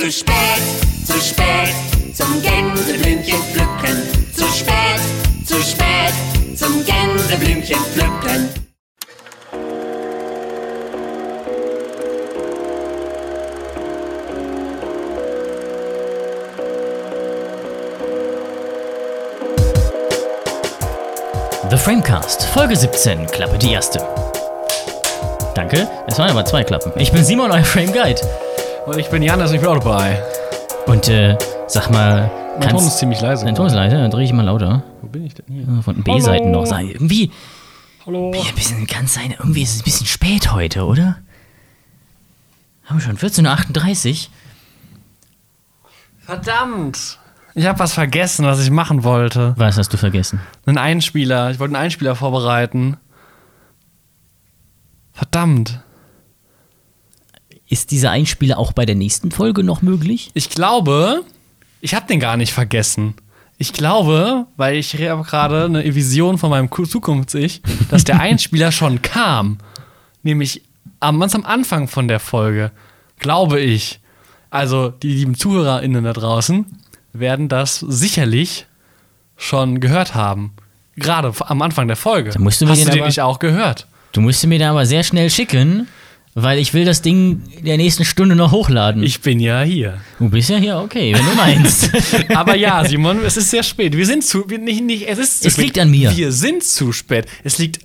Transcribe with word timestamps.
Zu 0.00 0.10
spät, 0.10 0.34
zu 1.04 1.20
spät, 1.20 1.74
zum 2.14 2.40
Gänseblümchen 2.40 3.38
pflücken. 3.52 4.02
Zu 4.34 4.46
spät, 4.46 4.98
zu 5.46 5.56
spät, 5.56 6.14
zum 6.56 6.82
Gänseblümchen 6.86 7.76
pflücken. 7.76 8.48
The 21.68 21.76
Framecast, 21.76 22.44
Folge 22.46 22.74
17, 22.74 23.26
Klappe 23.26 23.58
die 23.58 23.72
erste. 23.72 23.98
Danke, 25.54 25.86
es 26.06 26.18
waren 26.18 26.30
aber 26.30 26.46
zwei 26.46 26.64
Klappen. 26.64 26.90
Ich 26.96 27.12
bin 27.12 27.22
Simon, 27.22 27.50
euer 27.50 27.64
Frame 27.64 27.92
Guide. 27.92 28.22
Und 28.90 28.98
ich 28.98 29.08
bin 29.08 29.22
Janis, 29.22 29.52
ich 29.52 29.60
bin 29.60 29.68
auch 29.68 29.78
dabei. 29.78 30.20
Und 30.86 31.08
äh, 31.08 31.38
sag 31.68 31.92
mal, 31.92 32.28
Mein 32.58 32.70
Ton 32.70 32.84
ist 32.84 32.98
ziemlich 32.98 33.20
leise. 33.20 33.44
Dein 33.44 33.54
Ton 33.54 33.68
ist 33.68 33.74
leise, 33.74 33.94
dann 33.94 34.10
drehe 34.10 34.24
ich 34.24 34.32
mal 34.32 34.42
lauter. 34.42 34.82
Wo 35.00 35.06
bin 35.06 35.24
ich 35.24 35.34
denn 35.34 35.46
hier? 35.46 35.82
Von 35.84 35.94
den 35.94 36.02
B-Seiten 36.02 36.50
noch. 36.50 36.66
Sag, 36.66 36.82
irgendwie, 36.82 37.30
Hallo. 38.04 38.32
ein 38.32 38.54
bisschen 38.56 38.88
kann 38.88 39.06
sein, 39.06 39.32
irgendwie 39.38 39.62
ist 39.62 39.76
es 39.76 39.82
ein 39.82 39.84
bisschen 39.84 40.08
spät 40.08 40.50
heute, 40.50 40.86
oder? 40.86 41.18
Haben 42.86 42.96
wir 42.96 43.00
schon 43.00 43.16
14.38 43.16 44.10
Uhr? 44.10 44.30
Verdammt. 46.18 47.18
Ich 47.54 47.66
habe 47.66 47.78
was 47.78 47.92
vergessen, 47.92 48.44
was 48.44 48.60
ich 48.60 48.72
machen 48.72 49.04
wollte. 49.04 49.54
Was 49.56 49.78
hast 49.78 49.92
du 49.92 49.98
vergessen? 49.98 50.40
Einen 50.66 50.78
Einspieler. 50.78 51.52
Ich 51.52 51.60
wollte 51.60 51.76
einen 51.76 51.84
Einspieler 51.84 52.16
vorbereiten. 52.16 52.96
Verdammt. 55.12 55.80
Ist 57.70 57.90
dieser 57.92 58.10
Einspieler 58.10 58.58
auch 58.58 58.72
bei 58.72 58.84
der 58.84 58.96
nächsten 58.96 59.30
Folge 59.30 59.62
noch 59.64 59.80
möglich? 59.80 60.30
Ich 60.34 60.50
glaube, 60.50 61.22
ich 61.80 61.94
habe 61.94 62.06
den 62.06 62.20
gar 62.20 62.36
nicht 62.36 62.52
vergessen. 62.52 63.14
Ich 63.58 63.72
glaube, 63.72 64.46
weil 64.56 64.76
ich 64.76 64.94
habe 65.08 65.22
gerade 65.22 65.64
eine 65.66 65.94
Vision 65.94 66.36
von 66.36 66.50
meinem 66.50 66.68
Zukunfts-Ich, 66.70 67.62
dass 67.90 68.04
der 68.04 68.18
Einspieler 68.20 68.72
schon 68.72 69.00
kam. 69.02 69.58
Nämlich 70.22 70.62
am, 70.98 71.20
ganz 71.20 71.34
am 71.34 71.44
Anfang 71.46 71.86
von 71.88 72.08
der 72.08 72.20
Folge. 72.20 72.72
Glaube 73.18 73.60
ich. 73.60 74.00
Also, 74.50 74.88
die 74.88 75.12
lieben 75.12 75.36
ZuhörerInnen 75.36 76.02
da 76.04 76.12
draußen 76.12 76.66
werden 77.12 77.48
das 77.48 77.78
sicherlich 77.78 78.66
schon 79.36 79.78
gehört 79.80 80.14
haben. 80.14 80.52
Gerade 80.96 81.32
am 81.40 81.62
Anfang 81.62 81.86
der 81.86 81.96
Folge. 81.96 82.30
Da 82.30 82.40
musst 82.40 82.60
du 82.60 82.64
mir 82.66 82.72
Hast 82.72 82.80
den 82.80 82.86
du 82.86 82.92
den 82.92 83.00
aber- 83.00 83.06
nicht 83.08 83.20
auch 83.20 83.38
gehört? 83.38 83.86
Du 84.12 84.20
musst 84.20 84.44
mir 84.44 84.58
da 84.58 84.70
aber 84.72 84.86
sehr 84.86 85.04
schnell 85.04 85.30
schicken, 85.30 85.86
weil 86.34 86.58
ich 86.58 86.72
will 86.74 86.84
das 86.84 87.02
Ding 87.02 87.42
in 87.58 87.64
der 87.64 87.76
nächsten 87.76 88.04
Stunde 88.04 88.36
noch 88.36 88.52
hochladen. 88.52 89.02
Ich 89.02 89.20
bin 89.20 89.40
ja 89.40 89.62
hier. 89.62 89.98
du 90.18 90.28
bist 90.30 90.48
ja 90.50 90.56
hier, 90.58 90.78
okay, 90.78 91.14
wenn 91.14 91.24
du 91.24 91.34
meinst. 91.34 91.90
Aber 92.34 92.56
ja, 92.56 92.84
Simon, 92.88 93.18
es 93.24 93.36
ist 93.36 93.50
sehr 93.50 93.62
spät. 93.62 93.96
Wir 93.96 94.06
sind 94.06 94.24
zu. 94.24 94.48
Wir, 94.48 94.58
nicht, 94.58 94.82
nicht, 94.82 95.08
es 95.08 95.18
ist 95.18 95.42
zu 95.42 95.48
Es 95.48 95.54
spät. 95.54 95.64
liegt 95.66 95.78
an 95.78 95.90
mir. 95.90 96.16
Wir 96.16 96.32
sind 96.32 96.62
zu 96.62 96.92
spät. 96.92 97.26
Es 97.44 97.58
liegt. 97.58 97.80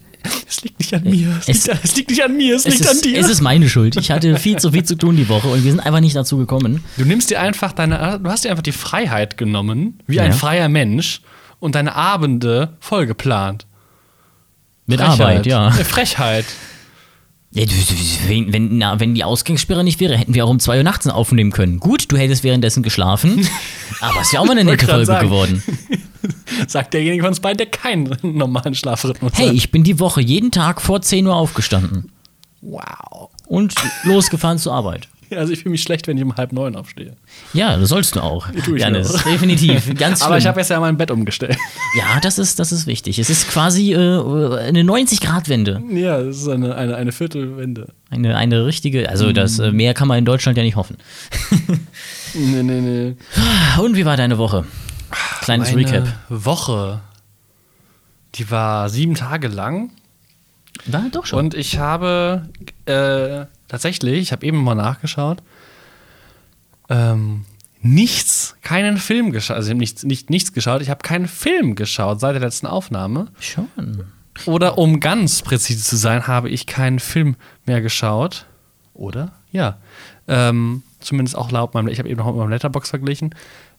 Es 0.47 0.63
liegt 0.63 0.79
nicht 0.79 0.93
an 0.93 1.03
mir. 1.03 1.37
Es, 1.39 1.47
Es- 1.49 1.67
liegt, 1.67 1.83
es 1.83 1.95
liegt 1.95 2.09
nicht 2.09 2.23
an 2.23 2.35
mir. 2.35 2.55
Es, 2.55 2.65
es, 2.65 2.73
liegt 2.75 2.87
an 2.89 2.95
ist, 2.95 3.05
dir. 3.05 3.19
es 3.19 3.29
ist 3.29 3.41
meine 3.41 3.69
Schuld. 3.69 3.95
Ich 3.95 4.09
hatte 4.09 4.35
viel 4.39 4.57
zu 4.57 4.71
viel 4.71 4.83
zu 4.83 4.95
tun 4.95 5.15
die 5.17 5.29
Woche 5.29 5.47
und 5.47 5.63
wir 5.63 5.69
sind 5.71 5.79
einfach 5.79 5.99
nicht 5.99 6.15
dazu 6.15 6.37
gekommen. 6.37 6.83
du 6.97 7.05
nimmst 7.05 7.29
dir 7.29 7.39
einfach 7.41 7.73
deine. 7.73 8.19
Du 8.23 8.29
hast 8.29 8.43
dir 8.43 8.49
einfach 8.51 8.63
die 8.63 8.71
Freiheit 8.71 9.37
genommen, 9.37 9.99
wie 10.07 10.15
Ja. 10.15 10.23
ein 10.23 10.33
freier 10.33 10.67
Mensch, 10.69 11.21
und 11.59 11.75
deine 11.75 11.95
Abende 11.95 12.75
vollgeplant. 12.79 13.65
Mit 14.87 14.99
Frechheit. 14.99 15.19
Arbeit, 15.19 15.45
ja. 15.47 15.67
Äh, 15.69 15.83
Frechheit. 15.83 16.45
Ja 17.55 17.65
wenn, 18.27 18.53
wenn, 18.53 18.77
na, 18.77 18.99
wenn 18.99 19.15
die 19.15 19.23
Ausgangssperre 19.23 19.83
nicht 19.83 19.99
wäre, 19.99 20.15
hätten 20.17 20.33
wir 20.35 20.45
auch 20.45 20.49
um 20.49 20.59
2 20.59 20.77
Uhr 20.77 20.83
nachts 20.83 21.07
aufnehmen 21.07 21.51
können. 21.51 21.79
Gut, 21.79 22.11
du 22.11 22.17
hättest 22.17 22.43
währenddessen 22.43 22.83
geschlafen, 22.83 23.47
aber 24.01 24.21
es 24.21 24.31
wäre 24.31 24.43
auch 24.43 24.45
mal 24.47 24.51
eine 24.57 24.63
nette 24.69 24.85
Folge 24.85 25.05
sagen. 25.05 25.27
geworden. 25.27 25.63
Sagt 26.67 26.93
derjenige 26.93 27.23
von 27.23 27.29
uns 27.29 27.39
beiden, 27.39 27.57
der 27.57 27.67
keinen 27.67 28.15
normalen 28.21 28.75
Schlafrhythmus 28.75 29.31
Hey, 29.35 29.47
hat. 29.47 29.55
ich 29.55 29.71
bin 29.71 29.83
die 29.83 29.99
Woche 29.99 30.21
jeden 30.21 30.51
Tag 30.51 30.81
vor 30.81 31.01
10 31.01 31.25
Uhr 31.27 31.35
aufgestanden 31.35 32.11
Wow. 32.61 33.29
und 33.47 33.73
losgefahren 34.03 34.57
zur 34.57 34.73
Arbeit. 34.73 35.07
Also 35.35 35.53
ich 35.53 35.59
fühle 35.59 35.71
mich 35.71 35.81
schlecht, 35.83 36.07
wenn 36.07 36.17
ich 36.17 36.23
um 36.23 36.35
halb 36.35 36.51
neun 36.53 36.75
aufstehe. 36.75 37.15
Ja, 37.53 37.77
das 37.77 37.89
sollst 37.89 38.15
du 38.15 38.21
auch. 38.21 38.47
tue 38.65 38.75
ich 38.77 38.81
Janis, 38.81 39.13
auch. 39.15 39.21
definitiv. 39.23 39.93
Ganz 39.97 40.21
Aber 40.21 40.37
ich 40.37 40.45
habe 40.47 40.59
jetzt 40.59 40.69
ja 40.69 40.79
mein 40.79 40.97
Bett 40.97 41.11
umgestellt. 41.11 41.57
Ja, 41.97 42.19
das 42.21 42.37
ist, 42.37 42.59
das 42.59 42.71
ist 42.71 42.87
wichtig. 42.87 43.19
Es 43.19 43.29
ist 43.29 43.47
quasi 43.49 43.93
äh, 43.93 43.97
eine 43.97 44.81
90-Grad-Wende. 44.81 45.81
ja, 45.91 46.21
das 46.21 46.37
ist 46.37 46.47
eine, 46.47 46.75
eine, 46.75 46.95
eine 46.95 47.11
Viertelwende. 47.11 47.89
Eine, 48.09 48.37
eine 48.37 48.65
richtige, 48.65 49.09
also 49.09 49.31
das 49.31 49.57
Mhm. 49.57 49.63
äh, 49.65 49.71
mehr 49.71 49.93
kann 49.93 50.07
man 50.07 50.17
in 50.19 50.25
Deutschland 50.25 50.57
ja 50.57 50.63
nicht 50.63 50.75
hoffen. 50.75 50.97
Nee, 52.33 52.63
nee, 52.63 52.81
nee. 52.81 53.15
Und 53.81 53.95
wie 53.95 54.05
war 54.05 54.17
deine 54.17 54.37
Woche? 54.37 54.65
Kleines 55.41 55.71
Meine 55.71 55.87
Recap. 55.87 56.07
Woche. 56.29 57.01
Die 58.35 58.49
war 58.51 58.89
sieben 58.89 59.15
Tage 59.15 59.47
lang. 59.47 59.91
War 60.87 61.05
doch 61.11 61.25
schon. 61.25 61.39
Und 61.39 61.53
ich 61.53 61.79
habe 61.79 62.49
äh, 62.85 63.45
tatsächlich, 63.67 64.21
ich 64.21 64.31
habe 64.31 64.45
eben 64.45 64.63
mal 64.63 64.75
nachgeschaut, 64.75 65.41
ähm, 66.89 67.45
nichts, 67.81 68.55
keinen 68.61 68.97
Film 68.97 69.31
geschaut. 69.31 69.57
Also 69.57 69.67
ich 69.67 69.71
habe 69.71 69.79
nichts, 69.79 70.03
nicht, 70.03 70.29
nichts 70.29 70.53
geschaut. 70.53 70.81
Ich 70.81 70.89
habe 70.89 71.01
keinen 71.01 71.27
Film 71.27 71.75
geschaut 71.75 72.19
seit 72.19 72.33
der 72.33 72.41
letzten 72.41 72.67
Aufnahme. 72.67 73.27
schon. 73.39 74.03
Oder 74.45 74.77
um 74.77 74.99
ganz 74.99 75.41
präzise 75.41 75.83
zu 75.83 75.95
sein, 75.95 76.27
habe 76.27 76.49
ich 76.49 76.65
keinen 76.65 76.99
Film 76.99 77.35
mehr 77.65 77.81
geschaut. 77.81 78.45
Oder? 78.93 79.31
Ja. 79.51 79.77
Ähm, 80.27 80.83
zumindest 80.99 81.37
auch 81.37 81.51
laut 81.51 81.73
meinem, 81.73 81.87
ich 81.87 81.99
habe 81.99 82.09
eben 82.09 82.17
noch 82.17 82.27
mit 82.27 82.35
meinem 82.35 82.49
Letterbox 82.49 82.89
verglichen. 82.89 83.33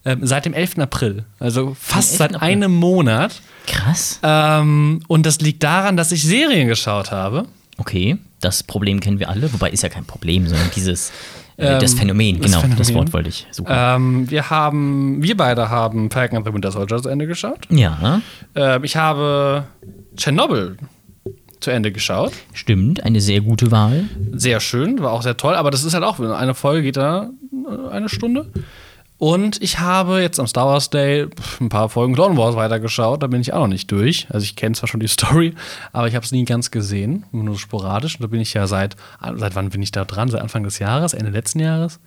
Ähm, 0.04 0.20
seit 0.24 0.44
dem 0.44 0.54
11. 0.54 0.78
April. 0.78 1.24
Also 1.38 1.76
fast 1.78 2.12
11. 2.12 2.18
seit 2.18 2.34
April. 2.36 2.48
einem 2.48 2.74
Monat. 2.74 3.42
Krass. 3.66 4.20
Ähm, 4.22 5.02
und 5.08 5.26
das 5.26 5.40
liegt 5.40 5.62
daran, 5.62 5.96
dass 5.96 6.12
ich 6.12 6.22
Serien 6.22 6.68
geschaut 6.68 7.10
habe. 7.10 7.46
Okay, 7.78 8.16
das 8.40 8.62
Problem 8.62 9.00
kennen 9.00 9.18
wir 9.18 9.28
alle, 9.28 9.52
wobei 9.52 9.70
ist 9.70 9.82
ja 9.82 9.88
kein 9.88 10.04
Problem, 10.04 10.46
sondern 10.48 10.70
dieses, 10.74 11.10
äh, 11.58 11.74
Ähm, 11.74 11.80
das 11.80 11.94
Phänomen, 11.94 12.40
das 12.40 12.52
genau, 12.52 12.62
das 12.76 12.88
Phänomen. 12.88 12.94
Wort 12.94 13.12
wollte 13.12 13.28
ich 13.28 13.46
suchen. 13.50 13.70
Ähm, 13.70 14.30
wir 14.30 14.50
haben, 14.50 15.22
wir 15.22 15.36
beide 15.36 15.68
haben 15.68 16.10
Falcon 16.10 16.38
and 16.38 16.46
the 16.46 16.52
Winter 16.52 16.70
Soldier 16.70 17.02
zu 17.02 17.08
Ende 17.08 17.26
geschaut. 17.26 17.66
ja, 17.70 18.20
Ähm, 18.54 18.84
ich 18.84 18.96
habe 18.96 19.64
Chernobyl 20.16 20.76
zu 21.60 21.70
Ende 21.70 21.92
geschaut. 21.92 22.32
stimmt, 22.52 23.02
eine 23.02 23.20
sehr 23.20 23.40
gute 23.40 23.70
Wahl. 23.70 24.04
Sehr 24.32 24.60
schön, 24.60 25.00
war 25.00 25.12
auch 25.12 25.22
sehr 25.22 25.36
toll, 25.36 25.54
aber 25.54 25.70
das 25.70 25.84
ist 25.84 25.94
halt 25.94 26.04
auch, 26.04 26.20
eine 26.20 26.54
Folge 26.54 26.82
geht 26.82 26.96
da 26.96 27.30
äh, 27.52 27.90
eine 27.90 28.08
Stunde. 28.08 28.50
Und 29.18 29.62
ich 29.62 29.78
habe 29.78 30.20
jetzt 30.20 30.38
am 30.38 30.46
Star 30.46 30.66
Wars 30.66 30.90
Day 30.90 31.28
ein 31.60 31.68
paar 31.70 31.88
Folgen 31.88 32.14
Clone 32.14 32.36
Wars 32.36 32.54
weitergeschaut, 32.54 33.22
da 33.22 33.26
bin 33.28 33.40
ich 33.40 33.52
auch 33.54 33.60
noch 33.60 33.68
nicht 33.68 33.90
durch. 33.90 34.26
Also 34.30 34.44
ich 34.44 34.56
kenne 34.56 34.74
zwar 34.74 34.88
schon 34.88 35.00
die 35.00 35.08
Story, 35.08 35.54
aber 35.92 36.06
ich 36.06 36.14
habe 36.14 36.24
es 36.24 36.32
nie 36.32 36.44
ganz 36.44 36.70
gesehen, 36.70 37.24
nur 37.32 37.58
sporadisch. 37.58 38.16
Und 38.16 38.22
da 38.22 38.26
bin 38.26 38.40
ich 38.40 38.52
ja 38.52 38.66
seit, 38.66 38.96
seit 39.36 39.54
wann 39.54 39.70
bin 39.70 39.80
ich 39.80 39.90
da 39.90 40.04
dran? 40.04 40.28
Seit 40.28 40.42
Anfang 40.42 40.64
des 40.64 40.78
Jahres, 40.78 41.14
Ende 41.14 41.30
letzten 41.30 41.60
Jahres? 41.60 41.98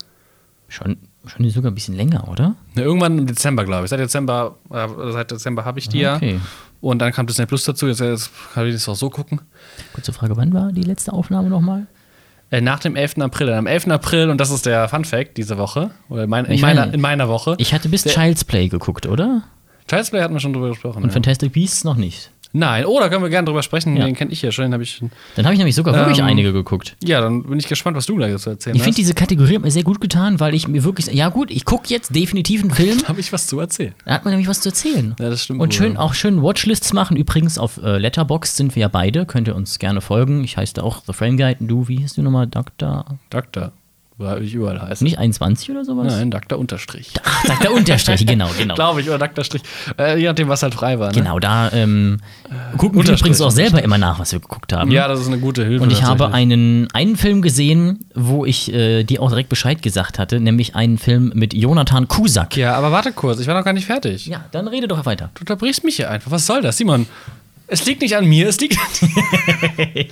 Schon, 0.68 0.98
schon 1.26 1.50
sogar 1.50 1.72
ein 1.72 1.76
bisschen 1.76 1.96
länger, 1.96 2.28
oder? 2.28 2.56
Ne, 2.76 2.84
irgendwann 2.84 3.18
im 3.18 3.26
Dezember, 3.26 3.66
glaube 3.66 3.86
ich. 3.86 3.90
Seit 3.90 4.00
Dezember, 4.00 4.58
äh, 4.70 4.88
seit 5.12 5.32
Dezember 5.32 5.66
habe 5.66 5.80
ich 5.80 5.90
die 5.90 6.00
ja. 6.00 6.18
Okay. 6.18 6.40
Und 6.80 7.00
dann 7.00 7.12
kam 7.12 7.26
Disney 7.26 7.48
Plus 7.48 7.64
dazu, 7.64 7.88
jetzt, 7.88 8.02
jetzt 8.02 8.30
kann 8.54 8.68
ich 8.68 8.74
das 8.74 8.88
auch 8.88 8.96
so 8.96 9.10
gucken. 9.10 9.42
Kurze 9.94 10.14
Frage, 10.14 10.38
wann 10.38 10.54
war 10.54 10.72
die 10.72 10.84
letzte 10.84 11.12
Aufnahme 11.12 11.50
nochmal? 11.50 11.88
Äh, 12.52 12.62
nach 12.62 12.80
dem 12.80 12.96
11. 12.96 13.20
April. 13.20 13.52
Am 13.54 13.68
11. 13.68 13.88
April, 13.90 14.30
und 14.30 14.40
das 14.40 14.50
ist 14.50 14.66
der 14.66 14.88
Fun 14.90 15.06
Fact 15.06 15.38
diese 15.38 15.58
Woche, 15.58 15.92
oder 16.10 16.24
in, 16.24 16.30
mein, 16.30 16.46
in, 16.46 16.60
meiner, 16.62 16.82
meine- 16.82 16.94
in 16.94 17.02
meiner 17.02 17.28
Woche. 17.30 17.56
Ich 17.60 17.74
hatte 17.74 17.90
bis 17.90 18.04
Child's 18.06 18.44
Play 18.44 18.68
geguckt, 18.70 19.06
oder? 19.06 19.44
Child's 19.88 20.10
Play 20.10 20.22
hatten 20.22 20.34
wir 20.34 20.40
schon 20.40 20.54
drüber 20.54 20.70
gesprochen. 20.70 21.04
Und 21.04 21.10
ja. 21.10 21.14
Fantastic 21.14 21.54
Beasts 21.54 21.84
noch 21.84 21.96
nicht. 21.96 22.32
Nein, 22.52 22.86
oh, 22.86 23.00
da 23.00 23.10
können 23.10 23.22
wir 23.22 23.30
gerne 23.30 23.46
drüber 23.46 23.62
sprechen. 23.62 23.96
Ja. 23.96 24.06
Den 24.06 24.16
kenne 24.16 24.32
ich 24.32 24.42
ja 24.42 24.52
schon. 24.52 24.66
Den 24.66 24.74
habe 24.74 24.84
ich. 24.84 25.02
Dann 25.36 25.46
habe 25.46 25.54
ich 25.54 25.60
nämlich 25.60 25.76
sogar 25.76 25.94
wirklich 25.94 26.20
Ähm, 26.20 26.26
einige 26.26 26.52
geguckt. 26.52 26.96
Ja, 27.04 27.22
dann 27.22 27.44
bin 27.44 27.60
ich 27.60 27.68
gespannt, 27.68 27.96
was 27.96 28.08
du 28.08 28.18
da 28.18 28.28
jetzt 28.28 28.44
zu 28.44 28.50
erzählen 28.50 28.76
Ich 28.76 28.82
finde 28.82 28.96
diese 28.96 29.14
Kategorie 29.14 29.56
hat 29.56 29.62
mir 29.62 29.72
sehr 29.72 29.84
gut 29.84 30.02
getan, 30.02 30.40
weil 30.40 30.56
ich 30.56 30.68
mir 30.68 30.84
wirklich, 30.84 31.08
ja 31.14 31.30
gut, 31.30 31.52
ich 31.52 31.66
gucke 31.66 31.90
jetzt 31.90 32.16
definitiv 32.16 32.62
einen 32.62 32.72
Film. 32.72 32.98
habe 33.08 33.20
ich 33.20 33.32
was 33.32 33.48
zu 33.48 33.60
erzählen. 33.60 33.94
Da 34.06 34.14
hat 34.14 34.26
man 34.26 34.32
nämlich 34.34 34.48
was 34.48 34.62
zu 34.62 34.70
erzählen. 34.70 35.16
Ja, 35.20 35.30
das 35.30 35.44
stimmt 35.44 35.62
Und 35.62 35.74
schön, 35.74 35.96
auch 35.98 36.14
schön 36.14 36.42
Watchlists 36.42 36.94
machen. 36.94 37.18
Übrigens 37.18 37.58
auf 37.58 37.78
äh, 37.84 37.98
Letterboxd 37.98 38.56
sind 38.56 38.76
wir 38.76 38.82
ja 38.82 38.88
beide. 38.88 39.26
Könnt 39.26 39.48
ihr 39.48 39.56
uns 39.56 39.78
gerne 39.78 40.02
folgen. 40.02 40.44
Ich 40.44 40.58
heiße 40.58 40.74
da 40.74 40.84
auch 40.84 41.04
The 41.06 41.14
Frame 41.14 41.38
Guide. 41.38 41.58
Du, 41.64 41.88
wie 41.88 41.98
hieß 41.98 42.16
du 42.16 42.24
nochmal? 42.24 42.48
Dr. 42.48 43.06
Doktor. 43.30 43.72
Weil 44.20 44.44
ich 44.44 44.54
überall 44.54 44.82
heiße. 44.82 45.02
Nicht 45.02 45.18
21 45.18 45.72
oder 45.72 45.86
sowas? 45.86 46.12
Nein, 46.12 46.30
Doktor 46.30 46.60
Unterstrich. 46.60 47.14
Ach, 47.24 47.44
Dr. 47.46 47.72
Unterstrich, 47.72 48.28
genau, 48.28 48.50
genau. 48.58 48.76
Glaube 48.76 49.00
ich, 49.00 49.08
oder 49.08 49.18
Doktor 49.18 49.46
Strich. 49.46 49.62
Äh, 49.98 50.20
je 50.20 50.28
nachdem, 50.28 50.50
was 50.50 50.62
halt 50.62 50.74
frei 50.74 51.00
war. 51.00 51.08
Ne? 51.08 51.14
Genau, 51.14 51.40
da 51.40 51.72
ähm, 51.72 52.18
gucken 52.78 53.02
wir 53.02 53.14
übrigens 53.14 53.40
auch 53.40 53.50
selber 53.50 53.82
immer 53.82 53.98
nach, 53.98 54.20
was 54.20 54.34
wir 54.34 54.42
geguckt 54.42 54.74
haben. 54.74 54.92
Ja, 54.92 55.08
das 55.08 55.22
ist 55.22 55.28
eine 55.28 55.40
gute 55.40 55.64
Hilfe. 55.64 55.84
Und 55.84 55.94
ich 55.94 56.04
habe 56.04 56.34
einen, 56.34 56.90
einen 56.92 57.16
Film 57.16 57.42
gesehen, 57.42 58.00
wo 58.14 58.46
ich 58.46 58.74
äh, 58.74 59.06
dir 59.06 59.22
auch 59.22 59.30
direkt 59.30 59.48
Bescheid 59.48 59.82
gesagt 59.82 60.20
hatte, 60.20 60.42
nämlich 60.42 60.76
einen 60.76 60.98
Film 60.98 61.32
mit 61.34 61.54
Jonathan 61.54 62.10
Kusak. 62.10 62.58
Ja, 62.58 62.76
aber 62.76 62.92
warte 62.92 63.14
kurz, 63.14 63.40
ich 63.40 63.48
war 63.48 63.56
noch 63.56 63.64
gar 63.64 63.74
nicht 63.74 63.86
fertig. 63.86 64.26
Ja, 64.26 64.44
dann 64.52 64.68
rede 64.68 64.90
doch 64.90 65.06
weiter. 65.06 65.30
Du 65.36 65.44
unterbrichst 65.44 65.86
mich 65.86 65.96
hier 65.96 66.12
einfach. 66.12 66.30
Was 66.30 66.46
soll 66.46 66.62
das, 66.62 66.76
Simon? 66.76 67.06
Es 67.68 67.86
liegt 67.86 68.02
nicht 68.02 68.18
an 68.18 68.26
mir, 68.26 68.50
es 68.50 68.60
liegt 68.60 68.78
an 68.78 69.08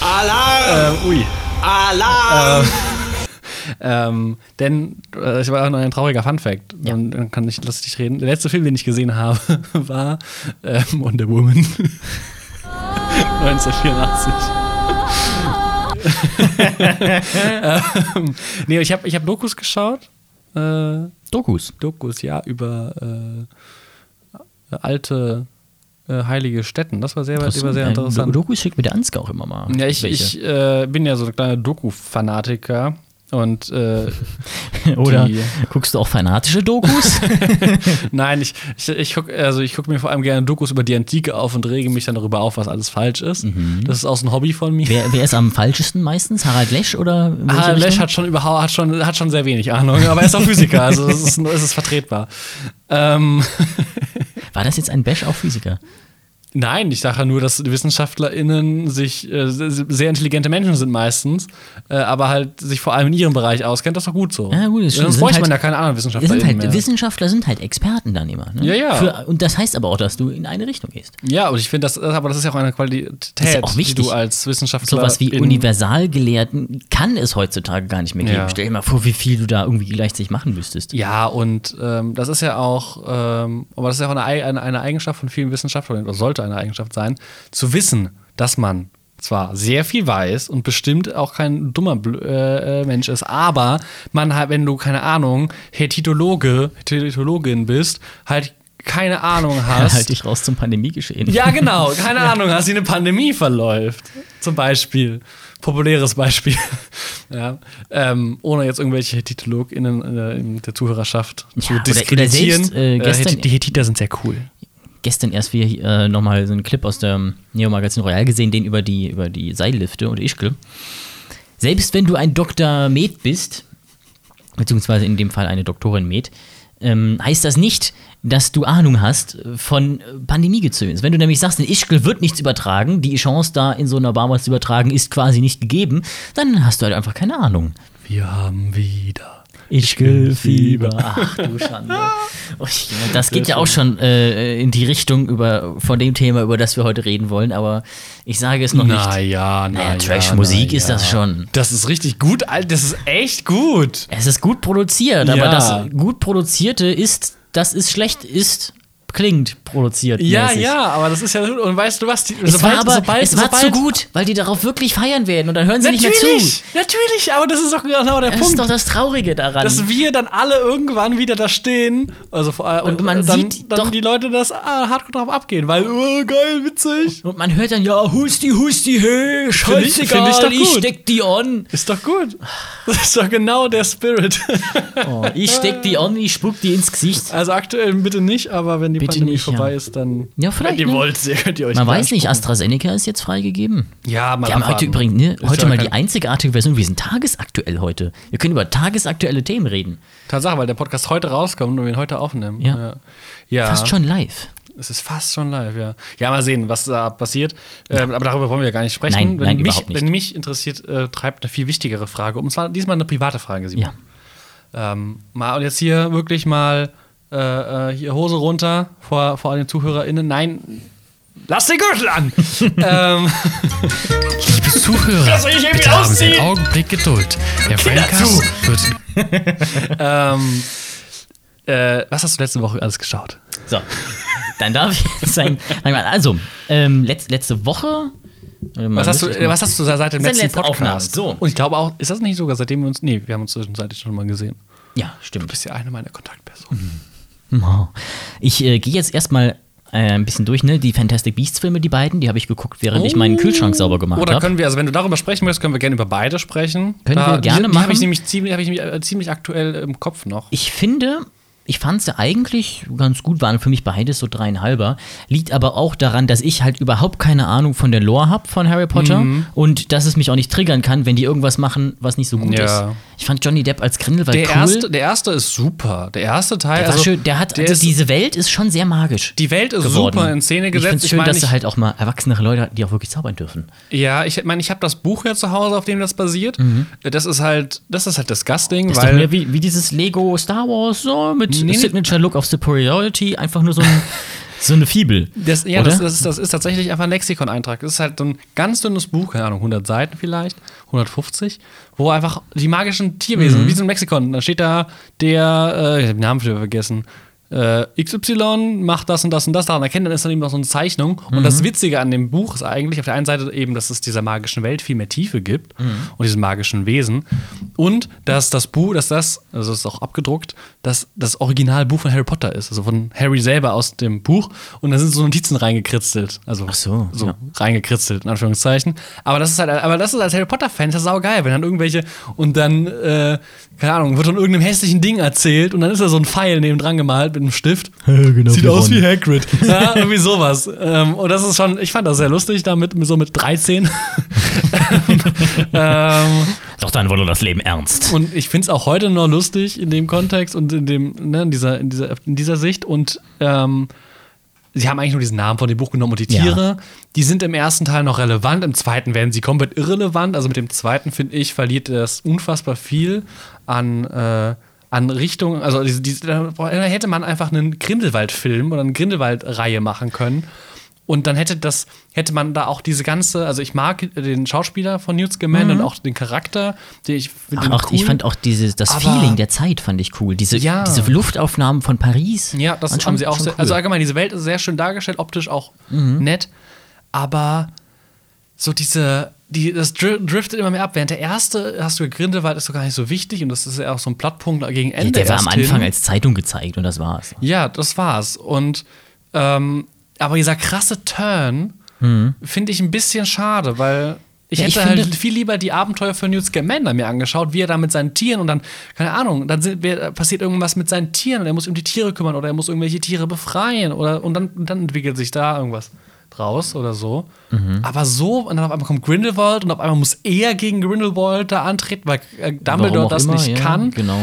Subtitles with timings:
[0.02, 0.98] Alarm!
[1.02, 1.24] äh, Ui.
[1.62, 2.66] Alarm!
[3.80, 6.74] Ähm, denn, äh, ich war auch noch ein trauriger Funfact.
[6.82, 6.92] Ja.
[6.92, 8.18] Dann, dann kann ich, dich reden.
[8.18, 9.38] Der letzte Film, den ich gesehen habe,
[9.72, 10.18] war
[10.62, 11.56] ähm, Wonder Woman.
[13.40, 14.32] 1984.
[18.16, 18.34] ähm,
[18.66, 20.10] nee, ich habe ich hab Dokus geschaut.
[20.54, 21.74] Äh, Dokus.
[21.80, 25.46] Dokus, ja, über äh, alte
[26.08, 27.00] äh, heilige Stätten.
[27.00, 28.34] Das war sehr, das war sehr interessant.
[28.34, 29.68] Dokus schickt mir der Ansgar auch immer mal.
[29.76, 32.96] Ja, ich, ich äh, bin ja so ein kleiner Doku-Fanatiker
[33.30, 34.06] und äh,
[34.96, 35.40] Oder die-
[35.70, 37.20] guckst du auch fanatische Dokus?
[38.10, 40.94] nein, ich, ich, ich gucke also ich guck mir vor allem gerne Dokus über die
[40.96, 43.46] Antike auf und rege mich dann darüber auf, was alles falsch ist.
[43.84, 44.86] Das ist auch so ein Hobby von mir.
[44.86, 44.90] Mhm.
[44.90, 46.44] wer, wer ist am falschesten meistens?
[46.46, 47.36] Harald Lesch oder?
[47.48, 50.34] Harald Lesch hat schon überhaupt hat schon, hat schon sehr wenig Ahnung, aber er ist
[50.34, 52.28] auch Physiker, also es ist, es ist vertretbar.
[52.88, 53.42] Ähm,
[54.54, 55.78] War das jetzt ein Bash auf Physiker?
[56.54, 61.46] Nein, ich sage ja nur, dass WissenschaftlerInnen sich äh, sehr intelligente Menschen sind meistens,
[61.88, 64.50] äh, aber halt sich vor allem in ihrem Bereich auskennt, das ist doch gut so.
[64.52, 64.94] Ja, gut, das.
[64.94, 66.72] Sonst bräuchte man halt- ja keine anderen Wir sind WissenschaftlerInnen halt, mehr.
[66.72, 68.50] Wissenschaftler sind halt Experten dann immer.
[68.54, 68.64] Ne?
[68.66, 68.94] Ja, ja.
[68.94, 71.12] Für, und das heißt aber auch, dass du in eine Richtung gehst.
[71.22, 73.94] Ja, und ich finde, das, aber das ist ja auch eine Qualität, ja auch die
[73.94, 78.36] du als Wissenschaftler Sowas wie Universalgelehrten kann es heutzutage gar nicht mehr geben.
[78.38, 78.48] Ja.
[78.48, 80.92] Stell dir mal vor, wie viel du da irgendwie gleichzeitig machen müsstest.
[80.92, 84.44] Ja, und ähm, das ist ja auch, ähm, aber das ist ja auch eine, Ei-
[84.44, 87.16] eine, eine Eigenschaft von vielen Wissenschaftlern, oder sollte eine Eigenschaft sein,
[87.50, 88.90] zu wissen, dass man
[89.20, 93.80] zwar sehr viel weiß und bestimmt auch kein dummer äh, äh, Mensch ist, aber
[94.12, 98.54] man halt, wenn du, keine Ahnung, Hethitologe, Hethitologin bist, halt
[98.84, 99.94] keine Ahnung hast.
[99.94, 101.28] halt dich raus zum Pandemiegeschehen.
[101.32, 101.90] Ja, genau.
[102.00, 104.04] Keine Ahnung, hast, wie eine Pandemie verläuft.
[104.40, 105.20] Zum Beispiel.
[105.60, 106.54] Populäres Beispiel.
[107.30, 107.58] ja.
[107.90, 112.64] Ähm, ohne jetzt irgendwelche TitologInnen äh, in der Zuhörerschaft zu oder- oder diskreditieren.
[112.64, 114.36] selbst, äh, Äh, gestern- die Hethiter sind sehr cool.
[115.02, 118.82] Gestern erst wieder äh, nochmal so einen Clip aus dem Neo-Magazin Royal gesehen, den über
[118.82, 120.54] die, über die Seillifte und Ischgl.
[121.56, 122.88] Selbst wenn du ein Dr.
[122.88, 123.64] Med bist,
[124.56, 126.30] beziehungsweise in dem Fall eine Doktorin Med,
[126.80, 127.92] ähm, heißt das nicht,
[128.22, 131.02] dass du Ahnung hast von Pandemiegezöns.
[131.02, 134.12] Wenn du nämlich sagst, in Ischgl wird nichts übertragen, die Chance da in so einer
[134.12, 136.02] Bar was zu übertragen ist quasi nicht gegeben,
[136.34, 137.72] dann hast du halt einfach keine Ahnung.
[138.06, 139.37] Wir haben wieder.
[139.70, 140.90] Ischgl-Fieber.
[140.96, 141.94] Ach du Schande.
[142.60, 146.42] Oh, ich- Das geht ja auch schon äh, in die Richtung über, von dem Thema,
[146.42, 147.82] über das wir heute reden wollen, aber
[148.24, 148.96] ich sage es noch nicht.
[148.96, 149.98] Naja, Naja, naja.
[149.98, 151.46] Trash-Musik na ist das schon.
[151.52, 152.42] Das ist richtig gut.
[152.66, 154.06] Das ist echt gut.
[154.08, 155.50] Es ist gut produziert, aber Ja.
[155.52, 158.72] das gut produzierte ist, das ist schlecht ist,
[159.12, 160.20] klingt produziert.
[160.20, 160.62] Ja, mäßig.
[160.62, 161.42] ja, aber das ist ja.
[161.42, 162.24] Und weißt du was?
[162.24, 165.54] Die, Es war aber, es war zu gut, weil die darauf wirklich feiern werden und
[165.54, 166.26] dann hören sie nicht mehr zu.
[166.26, 168.54] Natürlich, natürlich, aber das ist doch genau der Das Punkt.
[168.54, 169.64] ist doch das Traurige daran.
[169.64, 173.70] dass wir dann alle irgendwann wieder da stehen, also vor allem, Und man dann, sieht
[173.72, 177.24] dann doch- die Leute das ah, hardcore drauf abgehen, weil oh, geil, witzig.
[177.24, 180.78] und man hört dann, ja, husti, husti, hey, ich- scheißegal, find ich ich gut.
[180.78, 181.66] steck die on.
[181.72, 182.36] Ist doch gut.
[182.86, 184.38] Das ist doch genau der Spirit.
[185.08, 187.32] Oh, ich steck die on, ich spuck die ins Gesicht.
[187.32, 189.76] Also aktuell bitte nicht, aber wenn die Bitte Pandemie nicht, vorbei ja.
[189.76, 190.92] ist, dann Ja, vielleicht, wenn ihr ne?
[190.92, 192.28] wollt, könnt ihr euch Man die weiß nicht.
[192.28, 193.86] AstraZeneca ist jetzt freigegeben.
[194.06, 196.76] Ja, mal Wir haben heute übrigens, ne, heute ja mal die einzigartige Version.
[196.76, 198.12] Wir sind tagesaktuell heute.
[198.30, 199.98] Wir können über tagesaktuelle Themen reden.
[200.28, 202.60] Tatsache, weil der Podcast heute rauskommt und wir ihn heute aufnehmen.
[202.60, 202.96] Ja.
[203.48, 203.66] ja.
[203.66, 204.48] Fast schon live.
[204.78, 205.94] Es ist fast schon live, ja.
[206.20, 207.54] Ja, mal sehen, was da passiert.
[207.90, 209.16] Ähm, aber darüber wollen wir gar nicht sprechen.
[209.16, 210.00] Nein, wenn, nein, mich, überhaupt nicht.
[210.00, 212.38] wenn mich interessiert, äh, treibt eine viel wichtigere Frage.
[212.38, 212.44] um.
[212.44, 213.90] Und zwar diesmal eine private Frage, Simon.
[214.72, 214.92] Ja.
[214.92, 216.92] Ähm, mal und jetzt hier wirklich mal
[217.30, 220.26] äh, äh, hier Hose runter vor, vor allen ZuhörerInnen.
[220.26, 220.82] Nein,
[221.46, 222.32] lass den Gürtel an!
[222.60, 223.32] ähm,
[224.46, 225.38] Liebe Zuhörer,
[225.72, 227.36] bitte haben Sie einen Augenblick Geduld.
[227.68, 228.80] Der Framecast wird
[229.98, 230.62] ähm,
[231.66, 233.38] äh, was hast du letzte Woche alles geschaut?
[233.66, 233.78] So.
[234.58, 236.36] Dann darf ich jetzt sagen, also,
[236.68, 238.10] ähm, letz, letzte Woche.
[238.74, 240.70] Was hast, du, was hast du seit dem letzten letzte Podcast?
[240.70, 241.36] Aufnahme, so.
[241.38, 243.02] Und ich glaube auch, ist das nicht sogar seitdem wir uns.
[243.02, 244.56] Nee, wir haben uns zwischenzeitlich schon mal gesehen.
[244.94, 245.44] Ja, stimmt.
[245.44, 247.00] Du bist ja eine meiner Kontaktpersonen.
[247.52, 247.86] Oh.
[248.40, 249.56] Ich äh, gehe jetzt erstmal
[249.92, 250.78] äh, ein bisschen durch, ne?
[250.78, 253.98] Die Fantastic Beasts Filme, die beiden, die habe ich geguckt, während ich meinen Kühlschrank sauber
[253.98, 254.44] gemacht Oder habe.
[254.44, 256.94] können wir, also wenn du darüber sprechen möchtest, können wir gerne über beide sprechen.
[257.04, 257.90] Können wir gerne die, die habe machen.
[257.92, 260.48] ich nämlich ziemlich, hab ich nämlich, äh, ziemlich aktuell im Kopf noch.
[260.50, 261.20] Ich finde,
[261.64, 264.98] ich fand sie eigentlich ganz gut, waren für mich beides so dreieinhalber.
[265.28, 268.68] Liegt aber auch daran, dass ich halt überhaupt keine Ahnung von der Lore habe von
[268.68, 269.46] Harry Potter Mhm.
[269.54, 272.36] und dass es mich auch nicht triggern kann, wenn die irgendwas machen, was nicht so
[272.38, 272.64] gut Ja.
[272.90, 272.96] ist.
[273.20, 274.56] Ich fand Johnny Depp als Grindelwald Der, cool.
[274.62, 276.08] erste, der erste ist super.
[276.14, 278.48] Der erste Teil, der, war also, schön, der hat, der also ist, diese Welt ist
[278.48, 279.34] schon sehr magisch.
[279.38, 280.16] die Welt ist geworden.
[280.16, 280.90] super in Szene Ich gesetzt.
[280.90, 282.92] finde es schön, meine, dass ich- sie halt auch mal erwachsenere Leute hatten, die auch
[282.92, 283.66] wirklich zaubern dürfen.
[283.90, 286.58] Ja, ich meine, ich habe das Buch ja zu Hause, auf dem das basiert.
[287.02, 288.88] Das ist halt, das ist halt disgusting, Mhm.
[288.90, 291.74] Das ist doch weil mehr wie, wie dieses Lego Star Wars, so mit nee.
[291.76, 294.02] Signature Look of Superiority, einfach nur so ein
[294.60, 295.28] So eine Fibel.
[295.34, 297.80] Das, ja, das, das, ist, das ist tatsächlich einfach ein Lexikon-Eintrag.
[297.80, 301.58] Das ist halt so ein ganz dünnes Buch, keine Ahnung, 100 Seiten vielleicht, 150,
[301.96, 304.88] wo einfach die magischen Tierwesen, wie so ein Lexikon, da steht da
[305.20, 307.04] der, äh, ich habe den Namen wieder vergessen,
[307.50, 310.50] äh, XY macht das und das und das daran erkennen, dann ist dann eben noch
[310.50, 311.22] so eine Zeichnung.
[311.30, 314.00] Und das Witzige an dem Buch ist eigentlich auf der einen Seite eben, dass es
[314.00, 317.24] dieser magischen Welt viel mehr Tiefe gibt und diesen magischen Wesen.
[317.76, 322.12] Und dass das Buch, dass das, also es ist auch abgedruckt, dass das Originalbuch von
[322.12, 324.50] Harry Potter ist, also von Harry selber aus dem Buch.
[324.80, 326.40] Und da sind so Notizen reingekritzelt.
[326.44, 327.34] Also Ach so, so ja.
[327.54, 328.94] reingekritzelt, in Anführungszeichen.
[329.24, 331.62] Aber das ist halt, aber das ist als Harry Potter-Fan, das ist saugeil, wenn dann
[331.62, 332.04] irgendwelche
[332.36, 333.38] und dann, äh,
[333.78, 336.60] keine Ahnung, wird von irgendeinem hässlichen Ding erzählt und dann ist da so ein Pfeil
[336.60, 337.90] neben dran gemalt mit einem Stift.
[338.06, 338.96] genau Sieht wie aus Ron.
[338.96, 339.46] wie Hagrid.
[339.66, 340.68] ja, irgendwie sowas.
[340.80, 343.88] Ähm, und das ist schon, ich fand das sehr lustig damit, so mit 13.
[345.72, 346.46] ähm,
[346.80, 348.12] Doch dann wurde das Leben ernst.
[348.12, 351.42] und ich finde es auch heute noch lustig in dem Kontext und in dem, ne,
[351.42, 352.84] in dieser, in dieser, in dieser Sicht.
[352.84, 353.88] Und ähm,
[354.74, 356.42] sie haben eigentlich nur diesen Namen von dem Buch genommen und die Ja.
[356.42, 356.76] Tiere,
[357.16, 360.36] die sind im ersten Teil noch relevant, im zweiten werden sie komplett irrelevant.
[360.36, 363.22] Also mit dem zweiten, finde ich, verliert das unfassbar viel
[363.66, 364.54] an, äh,
[364.90, 365.62] an Richtung.
[365.62, 370.44] Also diese, diese, da hätte man einfach einen Grindelwald-Film oder eine Grindelwald-Reihe machen können.
[371.06, 374.98] Und dann hätte das, hätte man da auch diese ganze, also ich mag den Schauspieler
[374.98, 376.76] von Newt Scamander und auch den Charakter,
[377.06, 377.72] den ich finde Mhm.
[377.72, 380.36] Auch, Ich fand auch dieses, das Aber- Feeling der Zeit fand ich cool.
[380.36, 380.84] Diese, Ja.
[380.84, 382.54] diese Luftaufnahmen von Paris.
[382.58, 383.56] Ja, das haben sie auch schon sehr, cool.
[383.56, 383.60] Mhm.
[383.60, 386.50] also allgemein, diese Welt ist sehr schön dargestellt, optisch auch nett,
[387.10, 387.68] aber
[388.60, 390.94] so diese, die, das dri- driftet immer mehr ab.
[390.94, 393.78] Während der erste, hast du Grindelwald, ist so gar nicht so wichtig und das ist
[393.78, 395.12] ja auch so ein Plattpunkt gegen Ja, Ende.
[395.12, 395.84] der war am Anfang hin.
[395.84, 397.34] als Zeitung gezeigt und das war's.
[397.40, 398.36] Ja, das war's.
[398.36, 398.84] Und
[399.32, 399.86] ähm,
[400.18, 401.72] aber dieser krasse Turn
[402.42, 404.16] finde ich ein bisschen schade, weil
[404.50, 404.66] ich Mhm.
[404.68, 407.66] Ja, hätte ich halt viel lieber die Abenteuer von Newt Scamander mir angeschaut, wie er
[407.66, 408.62] da mit seinen Tieren und dann,
[408.94, 409.82] keine Ahnung, dann sind,
[410.14, 412.68] passiert irgendwas mit seinen Tieren und er muss um die Tiere kümmern oder er muss
[412.68, 415.90] irgendwelche Tiere befreien oder und dann, und dann entwickelt sich da irgendwas
[416.30, 417.26] draus oder so.
[417.50, 417.80] Mhm.
[417.82, 421.52] Aber so, und dann auf einmal kommt Grindelwald und auf einmal muss er gegen Grindelwald
[421.52, 423.90] da antreten, weil äh, Dumbledore das immer, nicht ja, kann.
[423.90, 424.20] Genau.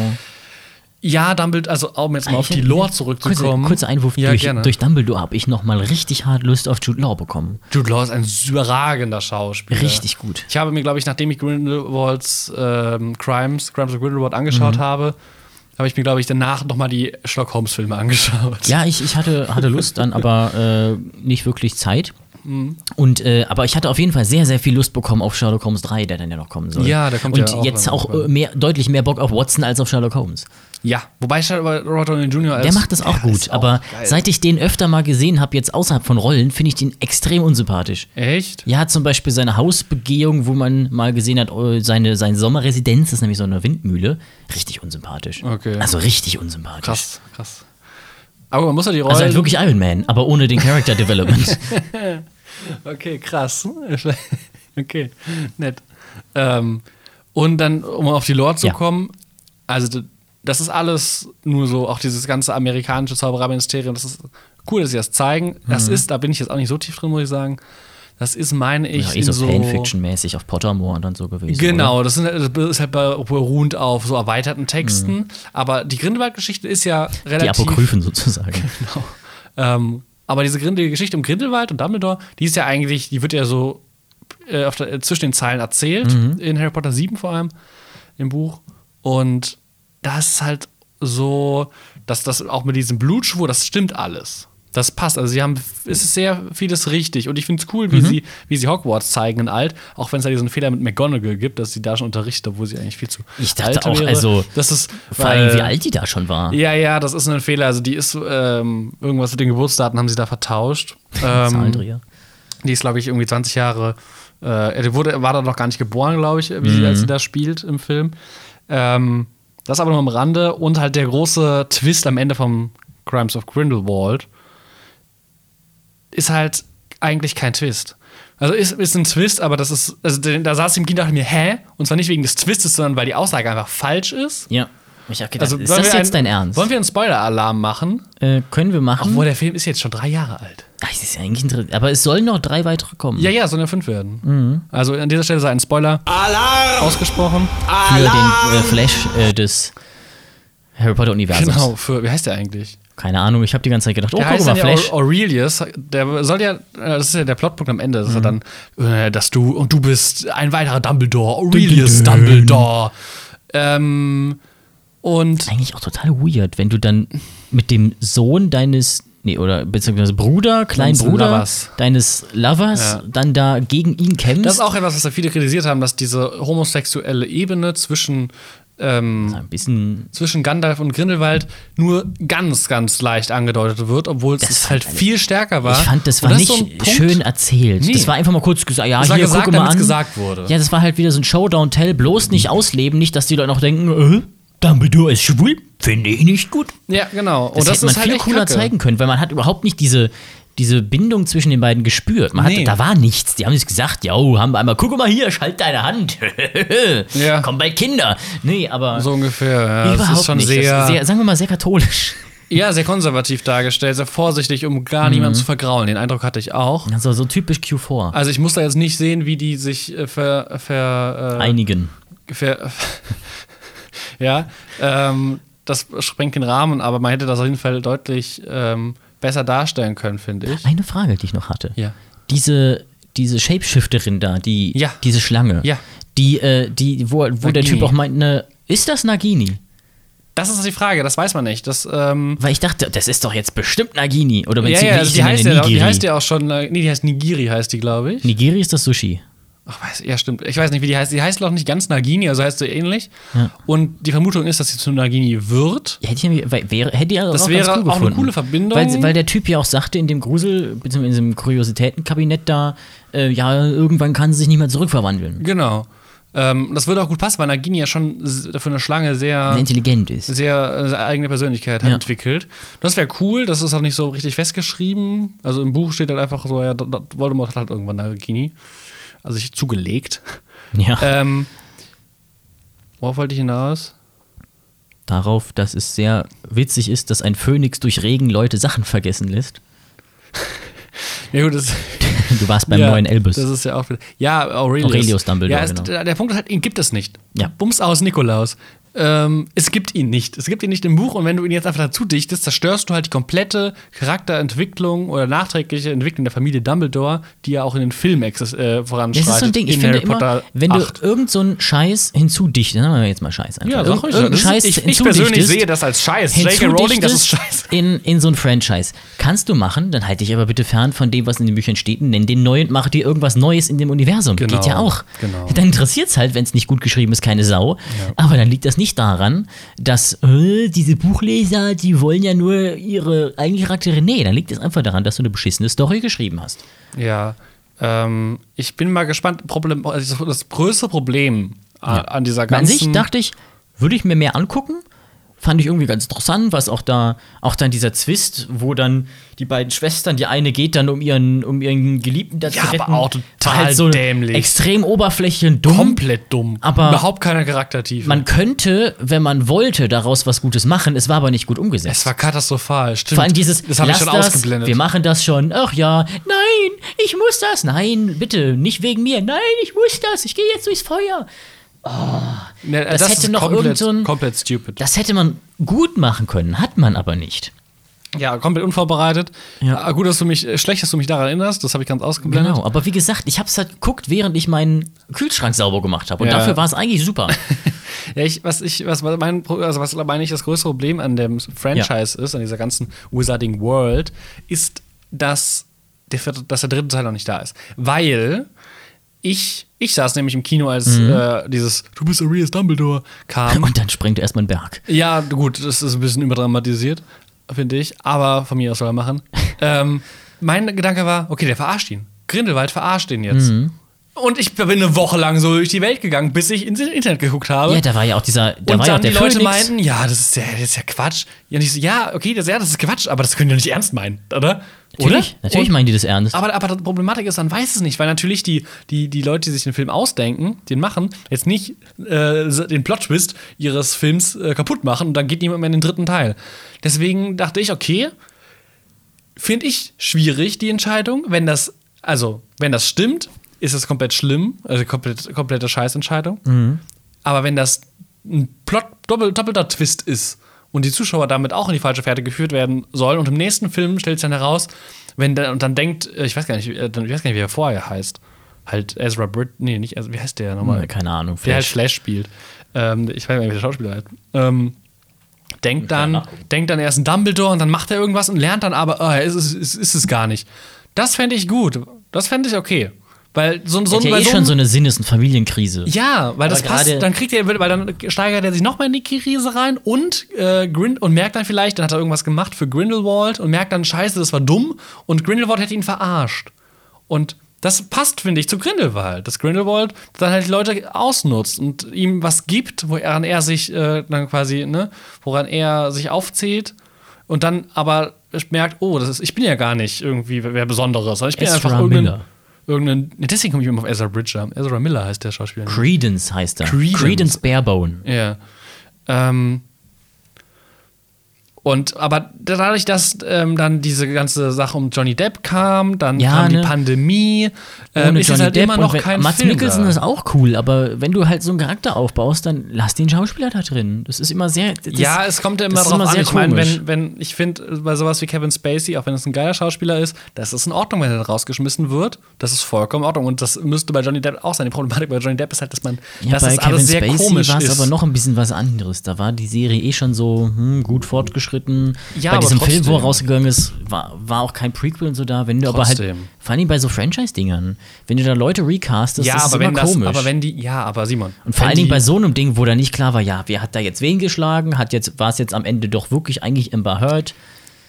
[1.01, 3.63] Ja, Dumbledore, also um jetzt mal auf die Lore zurückzukommen.
[3.63, 4.17] Kurzer, kurzer Einwurf.
[4.17, 4.63] Ja, durch, gerne.
[4.63, 7.59] durch Dumbledore habe ich noch mal richtig hart Lust auf Jude Law bekommen.
[7.71, 9.81] Jude Law ist ein überragender Schauspieler.
[9.81, 10.43] Richtig gut.
[10.49, 15.13] Ich habe mir, glaube ich, nachdem ich Grindelwalds ähm, Crimes, Crimes of Grindelwald angeschaut habe,
[15.77, 18.67] habe ich mir, glaube ich, danach noch mal die Sherlock Holmes-Filme angeschaut.
[18.67, 22.13] Ja, ich, ich hatte, hatte Lust dann, aber äh, nicht wirklich Zeit.
[22.45, 22.77] Mhm.
[22.95, 25.65] Und, äh, aber ich hatte auf jeden Fall sehr, sehr viel Lust bekommen auf Sherlock
[25.65, 26.87] Holmes 3, der dann ja noch kommen soll.
[26.87, 29.63] Ja, der kommt Und ja auch jetzt auch äh, mehr, deutlich mehr Bock auf Watson
[29.63, 30.45] als auf Sherlock Holmes.
[30.83, 32.59] Ja, wobei Robert Downey Jr.
[32.61, 34.05] Der macht das auch gut, auch aber geil.
[34.05, 37.41] seit ich den öfter mal gesehen habe, jetzt außerhalb von Rollen, finde ich den extrem
[37.41, 38.07] unsympathisch.
[38.13, 38.61] Echt?
[38.67, 43.21] Ja, zum Beispiel seine Hausbegehung, wo man mal gesehen hat, oh, seine, seine Sommerresidenz ist
[43.21, 44.19] nämlich so eine Windmühle.
[44.53, 45.43] Richtig unsympathisch.
[45.43, 45.75] Okay.
[45.79, 46.85] Also richtig unsympathisch.
[46.85, 47.65] Krass, krass.
[48.51, 49.11] Aber man muss ja die Rollen.
[49.11, 51.57] Also halt wirklich Iron Man, aber ohne den Character Development.
[52.83, 53.67] Okay, krass.
[54.77, 55.09] Okay,
[55.57, 55.81] nett.
[56.35, 56.81] Ähm,
[57.31, 58.73] und dann, um auf die Lore zu Ja.
[58.73, 59.09] kommen,
[59.67, 60.01] also
[60.43, 64.19] das ist alles nur so, auch dieses ganze amerikanische Zaubereiministerium, das ist
[64.69, 65.55] cool, dass sie das zeigen.
[65.67, 67.55] Das ist, da bin ich jetzt auch nicht so tief drin, muss ich sagen.
[68.19, 71.57] Das ist, meine ich, ja, eh so, so Fanfiction-mäßig auf Pottermore und dann so gewesen.
[71.59, 75.27] Genau, das, sind, das ist halt beruhend auf so erweiterten Texten.
[75.53, 77.61] Aber die Grindelwald-Geschichte ist ja Die relativ.
[77.65, 78.51] Apokryphen sozusagen.
[78.79, 79.05] Genau.
[79.57, 83.21] Ähm, aber diese Grinde- die Geschichte um Grindelwald und Dumbledore, die ist ja eigentlich, die
[83.21, 83.81] wird ja so
[84.47, 87.49] äh, der, zwischen den Zeilen erzählt, in Harry Potter 7 vor allem,
[88.17, 88.61] im Buch.
[89.01, 89.57] Und
[90.01, 91.71] das ist halt so,
[92.05, 94.47] dass das auch mit diesem Blutschwur, das stimmt alles.
[94.75, 95.17] Das passt.
[95.17, 95.53] Also sie haben,
[95.85, 97.29] es ist sehr vieles richtig.
[97.29, 100.17] Und ich finde es cool, wie, sie, wie sie Hogwarts zeigen in alt, auch wenn
[100.19, 102.97] es da diesen Fehler mit McGonagall gibt, dass sie da schon unterrichtet, obwohl sie eigentlich
[102.97, 104.09] viel zu Ich dachte alt auch, wäre.
[104.09, 106.53] also, das ist, Vor allem, wie weil- alt die da schon war.
[106.53, 107.67] ja, ja, das ist ein Fehler.
[107.67, 110.97] Also die ist ähm, irgendwas mit den Geburtsdaten haben sie da vertauscht.
[111.23, 111.71] Ähm,
[112.65, 113.95] die ist, glaube ich, irgendwie 20 Jahre.
[114.41, 117.05] Äh, die wurde, war da noch gar nicht geboren, glaube ich, wie sie, als sie
[117.05, 118.11] da spielt im Film.
[118.67, 119.27] Ähm,
[119.65, 122.71] das aber nur am Rande und halt der große Twist am Ende vom
[123.05, 124.27] Crimes of Grindelwald
[126.15, 126.63] ist halt
[126.99, 127.95] eigentlich kein Twist.
[128.37, 131.05] Also ist, ist ein Twist, aber das ist, also da saß ich im Kino und
[131.07, 131.57] dachte mir, hä?
[131.77, 134.47] Und zwar nicht wegen des Twistes, sondern weil die Aussage einfach falsch ist.
[134.49, 134.67] Ja.
[135.07, 136.57] Ich hab gedacht, Also, ist das jetzt ein- dein Ernst?
[136.57, 138.01] Wollen wir einen Spoiler-Alarm machen?
[138.21, 139.09] äh, können wir machen.
[139.11, 140.65] Obwohl der Film ist jetzt schon drei Jahre alt.
[140.83, 141.73] Ach, das ist ja eigentlich interessant.
[141.73, 143.19] Aber es sollen noch drei weitere kommen.
[143.19, 144.19] Ja, ja, sollen ja fünf werden.
[144.23, 144.61] Mhm.
[144.71, 146.01] Also an dieser Stelle sei ein Spoiler
[146.81, 147.47] ausgesprochen.
[147.89, 149.71] Für den äh, Flash äh, des
[150.77, 151.53] Harry Potter-Universums.
[151.53, 152.77] Genau, für, wie heißt der eigentlich?
[152.95, 154.89] Keine Ahnung, ich habe die ganze Zeit gedacht, oh, der guck mal, ja Flash.
[154.91, 155.63] Aure- Aurelius.
[155.75, 158.15] Der soll ja, das ist ja der Plotpunkt am Ende, dass Mhm.
[158.15, 158.41] er dann,
[158.79, 162.91] äh, dass du, und du bist ein weiterer Dumbledore, Aurelius Dumbledore.
[163.53, 164.39] Ähm,
[165.01, 167.07] und Eigentlich auch total weird, wenn du dann
[167.51, 171.69] mit dem Sohn deines nee, oder beziehungsweise Bruder, kleinen Deines Bruder Lovers.
[171.77, 173.03] deines Lovers Ja.
[173.07, 174.45] dann da gegen ihn kämpft.
[174.45, 178.29] Das ist auch etwas, was da viele kritisiert haben, dass diese homosexuelle Ebene zwischen,
[178.77, 184.41] ähm, ein bisschen zwischen Gandalf und Grindelwald nur ganz, ganz leicht angedeutet wird, obwohl es
[184.41, 185.79] Das halt viel stärker war.
[185.79, 187.83] Ich fand, das Und war ist nicht so schön erzählt.
[187.85, 187.93] Nee.
[187.93, 189.77] Das war einfach mal kurz gesagt, ja, Das war hier, gesagt, guck mal an.
[189.77, 190.45] gesagt wurde.
[190.49, 193.47] Ja, das war halt wieder so ein Showdown-Tell, bloß nicht ausleben, nicht, dass die Leute
[193.47, 194.21] noch denken, äh,
[194.59, 196.67] Dumbledore ist schwul, finde ich nicht gut.
[196.87, 197.53] Ja, genau.
[197.55, 198.53] Das, hätte man viel echt cooler kacke.
[198.53, 200.09] zeigen können, weil man hat überhaupt nicht diese,
[200.57, 202.33] diese Bindung zwischen den beiden gespürt.
[202.33, 202.59] Man Nee.
[202.59, 203.35] hat, da war nichts.
[203.35, 206.17] Die haben nicht gesagt, ja, haben wir einmal, guck mal hier, schalt deine Hand.
[207.13, 207.41] Ja.
[207.41, 208.17] Kommen bald Kinder.
[208.43, 209.61] Nee, aber So ungefähr.
[209.61, 209.83] Ja.
[209.93, 210.47] überhaupt das ist schon nicht.
[210.47, 212.13] sehr, sehr, sagen wir mal, sehr katholisch.
[212.49, 215.15] ja, sehr konservativ dargestellt, sehr vorsichtig, um gar Mhm.
[215.15, 215.87] niemanden zu vergraulen.
[215.87, 216.89] Den Eindruck hatte ich auch.
[216.91, 218.11] Also so typisch Q4.
[218.13, 221.89] Also ich muss da jetzt nicht sehen, wie die sich äh, ver, ver, äh, Einigen.
[222.31, 222.71] ver
[224.19, 224.47] ja,
[224.81, 228.93] ähm, das sprengt den Rahmen, aber man hätte das auf jeden Fall deutlich ähm,
[229.25, 230.65] besser darstellen können, finde ich.
[230.65, 231.71] Eine Frage, die ich noch hatte.
[231.75, 231.93] Ja.
[232.29, 232.85] Diese,
[233.17, 234.93] diese Shapeshifterin da, die, Ja.
[235.03, 235.77] diese Schlange, Ja.
[236.17, 237.63] die, äh, die, wo, wo der.
[237.63, 239.57] Typ auch meint, ne, ist das Nagini?
[240.35, 241.65] Das ist die Frage, das weiß man nicht.
[241.65, 244.45] Das, ähm, Weil ich dachte, das ist doch jetzt bestimmt Nagini.
[244.47, 246.49] Oder wenn ja, sie ja, also die heißt, ja, auch- die heißt ja auch schon,
[246.51, 248.23] äh, nee, die heißt Nigiri, heißt die, glaube ich.
[248.25, 249.21] Nigiri ist das Sushi.
[249.67, 250.43] Ach, weiß, ja, stimmt.
[250.47, 251.11] Ich weiß nicht, wie die heißt.
[251.11, 253.09] Die heißt noch nicht ganz Nagini, also heißt sie ähnlich.
[253.33, 253.49] Ja.
[253.65, 255.97] Und die Vermutung ist, dass sie zu Nagini wird.
[256.01, 258.15] Ja, hätte ich weil- wäre, hätte ja Das auch wäre ganz cool auch eine gefunden.
[258.15, 258.77] coole Verbindung.
[258.77, 262.75] Weil, weil der Typ ja auch sagte in dem Grusel, beziehungsweise in diesem Kuriositätenkabinett da,
[263.13, 265.41] äh, ja, irgendwann kann sie sich nicht mehr zurückverwandeln.
[265.43, 265.87] Genau.
[266.37, 269.59] Ähm, das würde auch gut passen, weil Nagini ja schon für eine Schlange sehr, Sehr
[269.59, 270.27] intelligent ist.
[270.27, 271.95] sehr äh, eigene Persönlichkeit hat Ja.
[271.95, 272.47] entwickelt.
[272.81, 275.35] Das wäre cool, das ist auch nicht so richtig festgeschrieben.
[275.43, 276.73] Also im Buch steht halt einfach so, ja,
[277.15, 278.51] Voldemort hat halt irgendwann Nagini.
[279.25, 280.21] Also sich zugelegt.
[280.77, 280.99] Ja.
[281.01, 281.47] Ähm,
[282.99, 283.95] worauf wollte ich hinaus?
[285.07, 289.61] Darauf, dass es sehr witzig ist, dass ein Phönix durch Regen Leute Sachen vergessen lässt.
[291.33, 291.73] Ja, gut, das,
[292.39, 293.35] Du warst beim ja, neuen Elbus.
[293.35, 293.85] Das ist ja auch.
[294.17, 294.91] Ja, Aurelius.
[294.91, 295.83] Aurelius Dumbledore, Ja, es, genau.
[295.83, 297.19] der, der Punkt ist halt, ihn gibt es nicht.
[297.37, 297.51] Ja.
[297.57, 298.55] Bums aus Nikolaus.
[298.97, 300.37] Ähm, es gibt ihn nicht.
[300.37, 302.89] Es gibt ihn nicht im Buch und wenn du ihn jetzt einfach dazu dichtest, zerstörst
[302.89, 303.73] du halt die komplette
[304.25, 308.85] Charakterentwicklung oder nachträgliche Entwicklung der Familie Dumbledore, die ja auch in den Film exis- äh,
[308.85, 309.27] voranschreitet.
[309.27, 310.97] Das ist so ein Ding, ich in finde immer, wenn 8.
[311.01, 313.71] du irgend so einen Scheiß hinzudichtest, sagen wir jetzt mal Scheiß einfach.
[313.71, 314.31] Ja, Irgend- sag ich irgendeinen.
[314.31, 316.35] Das Scheiß ist- ich, ich persönlich sehe das als Scheiß.
[316.35, 316.65] J.K.
[316.67, 317.65] Rowling, das ist Scheiß.
[317.71, 318.93] In, in so ein Franchise.
[319.17, 321.75] Kannst du machen, dann halte dich aber bitte fern von dem, was in den Büchern
[321.75, 324.35] steht und nenn den neuen, mach dir irgendwas Neues in dem Universum.
[324.35, 325.03] Genau, Geht ja auch.
[325.19, 325.47] genau.
[325.53, 327.77] Dann interessiert es halt, wenn es nicht gut geschrieben ist, keine Sau.
[328.15, 329.47] Aber dann liegt das nicht daran,
[329.79, 334.01] dass äh, diese Buchleser, die wollen ja nur ihre eigenen Charaktere.
[334.03, 336.59] Nee, dann liegt es einfach daran, dass du eine beschissene Story geschrieben hast.
[336.95, 337.33] Ja,
[337.81, 339.47] ähm, ich bin mal gespannt.
[339.47, 342.77] Problem, also das, größte Problem a- an dieser An ganzen.
[342.77, 343.31] sich dachte ich,
[343.79, 344.75] würde ich mir mehr angucken.
[345.45, 349.45] Fand ich irgendwie ganz interessant, was auch da, auch dann dieser Zwist, wo dann die
[349.45, 352.81] beiden Schwestern, die eine geht dann um ihren, um ihren Geliebten da Ja, zu retten.
[352.81, 354.35] aber auch total halt so dämlich.
[354.35, 355.77] Extrem oberflächlich und dumm.
[355.77, 356.57] komplett dumm.
[356.61, 358.07] Aber- überhaupt keine Charaktertiefe.
[358.09, 360.95] Man könnte, wenn man wollte, daraus was Gutes machen.
[360.95, 361.97] Es war aber nicht gut umgesetzt.
[361.99, 363.15] es war katastrophal, stimmt.
[363.17, 364.67] Vor allem dieses, das habe ich schon das, ausgeblendet.
[364.67, 365.53] wir machen das schon.
[365.53, 366.71] Ach ja, nein,
[367.05, 367.63] ich muss das.
[367.63, 369.21] Nein, bitte, nicht wegen mir.
[369.21, 370.25] Nein, ich muss das.
[370.25, 371.27] Ich gehe jetzt durchs Feuer.
[372.63, 374.81] Ne, das hätte ist noch komplett, irgend so ein- komplett stupid.
[374.81, 377.51] Das hätte man gut machen können, hat man aber nicht.
[378.17, 379.31] Ja, komplett unvorbereitet.
[379.59, 379.77] Ja.
[379.83, 381.63] Ah, gut, dass du mich, äh, schlecht, dass du mich daran erinnerst.
[381.65, 382.53] Das habe ich ganz ausgeblendet.
[382.55, 386.11] Genau, aber wie gesagt, ich habe es halt geguckt, während ich meinen Kühlschrank sauber gemacht
[386.11, 386.23] habe.
[386.23, 386.37] Und Ja.
[386.39, 387.27] dafür war es eigentlich super.
[388.13, 391.39] Ja, ich, was ich, was mein, also was meine ich das größte Problem an dem
[391.39, 394.13] Franchise ist, an dieser ganzen Wizarding World,
[394.47, 395.65] ist, dass
[396.11, 397.55] der, vierte, dass der dritte Teil noch nicht da ist.
[397.77, 398.45] Weil
[399.21, 401.09] ich, ich saß nämlich im Kino, als Mhm.
[401.11, 403.63] äh, dieses Du bist Arias Dumbledore kam.
[403.63, 404.81] Und dann springt erstmal ein Berg.
[404.87, 407.01] Ja, gut, das ist ein bisschen überdramatisiert,
[407.53, 407.93] finde ich.
[408.03, 409.21] Aber von mir aus soll er machen.
[409.61, 410.01] ähm,
[410.41, 412.05] mein Gedanke war, okay, der verarscht ihn.
[412.27, 413.49] Grindelwald verarscht ihn jetzt.
[413.49, 413.71] Mhm.
[414.15, 417.19] Und ich bin eine Woche lang so durch die Welt gegangen, bis ich ins Internet
[417.19, 417.73] geguckt habe.
[417.73, 419.43] Ja, da war ja auch dieser, da und war ja auch dann der die Leute
[419.43, 421.25] meinten, ja, das ist ja, das ist ja Quatsch.
[421.49, 423.55] Ja, und ich so, ja, okay, das, ja, das ist Quatsch, aber das können die
[423.55, 424.61] nicht ernst meinen, oder?
[424.97, 425.39] Natürlich, oder?
[425.43, 426.33] natürlich Und- meinen die das ernst.
[426.33, 429.49] aber, aber die Problematik ist, man weiß es nicht, weil natürlich die, die, die Leute,
[429.49, 434.53] die sich den Film ausdenken, den machen, jetzt nicht äh, den Plot-Twist ihres Films äh,
[434.55, 436.37] kaputt machen und dann geht niemand mehr in den dritten Teil.
[436.85, 438.07] Deswegen dachte ich, okay,
[439.35, 441.25] finde ich schwierig, die Entscheidung.
[441.27, 443.29] Wenn das, also, wenn das stimmt,
[443.65, 446.39] ist es komplett schlimm, also komplett, komplette Scheißentscheidung.
[446.45, 446.79] Mhm.
[447.23, 447.81] Aber wenn das
[448.23, 450.39] ein Plot, doppel, doppelter Twist ist
[450.71, 453.69] und die Zuschauer damit auch in die falsche Fährte geführt werden sollen und im nächsten
[453.69, 454.67] Film stellt sich dann heraus,
[455.17, 457.35] wenn der, und dann denkt, äh, ich weiß gar nicht, äh, ich weiß gar nicht,
[457.37, 458.19] wie er vorher heißt.
[458.65, 460.87] Halt Ezra Britt, nee, nicht, Ezra, wie heißt der nochmal?
[460.87, 461.37] Keine Ahnung.
[461.45, 461.71] der halt Flash.
[461.73, 462.29] Flash spielt.
[462.73, 464.07] Ähm, ich weiß gar nicht, wie der Schauspieler heißt.
[464.33, 464.73] Ähm,
[465.63, 468.63] denkt dann, denkt dann, er ist ein Dumbledore und dann macht er irgendwas und lernt
[468.63, 470.47] dann aber, oh, ist, es- ist, ist es gar nicht.
[470.95, 471.79] Das fände ich gut.
[472.11, 472.91] Das fände ich okay.
[473.35, 475.83] Weil so, so, Hat ja eh so schon so eine Sinnes- und Familienkrise.
[475.87, 478.79] ja, weil das Aber passt, gerade- dann kriegt er, weil dann steigert er sich noch
[478.79, 481.97] mal in die Krise rein und, äh, Grind und merkt dann vielleicht, dann hat er
[481.97, 485.83] irgendwas gemacht für Grindelwald und merkt dann, scheiße, das war dumm und Grindelwald hätte ihn
[485.83, 486.49] verarscht.
[487.07, 491.91] Und das passt, finde ich, zu Grindelwald, dass Grindelwald dann halt die Leute ausnutzt und
[491.93, 494.91] ihm was gibt, woran er sich äh, dann quasi, ne,
[495.23, 496.73] woran er sich aufzählt
[497.27, 498.13] und dann aber
[498.49, 501.55] merkt, oh, das ist, ich bin ja gar nicht irgendwie wer Besonderes, ich bin Ezra
[501.55, 502.21] einfach irgendein, Miller.
[502.67, 504.49] Irgendein, deswegen komme ich immer auf Ezra Bridger.
[504.55, 505.65] Ezra Miller heißt der Schauspieler.
[505.65, 506.67] Credence heißt er.
[506.67, 506.97] Credence.
[506.99, 507.97] Credence Barebone.
[508.05, 508.37] Ja.
[509.07, 509.61] Ähm,
[511.65, 516.41] und aber dadurch, dass ähm, dann diese ganze Sache um Johnny Depp kam, dann Ja,
[516.41, 516.61] kam die ne?
[516.61, 517.49] Pandemie,
[517.95, 519.89] ähm, ist Johnny halt Depp immer noch kein Mats Film Mikkelsen da.
[519.89, 523.49] ist auch cool, aber wenn du halt so einen Charakter aufbaust, dann lass den Schauspieler
[523.49, 524.03] da drin.
[524.05, 524.75] Das ist immer sehr.
[524.75, 526.13] Das, ja, es kommt ja immer ist drauf immer an.
[526.13, 529.25] sehr Ich meine, wenn, wenn ich finde, bei sowas wie Kevin Spacey, auch wenn es
[529.25, 532.19] ein geiler Schauspieler ist, das ist in Ordnung, wenn er rausgeschmissen wird.
[532.37, 533.25] Das ist vollkommen in Ordnung.
[533.25, 534.67] Und das müsste bei Johnny Depp auch sein.
[534.67, 537.01] Die Problematik bei Johnny Depp ist halt, dass man, Ja, bei das Kevin alles sehr
[537.03, 537.79] Spacey komisch war es ist.
[537.79, 539.01] aber noch ein bisschen was anderes.
[539.01, 541.54] Da war die Serie eh schon so hm, gut fortgeschritten.
[542.19, 543.05] Ja, bei diesem Film, wo er trotzdem.
[543.05, 545.47] rausgegangen ist, war, war auch kein Prequel und so da.
[545.47, 546.27] Wenn du aber halt, Trotzdem.
[546.39, 549.75] vor allem bei so Franchise-Dingern, wenn du da Leute recastest, ja, das ist aber immer
[549.75, 550.07] wenn das, komisch.
[550.07, 551.33] aber wenn die, ja, aber Simon.
[551.45, 553.61] und vor allen Dingen bei so einem Ding, wo da nicht klar war, ja, wer
[553.61, 556.73] hat da jetzt wen geschlagen, hat jetzt, war es jetzt am Ende doch wirklich eigentlich
[556.73, 557.33] Amber Heard.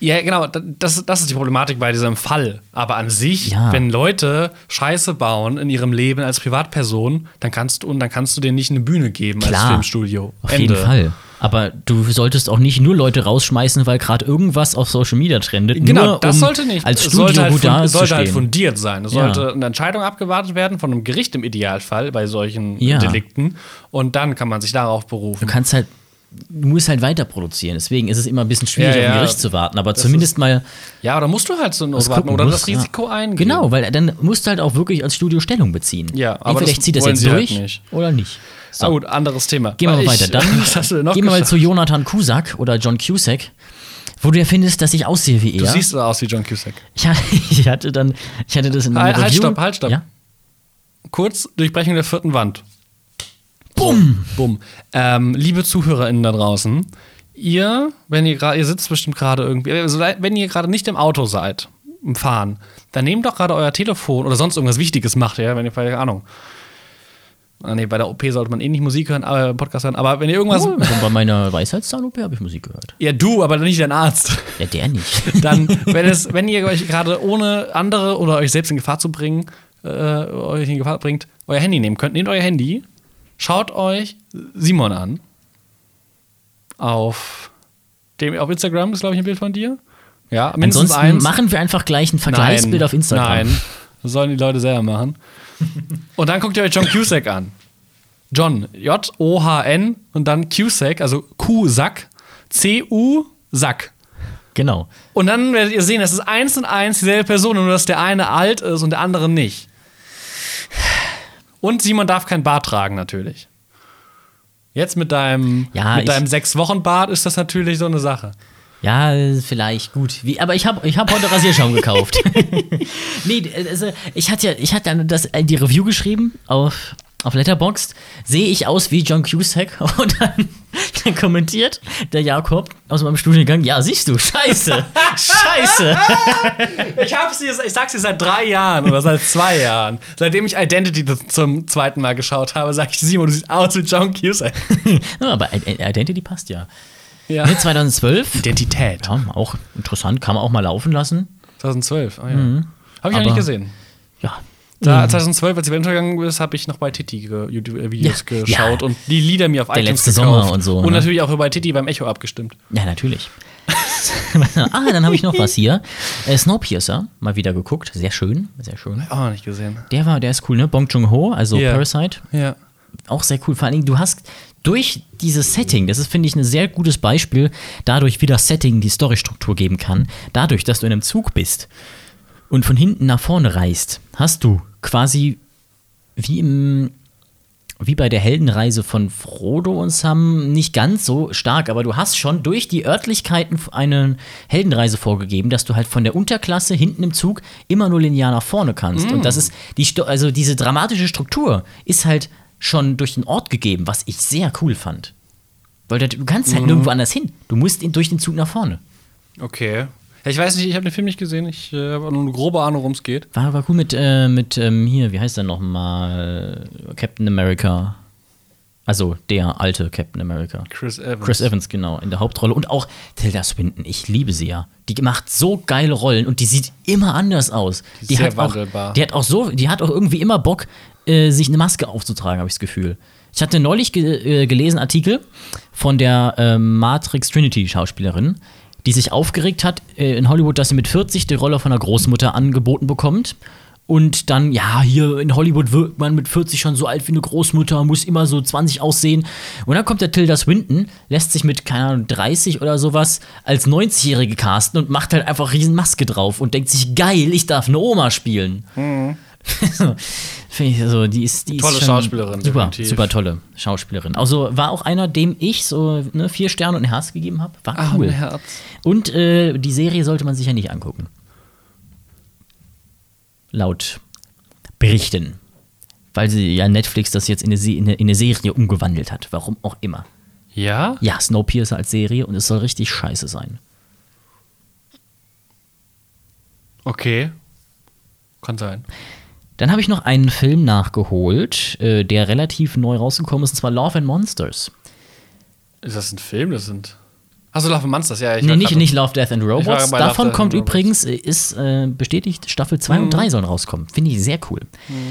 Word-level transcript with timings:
Ja, 0.01 0.21
genau, 0.21 0.47
da- 0.47 0.61
das, 0.63 1.05
das 1.07 1.21
ist 1.23 1.31
die 1.31 1.35
Problematik 1.35 1.79
bei 1.79 1.91
diesem 1.93 2.17
Fall. 2.17 2.61
Aber 2.73 2.97
an 2.97 3.09
sich, 3.11 3.51
Ja. 3.51 3.73
wenn 3.73 3.89
Leute 3.91 4.51
Scheiße 4.69 5.15
bauen 5.15 5.57
in 5.59 5.71
ihrem 5.71 5.93
Leben 5.93 6.23
als 6.23 6.39
Privatperson, 6.41 7.29
dann 7.41 7.51
kannst 7.51 7.83
du 7.83 7.87
und 7.89 7.99
dann 8.01 8.11
kannst 8.11 8.37
du 8.37 8.41
denen 8.41 8.57
nicht 8.57 8.71
eine 8.71 8.81
Bühne 8.81 9.11
geben 9.11 9.41
als 9.43 9.51
Klar, 9.53 9.69
Filmstudio. 9.69 10.33
Auf 10.43 10.59
jeden 10.59 10.77
Fall. 10.77 11.13
Aber 11.39 11.71
du 11.71 12.03
solltest 12.05 12.49
auch 12.49 12.59
nicht 12.59 12.81
nur 12.81 12.97
Leute 12.97 13.25
rausschmeißen, 13.25 13.87
weil 13.87 13.99
gerade 13.99 14.25
irgendwas 14.25 14.75
auf 14.75 14.89
Social 14.89 15.19
Media 15.19 15.39
trendet. 15.39 15.85
Genau, 15.85 16.05
nur, 16.07 16.21
das 16.21 16.37
um 16.37 16.41
sollte 16.41 16.65
nicht. 16.67 16.87
Als 16.87 17.01
Studio 17.03 17.19
sollte 17.27 17.43
halt, 17.43 17.53
gut 17.53 17.61
fun- 17.61 17.83
es 17.85 17.93
sollte 17.93 18.17
halt 18.17 18.29
fundiert 18.31 18.79
sein. 18.79 19.05
Es 19.05 19.13
Ja. 19.13 19.33
sollte 19.35 19.53
eine 19.53 19.67
Entscheidung 19.67 20.03
abgewartet 20.03 20.55
werden 20.55 20.79
von 20.79 20.93
einem 20.93 21.05
Gericht 21.05 21.35
im 21.35 21.45
Idealfall 21.45 22.11
bei 22.11 22.27
solchen 22.27 22.81
Ja. 22.81 22.99
Delikten. 22.99 23.57
Und 23.91 24.17
dann 24.17 24.35
kann 24.35 24.49
man 24.49 24.63
sich 24.63 24.73
darauf 24.73 25.07
berufen. 25.07 25.47
Du 25.47 25.53
kannst 25.53 25.75
halt, 25.75 25.87
du 26.49 26.69
musst 26.69 26.89
halt 26.89 27.03
weiter 27.03 27.25
produzieren. 27.25 27.75
Deswegen 27.75 28.09
ist 28.09 28.19
es 28.19 28.27
immer 28.27 28.43
ein 28.43 28.49
bisschen 28.49 28.69
schwierig, 28.69 28.97
Ja, 28.97 29.01
ja. 29.03 29.09
auf 29.09 29.15
ein 29.17 29.21
Gericht 29.23 29.41
zu 29.41 29.53
warten. 29.53 29.79
Aber 29.79 29.95
zumindest 29.95 30.39
mal 30.39 30.63
Ja, 31.03 31.17
oder 31.17 31.29
musst 31.29 31.49
du 31.49 31.55
halt 31.59 31.75
so 31.75 31.91
was 31.93 32.09
warten 32.09 32.23
gucken. 32.23 32.35
oder 32.35 32.45
musst, 32.45 32.63
das 32.63 32.67
Risiko 32.69 33.05
ja. 33.09 33.15
eingehen. 33.15 33.37
Genau, 33.49 33.71
weil 33.71 33.91
dann 33.91 34.13
musst 34.21 34.47
du 34.47 34.51
halt 34.51 34.61
auch 34.61 34.75
wirklich 34.75 35.03
als 35.05 35.15
Studio 35.15 35.41
Stellung 35.41 35.73
beziehen. 35.73 36.11
Ja, 36.15 36.39
aber 36.41 36.61
das 36.61 36.71
ich 36.71 36.81
ziehe 36.81 36.93
das 36.93 37.07
jetzt 37.07 37.21
sie 37.21 37.31
halt 37.31 37.39
durch 37.39 37.59
nicht. 37.59 37.83
oder 37.91 38.13
nicht. 38.13 38.39
So. 38.73 38.89
gut, 38.91 39.05
anderes 39.07 39.47
Thema. 39.47 39.73
Gehen 39.79 39.89
wir 39.91 39.97
mal 39.97 40.07
weiter. 40.07 40.29
Dann 40.31 40.61
was 40.61 40.77
hast 40.77 40.91
du 40.91 40.97
denn 40.97 41.05
noch 41.07 41.15
gehen 41.15 41.25
wir 41.25 41.31
mal 41.31 41.47
zu 41.47 41.57
Jonathan 41.57 42.05
Cusack 42.05 42.57
oder 42.59 42.77
John 42.77 42.99
Cusack, 42.99 43.51
wo 44.21 44.31
du 44.31 44.39
ja 44.39 44.45
findest, 44.45 44.83
dass 44.83 44.93
ich 44.93 45.07
aussehe 45.07 45.41
wie 45.43 45.53
er. 45.55 45.61
Du 45.61 45.67
siehst 45.67 45.95
aus 45.95 46.21
wie 46.21 46.27
John 46.27 46.45
Cusack. 46.45 46.75
ich, 46.95 47.07
hatte, 47.07 47.21
ich 47.51 47.67
hatte 47.69 47.91
dann, 47.93 48.15
ich 48.47 48.57
hatte 48.59 48.71
das 48.71 48.87
in 48.87 48.97
einem 48.97 49.07
Halt, 49.07 49.17
halt, 49.17 49.27
Review. 49.29 49.39
stopp, 49.39 49.59
halt, 49.59 49.77
stopp. 49.77 49.91
Ja? 49.91 50.03
Kurz 51.11 51.49
Durchbrechung 51.57 51.95
der 51.95 52.05
vierten 52.05 52.33
Wand. 52.35 52.65
Bumm. 53.77 54.25
Bumm. 54.37 54.59
Ähm, 54.93 55.35
liebe 55.35 55.63
ZuhörerInnen 55.63 56.23
da 56.23 56.33
draußen, 56.33 56.87
ihr, 57.35 57.93
wenn 58.09 58.27
ihr 58.27 58.37
gerade, 58.37 58.59
ihr 58.59 58.65
sitzt 58.65 58.89
bestimmt 58.89 59.17
gerade 59.17 59.45
irgendwie, 59.45 59.73
also 59.73 60.01
wenn 60.01 60.35
ihr 60.35 60.49
gerade 60.49 60.69
nicht 60.69 60.89
im 60.89 60.97
Auto 60.97 61.27
seid, 61.27 61.69
im 62.03 62.15
Fahren, 62.15 62.59
dann 62.93 63.05
nehmt 63.05 63.27
doch 63.27 63.37
gerade 63.37 63.55
euer 63.55 63.73
Telefon 63.73 64.27
oder 64.27 64.37
sonst 64.37 64.57
irgendwas 64.57 64.79
Wichtiges 64.79 65.17
macht, 65.17 65.39
ja, 65.39 65.55
wenn 65.57 65.65
ihr, 65.65 65.71
keine 65.71 65.99
Ahnung. 65.99 66.23
Ah, 67.63 67.75
nee, 67.75 67.87
bei 67.87 67.97
der 67.97 68.09
OP 68.09 68.23
sollte 68.29 68.51
man 68.51 68.61
eh 68.61 68.69
nicht 68.69 68.83
Musik 68.83 69.09
hören, 69.09 69.25
aber 69.25 69.55
Podcast 69.55 69.87
hören, 69.87 69.97
aber 69.97 70.21
wenn 70.21 70.29
ihr 70.29 70.37
irgendwas. 70.37 70.67
Oh, 70.67 70.77
bei 71.01 71.09
meiner 71.09 71.53
Weisheitszahn-OP 71.53 72.19
habe 72.19 72.35
ich 72.35 72.41
Musik 72.41 72.65
gehört. 72.65 72.95
Ja, 72.99 73.13
du, 73.13 73.43
aber 73.43 73.57
nicht 73.57 73.81
dein 73.81 73.93
Arzt. 73.93 74.39
Ja, 74.59 74.67
der 74.67 74.89
nicht. 74.89 75.23
dann, 75.43 75.67
wenn, 75.87 76.07
es, 76.07 76.33
wenn 76.33 76.49
ihr 76.49 76.67
euch 76.67 76.87
gerade 76.87 77.23
ohne 77.23 77.75
andere 77.75 78.19
oder 78.19 78.37
euch 78.37 78.53
selbst 78.53 78.71
in 78.71 78.77
Gefahr 78.77 78.99
zu 78.99 79.11
bringen, 79.11 79.47
äh, 79.85 79.89
euch 79.89 80.69
in 80.69 80.79
Gefahr 80.79 80.99
bringt, 80.99 81.29
euer 81.47 81.61
Handy 81.61 81.81
nehmen 81.81 81.97
könnt, 81.97 82.13
nehmt 82.13 82.29
euer 82.29 82.43
Handy, 82.43 82.83
schaut 83.37 83.71
euch 83.71 84.17
Simon 84.55 84.93
an. 84.93 85.21
Auf 86.79 87.51
dem 88.21 88.37
auf 88.39 88.51
Instagram 88.51 88.93
ist, 88.93 89.01
glaube 89.01 89.15
ich, 89.15 89.21
ein 89.21 89.25
Bild 89.25 89.39
von 89.39 89.53
dir. 89.53 89.79
Ja, 90.31 90.53
mindestens 90.57 90.91
Ansonsten 90.91 91.17
eins. 91.17 91.23
machen 91.23 91.51
wir 91.51 91.61
einfach 91.61 91.85
gleich 91.85 92.13
ein 92.13 92.19
Vergleichsbild 92.19 92.83
auf 92.83 92.93
Instagram. 92.93 93.47
Nein, 93.47 93.61
das 94.03 94.13
sollen 94.13 94.31
die 94.31 94.37
Leute 94.37 94.61
selber 94.61 94.83
machen. 94.83 95.17
und 96.17 96.29
dann 96.29 96.41
guckt 96.41 96.57
ihr 96.57 96.65
euch 96.65 96.75
John 96.75 96.87
Cusack 96.87 97.27
an. 97.27 97.53
John, 98.33 98.69
J-O-H-N 98.73 99.97
und 100.13 100.25
dann 100.27 100.49
Cusack, 100.49 101.01
also 101.01 101.23
Q-Sack, 101.37 102.09
C-U-Sack. 102.51 103.93
Genau. 104.55 104.89
Und 105.13 105.27
dann 105.27 105.53
werdet 105.53 105.73
ihr 105.73 105.83
sehen, 105.83 106.01
es 106.01 106.13
ist 106.13 106.21
eins 106.21 106.57
und 106.57 106.65
eins 106.65 106.99
dieselbe 106.99 107.25
Person, 107.25 107.57
nur 107.57 107.69
dass 107.69 107.85
der 107.85 108.01
eine 108.01 108.31
alt 108.31 108.63
ist 108.63 108.83
und 108.83 108.91
der 108.91 109.01
andere 109.01 109.29
nicht. 109.29 109.69
Und 111.61 111.83
Simon 111.83 112.07
darf 112.07 112.27
kein 112.27 112.43
Bart 112.43 112.67
tragen, 112.67 112.95
natürlich. 112.95 113.49
Jetzt 114.75 114.97
mit 114.97 115.11
deinem, 115.11 115.69
Ja, 115.73 115.97
mit 115.97 116.09
deinem 116.09 116.27
sechs 116.27 116.55
Wochen 116.57 116.83
Bart 116.83 117.11
ist 117.11 117.25
das 117.25 117.37
natürlich 117.37 117.79
so 117.79 117.87
eine 117.87 117.99
Sache. 117.99 118.33
Ja, 118.83 119.13
vielleicht 119.41 119.93
gut. 119.93 120.23
Wie, 120.23 120.39
aber 120.39 120.55
ich 120.55 120.67
habe 120.67 120.87
ich 120.87 120.99
hab 120.99 121.11
heute 121.11 121.31
Rasierschaum 121.31 121.73
gekauft. 121.73 122.23
nee, 123.25 123.51
also 123.69 123.91
ich 124.15 124.31
hatte 124.31 124.49
ja, 124.49 124.53
ich 124.59 124.75
hatte 124.75 125.05
das, 125.05 125.25
äh, 125.27 125.43
die 125.43 125.57
Review 125.57 125.83
geschrieben 125.83 126.35
auf, 126.47 126.95
auf 127.25 127.35
Letterboxd. 127.35 127.95
Sehe 128.25 128.47
ich 128.49 128.67
aus 128.67 128.91
wie 128.91 129.01
John 129.03 129.23
Cusack? 129.23 129.81
Und 129.99 130.21
dann, 130.21 130.49
dann 131.05 131.15
kommentiert 131.15 131.81
der 132.13 132.23
Jakob 132.23 132.69
aus 132.89 133.03
meinem 133.03 133.17
Studiengang, 133.17 133.65
ja, 133.65 133.81
siehst 133.83 134.09
du, 134.09 134.17
scheiße, 134.19 134.85
scheiße. 135.17 135.97
Ich 137.05 137.15
hab's 137.15 137.39
dir, 137.39 137.53
ich 137.65 137.73
sag's 137.73 137.93
dir 137.93 137.99
seit 138.01 138.21
drei 138.21 138.45
Jahren 138.45 138.87
oder 138.87 139.01
seit 139.03 139.21
zwei 139.21 139.59
Jahren. 139.59 139.99
Seitdem 140.19 140.47
ich 140.47 140.57
Identity 140.57 141.05
zum 141.29 141.67
zweiten 141.69 142.01
Mal 142.01 142.15
geschaut 142.15 142.55
habe, 142.55 142.73
sag 142.75 142.91
ich 142.91 142.99
Simon, 142.99 143.27
du 143.27 143.33
siehst 143.33 143.51
aus 143.51 143.75
wie 143.77 143.81
John 143.81 144.13
Cusack. 144.13 144.55
Ja, 145.21 145.33
aber 145.33 145.49
Identity 145.53 146.21
passt 146.21 146.49
ja. 146.49 146.67
Ja. 147.29 147.45
Nee, 147.47 147.57
2012, 147.57 148.37
Identität. 148.37 149.07
ja, 149.07 149.21
auch 149.35 149.57
interessant, 149.75 150.21
kann 150.21 150.35
man 150.37 150.45
auch 150.45 150.51
mal 150.51 150.61
laufen 150.61 150.93
lassen. 150.93 151.27
2012, 151.59 152.19
oh 152.19 152.23
ja. 152.23 152.29
Habe 152.29 152.35
ich 152.35 152.45
Mhm. 152.45 152.67
Aber- 153.03 153.13
noch 153.15 153.21
nicht 153.25 153.37
gesehen. 153.37 153.71
Ja, 154.23 154.39
Da, 154.87 155.09
2012, 155.09 155.57
als 155.57 155.65
die 155.67 155.71
Welt 155.73 155.79
untergegangen 155.81 156.21
ist, 156.23 156.41
habe 156.41 156.57
ich 156.57 156.69
noch 156.69 156.77
bei 156.77 156.91
Titi 156.91 157.21
ge- 157.21 157.49
YouTube-Videos 157.51 158.25
Ja, 158.31 158.41
geschaut 158.41 158.83
ja. 158.83 158.87
und 158.87 158.97
die 159.07 159.21
Lieder 159.21 159.49
mir 159.49 159.63
auf 159.63 159.69
Der 159.69 159.83
iTunes 159.83 160.07
letzte 160.07 160.21
gekauft. 160.21 160.41
Sommer 160.43 160.53
und 160.53 160.63
so, 160.63 160.79
Und 160.79 160.87
ne? 160.87 160.93
natürlich 160.93 161.21
auch 161.23 161.37
bei 161.37 161.49
Titi 161.49 161.73
beim 161.73 161.89
Echo 161.89 162.07
abgestimmt. 162.07 162.57
Ja, 162.71 162.85
natürlich. 162.85 163.29
ah, 164.73 164.93
dann 164.93 165.05
habe 165.05 165.15
ich 165.15 165.23
noch 165.23 165.37
was 165.39 165.55
hier. 165.55 165.83
Äh, 166.27 166.37
Snowpiercer, 166.37 167.09
mal 167.21 167.37
wieder 167.37 167.53
geguckt. 167.53 167.91
Sehr 167.95 168.11
schön, 168.11 168.49
sehr 168.59 168.77
schön. 168.77 169.05
Oh, 169.11 169.29
nicht 169.31 169.45
gesehen. 169.45 169.79
Der 169.91 170.07
war, 170.07 170.21
der 170.21 170.31
ist 170.31 170.49
cool, 170.49 170.57
ne? 170.57 170.69
Bong 170.69 170.87
Joon-ho, 170.89 171.33
also 171.33 171.57
Ja. 171.59 171.73
Parasite. 171.73 172.19
Ja. 172.33 172.57
Auch 173.09 173.23
sehr 173.23 173.39
cool. 173.47 173.55
Vor 173.55 173.67
allen 173.67 173.73
Dingen, 173.73 173.85
du 173.85 173.99
hast 173.99 174.23
durch 174.63 175.03
dieses 175.21 175.55
Setting, 175.55 175.87
das 175.87 175.99
ist, 175.99 176.11
finde 176.11 176.29
ich, 176.29 176.37
ein 176.37 176.45
sehr 176.45 176.69
gutes 176.69 176.99
Beispiel, 176.99 177.51
dadurch, 177.85 178.21
wie 178.21 178.27
das 178.27 178.47
Setting 178.49 178.81
die 178.81 178.89
Storystruktur 178.89 179.55
geben 179.55 179.77
kann, 179.77 180.09
dadurch, 180.33 180.65
dass 180.65 180.81
du 180.81 180.87
in 180.87 180.93
einem 180.93 181.03
Zug 181.03 181.35
bist 181.35 181.69
und 182.49 182.65
von 182.65 182.77
hinten 182.77 183.07
nach 183.07 183.21
vorne 183.21 183.55
reist, 183.55 184.01
hast 184.17 184.45
du 184.45 184.61
quasi 184.87 185.39
wie 186.15 186.39
im 186.39 186.91
wie 187.79 187.95
bei 187.95 188.09
der 188.09 188.21
Heldenreise 188.21 188.83
von 188.83 189.11
Frodo 189.11 189.83
und 189.83 189.91
Sam 189.91 190.51
nicht 190.53 190.73
ganz 190.73 191.05
so 191.05 191.35
stark, 191.35 191.69
aber 191.69 191.83
du 191.83 191.95
hast 191.95 192.17
schon 192.17 192.43
durch 192.43 192.69
die 192.69 192.87
Örtlichkeiten 192.87 193.59
eine 193.71 194.17
Heldenreise 194.49 194.97
vorgegeben, 194.97 195.51
dass 195.51 195.67
du 195.67 195.75
halt 195.75 195.87
von 195.87 196.03
der 196.03 196.17
Unterklasse 196.17 196.75
hinten 196.75 197.03
im 197.03 197.13
Zug 197.13 197.43
immer 197.69 197.91
nur 197.91 198.01
linear 198.01 198.31
nach 198.31 198.43
vorne 198.43 198.73
kannst. 198.73 199.13
Und 199.13 199.27
das 199.27 199.37
ist 199.37 199.53
die 199.77 199.87
also 200.01 200.31
diese 200.31 200.57
dramatische 200.57 201.07
Struktur 201.07 201.65
ist 201.85 202.07
halt 202.07 202.31
schon 202.59 202.97
durch 202.97 203.15
den 203.15 203.25
Ort 203.25 203.51
gegeben, 203.51 203.87
was 203.87 204.05
ich 204.07 204.17
sehr 204.17 204.51
cool 204.63 204.75
fand. 204.75 205.13
Weil 205.89 205.99
du, 205.99 206.25
kannst 206.25 206.55
halt 206.55 206.67
nirgendwo 206.67 206.89
anders 206.89 207.13
hin. 207.13 207.31
Du 207.49 207.57
musst 207.57 207.83
ihn 207.83 207.93
durch 207.93 208.09
den 208.09 208.19
Zug 208.19 208.37
nach 208.37 208.49
vorne. 208.49 208.79
Okay. 209.39 209.87
Ich 210.27 210.39
weiß 210.39 210.57
nicht, 210.57 210.67
ich 210.67 210.75
habe 210.75 210.85
den 210.85 210.93
Film 210.93 211.05
nicht 211.05 211.19
gesehen. 211.19 211.47
Ich 211.47 211.73
äh, 211.73 211.93
habe 211.93 212.13
nur 212.13 212.23
eine 212.23 212.33
grobe 212.33 212.61
Ahnung, 212.61 212.83
worum 212.83 212.93
es 212.93 213.03
geht. 213.03 213.29
War, 213.35 213.53
war 213.53 213.65
cool 213.69 213.77
mit, 213.77 213.95
äh, 213.97 214.29
mit 214.29 214.59
ähm, 214.59 214.87
hier, 214.87 215.13
wie 215.13 215.21
heißt 215.21 215.37
der 215.37 215.45
nochmal? 215.45 216.69
Captain 216.97 217.29
America. 217.29 217.97
Also 218.87 219.17
der 219.31 219.61
alte 219.61 219.91
Captain 219.91 220.21
America. 220.23 220.63
Chris 220.69 220.99
Evans. 220.99 221.25
Chris 221.25 221.41
Evans, 221.41 221.69
genau, 221.69 221.99
in 221.99 222.11
der 222.11 222.21
Hauptrolle. 222.21 222.55
Und 222.55 222.71
auch 222.71 222.87
Tilda 223.17 223.43
Swinton, 223.43 223.85
ich 223.85 224.07
liebe 224.07 224.33
sie 224.33 224.47
ja. 224.47 224.69
Die 224.89 225.01
macht 225.03 225.29
so 225.29 225.63
geile 225.65 225.93
Rollen 225.93 226.27
und 226.27 226.39
die 226.39 226.47
sieht 226.47 226.73
immer 226.87 227.15
anders 227.15 227.51
aus. 227.51 227.83
Die, 228.03 228.15
sehr 228.15 228.27
hat 228.27 228.35
auch, 228.35 228.55
wandelbar. 228.55 228.93
die 228.95 229.03
hat 229.03 229.13
auch 229.13 229.25
so, 229.25 229.51
die 229.51 229.69
hat 229.69 229.83
auch 229.83 229.91
irgendwie 229.91 230.21
immer 230.21 230.39
Bock, 230.39 230.69
äh, 231.07 231.31
sich 231.31 231.49
eine 231.49 231.57
Maske 231.57 231.89
aufzutragen, 231.89 232.39
habe 232.39 232.49
ich 232.49 232.55
das 232.55 232.61
Gefühl. 232.61 232.97
Ich 233.35 233.43
hatte 233.43 233.59
neulich 233.61 233.93
ge 233.93 234.43
äh, 234.43 234.47
gelesen 234.47 234.79
Artikel 234.79 235.21
von 235.73 235.99
der 235.99 236.35
äh, 236.39 236.59
Matrix 236.59 237.29
Trinity 237.29 237.67
Schauspielerin, 237.69 238.37
die 238.87 238.93
sich 238.93 239.13
aufgeregt 239.13 239.65
hat 239.65 239.83
äh, 239.97 240.17
in 240.17 240.29
Hollywood, 240.29 240.59
dass 240.59 240.71
sie 240.71 240.75
mit 240.75 240.89
40 240.89 241.27
die 241.27 241.35
Rolle 241.35 241.59
von 241.59 241.73
einer 241.73 241.79
Großmutter 241.79 242.35
angeboten 242.35 242.87
bekommt. 242.87 243.37
Und 243.89 244.31
dann, 244.31 244.51
ja, 244.51 244.83
hier 244.83 245.19
in 245.19 245.37
Hollywood 245.37 245.71
wirkt 245.71 245.99
man 246.01 246.17
mit 246.17 246.27
40 246.27 246.59
schon 246.59 246.75
so 246.75 246.87
alt 246.87 247.07
wie 247.07 247.13
eine 247.13 247.21
Großmutter, 247.21 247.85
muss 247.85 248.03
immer 248.03 248.27
so 248.27 248.41
20 248.41 248.81
aussehen. 248.81 249.25
Und 249.65 249.77
dann 249.77 249.85
kommt 249.85 250.01
der 250.01 250.11
Tilda 250.11 250.37
Swinton, 250.37 250.89
lässt 251.09 251.33
sich 251.33 251.45
mit, 251.45 251.65
keine 251.65 251.87
Ahnung, 251.87 252.07
30 252.09 252.63
oder 252.63 252.79
sowas 252.79 253.21
als 253.45 253.69
90-Jährige 253.69 254.35
casten 254.35 254.81
und 254.81 254.91
macht 254.91 255.13
halt 255.13 255.29
einfach 255.29 255.53
riesen 255.53 255.77
Maske 255.77 256.05
drauf 256.05 256.41
und 256.41 256.55
denkt 256.55 256.69
sich, 256.69 256.97
geil, 256.97 257.33
ich 257.33 257.47
darf 257.47 257.69
eine 257.69 257.79
Oma 257.79 258.11
spielen. 258.11 258.65
Finde 260.49 260.73
ich 260.73 260.79
so, 260.91 261.07
die 261.07 261.23
ist, 261.25 261.49
die. 261.49 261.59
Tolle 261.59 261.79
ist 261.79 261.85
Schauspielerin, 261.85 262.41
Super, 262.43 262.67
definitiv. 262.67 262.89
super 262.89 263.09
tolle 263.09 263.39
Schauspielerin. 263.57 264.17
Also 264.17 264.49
war 264.57 264.71
auch 264.71 264.83
einer, 264.83 265.07
dem 265.09 265.37
ich 265.39 265.65
so 265.65 266.03
ne, 266.13 266.29
vier 266.29 266.49
Sterne 266.49 266.77
und 266.79 266.85
ein 266.85 266.89
Herz 266.89 267.13
gegeben 267.13 267.41
habe. 267.43 267.55
War 267.65 267.79
Ah, 267.79 267.93
cool. 267.97 268.11
Herz. 268.11 268.41
Und 268.85 269.15
äh, 269.15 269.57
die 269.59 269.73
Serie 269.73 270.05
sollte 270.05 270.25
man 270.25 270.35
sich 270.35 270.47
ja 270.47 270.53
nicht 270.53 270.71
angucken. 270.71 271.09
Laut 273.51 274.01
Berichten. 274.79 275.35
Weil 276.15 276.31
sie 276.31 276.55
ja 276.55 276.69
Netflix 276.69 277.11
das 277.11 277.29
jetzt 277.29 277.43
in 277.43 277.53
eine, 277.53 277.61
in 277.63 277.85
eine, 277.85 277.95
in 277.95 278.07
eine 278.07 278.15
Serie 278.15 278.53
umgewandelt 278.55 279.13
hat. 279.13 279.29
Warum 279.31 279.57
auch 279.63 279.77
immer. 279.83 280.07
Ja? 280.55 280.97
Ja, 281.01 281.21
Snowpiercer 281.21 281.77
als 281.77 281.91
Serie 281.91 282.27
und 282.27 282.35
es 282.35 282.47
soll 282.47 282.59
richtig 282.59 282.89
scheiße 282.91 283.29
sein. 283.29 283.59
Okay. 286.85 287.31
Kann 288.41 288.57
sein. 288.59 288.85
Dann 289.59 289.71
habe 289.71 289.81
ich 289.81 289.89
noch 289.89 290.01
einen 290.05 290.29
Film 290.29 290.65
nachgeholt, 290.65 291.81
äh, 291.81 292.05
der 292.05 292.29
relativ 292.29 292.77
neu 292.77 292.97
rausgekommen 292.97 293.45
ist, 293.45 293.51
und 293.53 293.57
zwar 293.57 293.71
Love 293.71 293.99
and 293.99 294.07
Monsters. 294.07 294.71
Ist 295.83 295.97
das 295.97 296.13
ein 296.13 296.19
Film? 296.19 296.51
Das 296.51 296.67
sind. 296.67 296.97
Achso, 297.53 297.69
Love 297.69 297.83
and 297.85 297.91
Monsters, 297.91 298.21
ja. 298.21 298.37
Ich 298.37 298.45
Nee, 298.45 298.57
nicht, 298.57 298.77
nicht 298.77 298.93
Love, 298.93 299.13
Death 299.15 299.33
and 299.33 299.43
Robots. 299.43 299.91
Love, 299.91 299.99
Davon 299.99 300.27
Death 300.29 300.35
kommt 300.37 300.53
Robots. 300.55 300.69
übrigens, 300.71 301.05
äh, 301.05 301.15
ist 301.15 301.53
äh, 301.55 301.87
bestätigt, 301.87 302.51
Staffel 302.51 302.79
2 302.79 302.99
Mhm. 302.99 303.05
und 303.05 303.11
3 303.15 303.31
sollen 303.31 303.45
rauskommen. 303.45 303.89
Finde 303.89 304.11
ich 304.11 304.23
sehr 304.23 304.39
cool. 304.51 304.61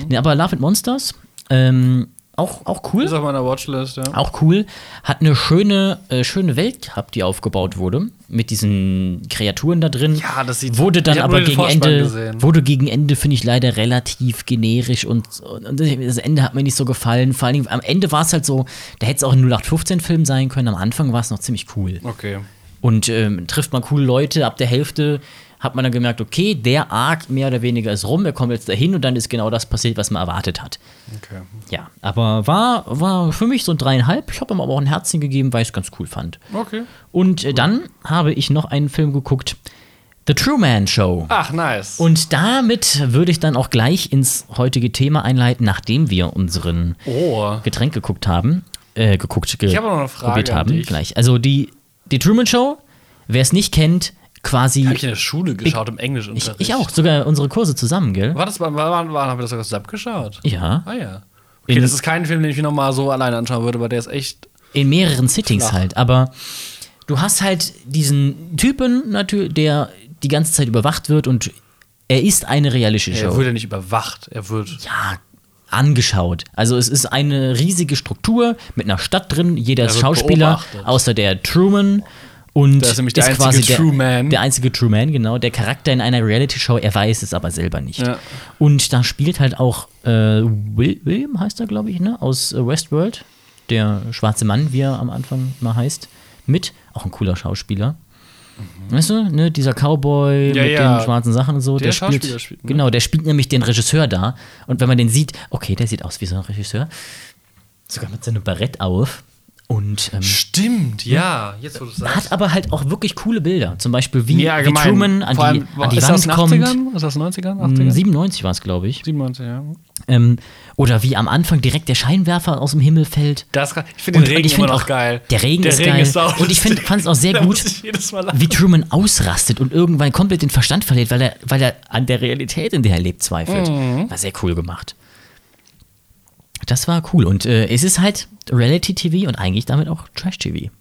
Nee, 0.08 0.17
aber 0.17 0.36
Love 0.36 0.51
and 0.53 0.62
Monsters, 0.62 1.15
ähm, 1.49 2.08
auch, 2.37 2.65
auch 2.65 2.93
cool. 2.93 3.03
Ist 3.03 3.13
auf 3.13 3.23
meiner 3.23 3.45
Watchlist, 3.45 3.97
ja. 3.97 4.03
Auch 4.13 4.41
cool. 4.41 4.65
Hat 5.03 5.21
eine 5.21 5.35
schöne, 5.35 5.99
äh, 6.09 6.23
schöne 6.23 6.55
Welt 6.55 6.81
gehabt, 6.81 7.15
die 7.15 7.23
aufgebaut 7.23 7.77
wurde. 7.77 8.07
Mit 8.27 8.49
diesen 8.49 9.21
Kreaturen 9.29 9.81
da 9.81 9.89
drin. 9.89 10.15
Ja, 10.15 10.43
das 10.43 10.59
sieht- 10.59 10.77
Wurde 10.77 11.01
dann 11.01 11.19
aber 11.19 11.41
gegen 11.41 11.61
Ende. 11.63 11.99
gesehen. 11.99 12.41
Wurde 12.41 12.61
gegen 12.61 12.87
Ende, 12.87 13.15
finde 13.15 13.35
ich, 13.35 13.43
leider 13.43 13.77
relativ 13.77 14.45
generisch 14.45 15.05
und, 15.05 15.27
und 15.41 15.79
das 15.79 16.17
Ende 16.17 16.41
hat 16.43 16.55
mir 16.55 16.63
nicht 16.63 16.75
so 16.75 16.85
gefallen. 16.85 17.33
Vor 17.33 17.47
allen 17.47 17.53
Dingen 17.53 17.67
am 17.69 17.81
Ende 17.81 18.11
war 18.11 18.21
es 18.23 18.33
halt 18.33 18.45
so, 18.45 18.65
da 18.99 19.07
hätte 19.07 19.17
es 19.17 19.23
auch 19.23 19.33
ein 19.33 19.45
0815-Film 19.47 20.25
sein 20.25 20.49
können. 20.49 20.67
Am 20.67 20.75
Anfang 20.75 21.13
war 21.13 21.19
es 21.21 21.29
noch 21.29 21.39
ziemlich 21.39 21.67
cool. 21.75 21.99
Okay. 22.03 22.39
Und 22.81 23.09
ähm, 23.09 23.47
trifft 23.47 23.73
man 23.73 23.81
coole 23.81 24.03
Leute, 24.05 24.45
ab 24.45 24.57
der 24.57 24.67
Hälfte 24.67 25.21
hat 25.65 25.75
man 25.75 25.84
dann 25.84 25.91
gemerkt, 25.91 26.21
okay, 26.21 26.56
der 26.56 26.91
Arc 26.91 27.30
mehr 27.30 27.47
oder 27.47 27.62
weniger 27.62 27.91
ist 27.91 28.06
rum, 28.06 28.25
er 28.25 28.32
kommt 28.32 28.54
jetzt 28.54 28.69
dahin 28.69 28.95
und 28.95 29.01
dann 29.01 29.15
ist 29.15 29.30
genau 29.30 29.49
das 29.49 29.65
passiert, 29.65 29.97
was 29.97 30.12
man 30.12 30.21
erwartet 30.21 30.62
hat. 30.62 30.80
Okay. 31.17 31.41
Ja, 31.69 31.89
aber 32.01 32.47
war, 32.47 32.86
war 32.88 33.34
für 33.34 33.47
mich 33.47 33.65
so 33.65 33.73
ein 33.73 33.78
dreieinhalb. 33.78 34.32
Ich 34.32 34.39
habe 34.39 34.54
ihm 34.54 34.62
aber 34.62 34.73
auch 34.73 34.80
ein 34.80 34.86
Herzchen 34.86 35.19
gegeben, 35.19 35.51
weil 35.51 35.63
ich 35.63 35.69
es 35.69 35.73
ganz 35.73 35.91
cool 35.99 36.08
fand. 36.08 36.39
Okay. 36.54 36.84
Und 37.12 37.43
äh, 37.43 37.54
dann 37.54 37.82
habe 38.04 38.32
ich 38.32 38.49
noch 38.49 38.65
einen 38.65 38.88
Film 38.88 39.12
geguckt, 39.12 39.58
The 40.28 40.34
Truman 40.34 40.88
Show. 40.88 41.25
Ach, 41.30 41.51
nice. 41.51 41.99
Und 41.99 42.34
damit 42.34 43.13
würde 43.13 43.32
ich 43.32 43.39
dann 43.39 43.56
auch 43.56 43.69
gleich 43.69 44.12
ins 44.12 44.47
heutige 44.58 44.91
Thema 44.91 45.23
einleiten, 45.23 45.65
nachdem 45.65 46.10
wir 46.10 46.34
unseren 46.34 46.95
oh. 47.06 47.58
Getränk 47.63 47.93
geguckt 47.93 48.28
haben. 48.28 48.63
Äh, 48.95 49.17
geguckt, 49.17 49.60
ge 49.60 49.69
Ich 49.69 49.75
habe 49.75 49.88
noch 49.88 49.99
eine 49.99 50.08
Frage 50.08 50.32
probiert 50.32 50.54
haben. 50.54 50.82
Gleich. 50.82 51.15
Also 51.15 51.38
die, 51.38 51.69
die 52.06 52.17
Truman 52.17 52.47
Show, 52.47 52.78
wer 53.28 53.41
es 53.41 53.54
nicht 53.54 53.73
kennt, 53.73 54.13
quasi. 54.45 54.84
Habe 54.84 54.95
ich 54.95 55.03
in 55.03 55.10
der 55.10 55.15
Schule 55.17 55.55
geschaut, 55.55 55.89
im 55.89 55.95
ich, 55.95 56.03
Englischunterricht. 56.03 56.55
ich 56.60 56.73
auch, 56.73 56.89
sogar 56.89 57.27
unsere 57.27 57.49
Kurse 57.49 57.75
zusammen, 57.75 58.13
gell? 58.13 58.34
War 58.36 58.45
das, 58.45 58.60
war, 58.62 58.73
war, 58.73 59.12
war, 59.12 59.27
haben 59.27 59.38
wir 59.38 59.41
das 59.41 59.49
sogar 59.49 59.65
zusammen 59.65 59.88
geschaut? 59.88 60.39
Ja. 60.43 60.84
Ah 60.86 60.93
ja. 60.93 61.21
Okay, 61.63 61.75
In- 61.75 61.81
das 61.81 61.91
ist 61.93 62.03
kein 62.03 62.25
Film, 62.25 62.41
den 62.41 62.51
ich 62.51 62.58
mir 62.58 62.63
nochmal 62.63 62.93
so 62.93 63.12
alleine 63.12 63.36
anschauen 63.38 63.63
würde, 63.63 63.77
aber 63.79 63.89
der 63.89 63.99
ist 63.99 64.08
echt. 64.08 64.47
in 64.73 64.88
mehreren 64.88 65.27
Sittings 65.27 65.65
Flach. 65.65 65.73
halt. 65.79 65.97
Aber 65.97 66.31
du 67.08 67.19
hast 67.19 67.41
halt 67.41 67.73
diesen 67.86 68.55
Typen 68.55 69.10
natürlich, 69.10 69.53
der 69.53 69.89
die 70.23 70.27
ganze 70.29 70.53
Zeit 70.53 70.67
überwacht 70.67 71.10
wird 71.10 71.27
und 71.27 71.51
er 72.08 72.21
ist 72.23 72.45
eine 72.45 72.71
realistische 72.71 73.19
Er 73.25 73.31
Show. 73.31 73.38
wird 73.38 73.47
ja 73.47 73.53
nicht 73.53 73.63
überwacht. 73.65 74.27
Er 74.31 74.47
wird. 74.49 74.69
ja, 74.86 75.17
angeschaut. 75.71 76.43
Also 76.53 76.77
es 76.77 76.88
ist 76.88 77.08
eine 77.08 77.58
riesige 77.60 77.95
Struktur 77.95 78.55
mit 78.75 78.86
einer 78.86 78.97
Stadt 78.99 79.36
drin, 79.36 79.58
jeder 79.58 79.86
Er 79.86 79.89
Schauspieler, 79.89 80.47
beobachtet. 80.51 80.86
außer 80.86 81.13
der 81.15 81.41
Truman. 81.41 82.03
Und 82.55 82.79
Der 82.79 82.91
ist 82.91 82.95
nämlich 82.95 83.13
der 83.13 83.25
einzige 83.25 83.75
True 83.75 83.91
Man. 83.91 84.29
Der 84.29 84.39
einzige 84.39 84.71
True 84.71 84.89
Man, 84.89 85.11
genau. 85.11 85.37
Der 85.37 85.51
Charakter 85.51 85.91
in 85.91 85.99
einer 85.99 86.25
Reality-Show, 86.25 86.77
er 86.77 86.95
weiß 86.95 87.21
es 87.21 87.33
aber 87.33 87.51
selber 87.51 87.81
nicht. 87.81 87.99
Ja. 87.99 88.17
Und 88.59 88.93
da 88.93 89.03
spielt 89.03 89.41
halt 89.41 89.59
auch 89.59 89.89
äh, 90.03 90.09
Will, 90.09 91.01
William, 91.03 91.37
heißt 91.37 91.59
er, 91.59 91.67
glaube 91.67 91.91
ich, 91.91 91.99
ne? 91.99 92.15
aus 92.21 92.53
äh, 92.53 92.65
Westworld. 92.65 93.25
Der 93.69 94.03
schwarze 94.11 94.45
Mann, 94.45 94.71
wie 94.71 94.79
er 94.79 94.97
am 94.97 95.09
Anfang 95.09 95.51
mal 95.59 95.75
heißt, 95.75 96.07
mit. 96.45 96.71
Auch 96.93 97.03
ein 97.03 97.11
cooler 97.11 97.35
Schauspieler. 97.35 97.97
Weißt 98.89 99.09
du, 99.09 99.23
ne, 99.29 99.51
dieser 99.51 99.73
Cowboy 99.73 100.51
Mhm. 100.51 100.55
Ja, 100.55 100.63
mit 100.63 100.71
ja. 100.71 100.97
den 100.97 101.03
schwarzen 101.03 101.33
Sachen 101.33 101.55
und 101.55 101.61
so, 101.61 101.77
Der 101.77 101.87
der, 101.87 101.91
spielt, 101.91 102.13
Schauspieler 102.13 102.39
spielt, 102.39 102.63
ne? 102.63 102.67
genau, 102.69 102.89
der 102.89 103.01
spielt 103.01 103.25
nämlich 103.25 103.49
den 103.49 103.63
Regisseur 103.63 104.07
da. 104.07 104.37
Und 104.65 104.79
wenn 104.79 104.87
man 104.87 104.97
den 104.97 105.09
sieht, 105.09 105.33
okay, 105.49 105.75
der 105.75 105.87
sieht 105.87 106.05
aus 106.05 106.21
wie 106.21 106.25
so 106.25 106.35
ein 106.35 106.41
Regisseur, 106.41 106.87
sogar 107.89 108.09
mit 108.09 108.23
seinem 108.23 108.43
Barett 108.43 108.79
auf. 108.79 109.23
Und 109.67 110.12
ähm, 110.13 110.21
Stimmt, 110.21 111.06
ja. 111.08 111.56
Jetzt, 111.60 111.82
wo 111.82 111.86
du 111.86 111.91
sagst. 111.91 112.15
hat 112.15 112.32
aber 112.32 112.54
halt 112.54 112.71
auch 112.71 112.88
wirklich 112.89 113.15
coole 113.15 113.41
Bilder. 113.41 113.75
Zum 113.80 113.91
Beispiel, 113.91 114.28
wie, 114.28 114.36
Nee, 114.36 114.43
wie. 114.63 114.73
Truman 114.73 115.23
an 115.23 115.36
Vor 115.36 115.45
die, 115.45 115.60
allem, 115.62 115.67
an 115.80 115.89
die 115.89 115.97
ist 115.97 116.04
Wand 116.04 116.13
das 116.13 116.23
in 116.25 116.30
den 116.30 116.36
kommt. 116.36 116.54
80ern? 116.91 116.95
Ist 116.95 117.01
das 117.01 117.17
90ern? 117.17 117.60
80ern? 117.60 117.82
Ähm, 117.82 117.91
97 117.91 118.43
war 118.43 118.51
es, 118.51 118.62
glaube 118.62 118.88
ich. 118.88 119.01
97, 119.04 119.43
ja. 119.43 119.63
Ähm, 120.08 120.38
oder 120.75 121.01
wie 121.01 121.15
am 121.15 121.28
Anfang 121.28 121.62
direkt 121.62 121.89
der 121.89 121.95
Scheinwerfer 121.95 122.62
aus 122.62 122.71
dem 122.71 122.80
Himmel 122.80 123.06
fällt. 123.06 123.47
Das, 123.54 123.73
ich 123.97 124.04
finde 124.04 124.19
den 124.19 124.23
Und- 124.23 124.30
und 124.30 124.36
Regen 124.36 124.45
ich 124.45 124.54
find 124.54 124.65
immer 124.67 124.73
noch 124.75 124.84
auch, 124.84 124.88
geil. 124.88 125.21
der 125.32 125.41
Regen 125.41 125.63
ist 125.63 125.80
geil. 125.80 126.08
auch 126.15 126.39
Und 126.39 126.51
ich 126.51 126.63
lustig. 126.63 126.84
fand's 126.86 127.08
auch 127.08 127.15
sehr 127.15 127.34
gut. 127.34 127.63
Wie 128.34 128.47
Truman 128.47 128.86
ausrastet 128.91 129.60
und 129.60 129.73
irgendwann 129.73 130.12
komplett 130.12 130.43
den 130.43 130.51
Verstand 130.51 130.86
verliert, 130.86 131.10
weil 131.10 131.21
er, 131.21 131.36
weil 131.43 131.62
er 131.63 131.75
an 131.89 132.06
der 132.06 132.21
Realität, 132.21 132.73
in 132.73 132.84
der 132.84 132.93
er 132.93 132.99
lebt, 133.01 133.23
zweifelt. 133.23 133.67
Mhm. 133.69 134.12
War 134.12 134.17
sehr 134.17 134.34
cool 134.43 134.54
gemacht. 134.54 134.95
Das 136.65 136.88
war 136.88 137.04
cool. 137.13 137.25
Und 137.25 137.45
äh, 137.45 137.67
es 137.67 137.84
ist 137.84 137.99
halt 137.99 138.28
Reality-TV 138.51 139.28
und 139.28 139.36
eigentlich 139.36 139.65
damit 139.65 139.88
auch 139.88 140.08
Trash-TV. 140.15 140.71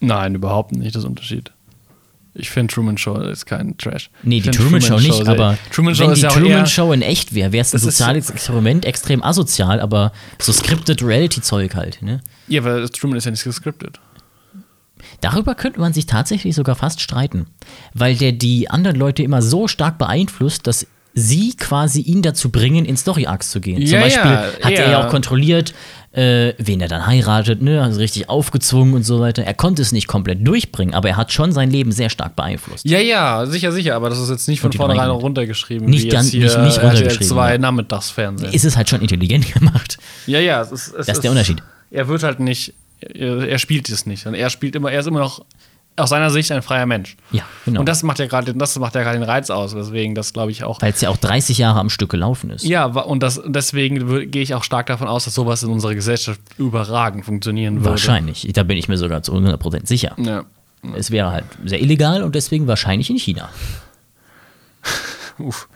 Nein, 0.00 0.34
überhaupt 0.34 0.72
nicht, 0.72 0.94
das 0.96 1.04
Unterschied. 1.04 1.52
Ich 2.34 2.48
finde 2.50 2.72
Truman 2.72 2.96
Show 2.96 3.16
ist 3.16 3.44
kein 3.44 3.76
Trash. 3.76 4.10
Nee, 4.22 4.36
die 4.40 4.44
find 4.44 4.56
Truman, 4.56 4.80
Show 4.80 4.98
nicht, 4.98 5.12
sehr- 5.12 5.28
aber 5.28 5.58
Truman 5.70 5.94
Show 5.94 6.08
wenn 6.08 6.14
die 6.14 6.20
ja 6.22 6.30
Truman 6.30 6.66
Show 6.66 6.92
in 6.92 7.02
echt 7.02 7.34
wäre, 7.34 7.52
wäre 7.52 7.60
es 7.60 7.74
ein 7.74 7.78
soziales 7.78 8.30
Experiment, 8.30 8.86
extrem 8.86 9.22
asozial, 9.22 9.80
aber 9.80 10.12
so 10.40 10.50
scripted 10.52 11.02
Reality-Zeug 11.02 11.74
halt. 11.74 12.00
Ne? 12.00 12.20
Ja, 12.48 12.64
weil 12.64 12.88
Truman 12.88 13.18
ist 13.18 13.26
ja 13.26 13.30
nicht 13.30 13.44
gescriptet. 13.44 14.00
Darüber 15.20 15.54
könnte 15.54 15.78
man 15.80 15.92
sich 15.92 16.06
tatsächlich 16.06 16.54
sogar 16.54 16.74
fast 16.74 17.00
streiten, 17.00 17.46
weil 17.92 18.16
der 18.16 18.32
die 18.32 18.70
anderen 18.70 18.96
Leute 18.96 19.22
immer 19.22 19.42
so 19.42 19.68
stark 19.68 19.98
beeinflusst, 19.98 20.66
dass 20.66 20.86
sie 21.14 21.54
quasi 21.56 22.00
ihn 22.00 22.22
dazu 22.22 22.50
bringen, 22.50 22.84
in 22.84 22.96
Story-Arcs 22.96 23.50
zu 23.50 23.60
gehen. 23.60 23.76
Zum 23.86 23.94
Ja, 23.96 24.00
Beispiel 24.00 24.30
ja, 24.30 24.42
hat 24.62 24.72
er 24.72 24.84
ja 24.86 24.90
ja. 24.92 25.04
auch 25.06 25.10
kontrolliert, 25.10 25.74
äh, 26.12 26.52
wen 26.58 26.80
er 26.80 26.88
dann 26.88 27.06
heiratet, 27.06 27.62
ne? 27.62 27.82
also 27.82 27.98
richtig 28.00 28.28
aufgezwungen 28.28 28.94
und 28.94 29.02
so 29.02 29.20
weiter. 29.20 29.42
Er 29.44 29.54
konnte 29.54 29.82
es 29.82 29.92
nicht 29.92 30.06
komplett 30.08 30.46
durchbringen, 30.46 30.94
aber 30.94 31.08
er 31.10 31.16
hat 31.16 31.32
schon 31.32 31.52
sein 31.52 31.70
Leben 31.70 31.92
sehr 31.92 32.10
stark 32.10 32.36
beeinflusst. 32.36 32.84
Ja, 32.86 32.98
ja, 32.98 33.46
sicher, 33.46 33.72
sicher, 33.72 33.94
aber 33.94 34.08
das 34.10 34.18
ist 34.20 34.30
jetzt 34.30 34.48
nicht 34.48 34.60
von 34.60 34.72
vornherein 34.72 35.10
runtergeschrieben. 35.10 35.88
Nicht 35.88 36.10
ganz- 36.10 36.30
hier 36.30 36.44
nicht- 36.44 36.58
nicht 36.58 36.82
runtergeschrieben, 36.82 37.28
2 37.28 37.52
ja. 37.52 37.58
Nachmittagsfernsehen. 37.58 38.52
Ist 38.52 38.64
es 38.64 38.76
halt 38.76 38.88
schon 38.90 39.00
intelligent 39.00 39.52
gemacht. 39.54 39.98
Ja, 40.26 40.38
ja, 40.40 40.60
es 40.62 40.72
ist, 40.72 40.88
es 40.94 41.06
Das 41.06 41.16
ist 41.18 41.22
der 41.24 41.30
Unterschied. 41.30 41.62
Er 41.90 42.08
wird 42.08 42.22
halt 42.22 42.40
nicht, 42.40 42.74
er, 43.00 43.58
spielt 43.58 43.88
es 43.88 44.06
nicht, 44.06 44.24
er 44.26 44.50
spielt 44.50 44.74
immer, 44.76 44.90
er 44.92 45.00
ist 45.00 45.06
immer 45.06 45.20
noch 45.20 45.44
aus 45.96 46.10
seiner 46.10 46.30
Sicht 46.30 46.50
ein 46.52 46.62
freier 46.62 46.86
Mensch. 46.86 47.16
Ja, 47.30 47.42
genau. 47.64 47.80
Und 47.80 47.86
das 47.86 48.02
macht 48.02 48.18
ja 48.18 48.26
gerade, 48.26 48.54
das 48.54 48.78
macht 48.78 48.94
ja 48.94 49.02
gerade 49.02 49.18
den 49.18 49.28
Reiz 49.28 49.50
aus, 49.50 49.74
weswegen 49.74 50.14
das 50.14 50.32
glaube 50.32 50.50
ich 50.50 50.64
auch. 50.64 50.80
Weil 50.80 50.92
es 50.92 51.00
ja 51.00 51.10
auch 51.10 51.16
30 51.16 51.58
Jahre 51.58 51.80
am 51.80 51.90
Stück 51.90 52.10
gelaufen 52.10 52.50
ist. 52.50 52.64
Ja, 52.64 52.86
und 52.86 53.22
das, 53.22 53.40
deswegen 53.44 54.30
gehe 54.30 54.42
ich 54.42 54.54
auch 54.54 54.64
stark 54.64 54.86
davon 54.86 55.08
aus, 55.08 55.24
dass 55.24 55.34
sowas 55.34 55.62
in 55.62 55.70
unserer 55.70 55.94
Gesellschaft 55.94 56.40
überragend 56.56 57.24
funktionieren 57.24 57.76
würde. 57.76 57.90
Wahrscheinlich. 57.90 58.48
Da 58.52 58.62
bin 58.62 58.78
ich 58.78 58.88
mir 58.88 58.96
sogar 58.96 59.22
zu 59.22 59.32
100% 59.32 59.86
sicher. 59.86 60.14
Ja. 60.18 60.44
Es 60.96 61.10
wäre 61.10 61.30
halt 61.30 61.44
sehr 61.64 61.80
illegal 61.80 62.22
und 62.22 62.34
deswegen 62.34 62.66
wahrscheinlich 62.66 63.08
in 63.10 63.16
China. 63.16 63.48
Uff. 65.38 65.68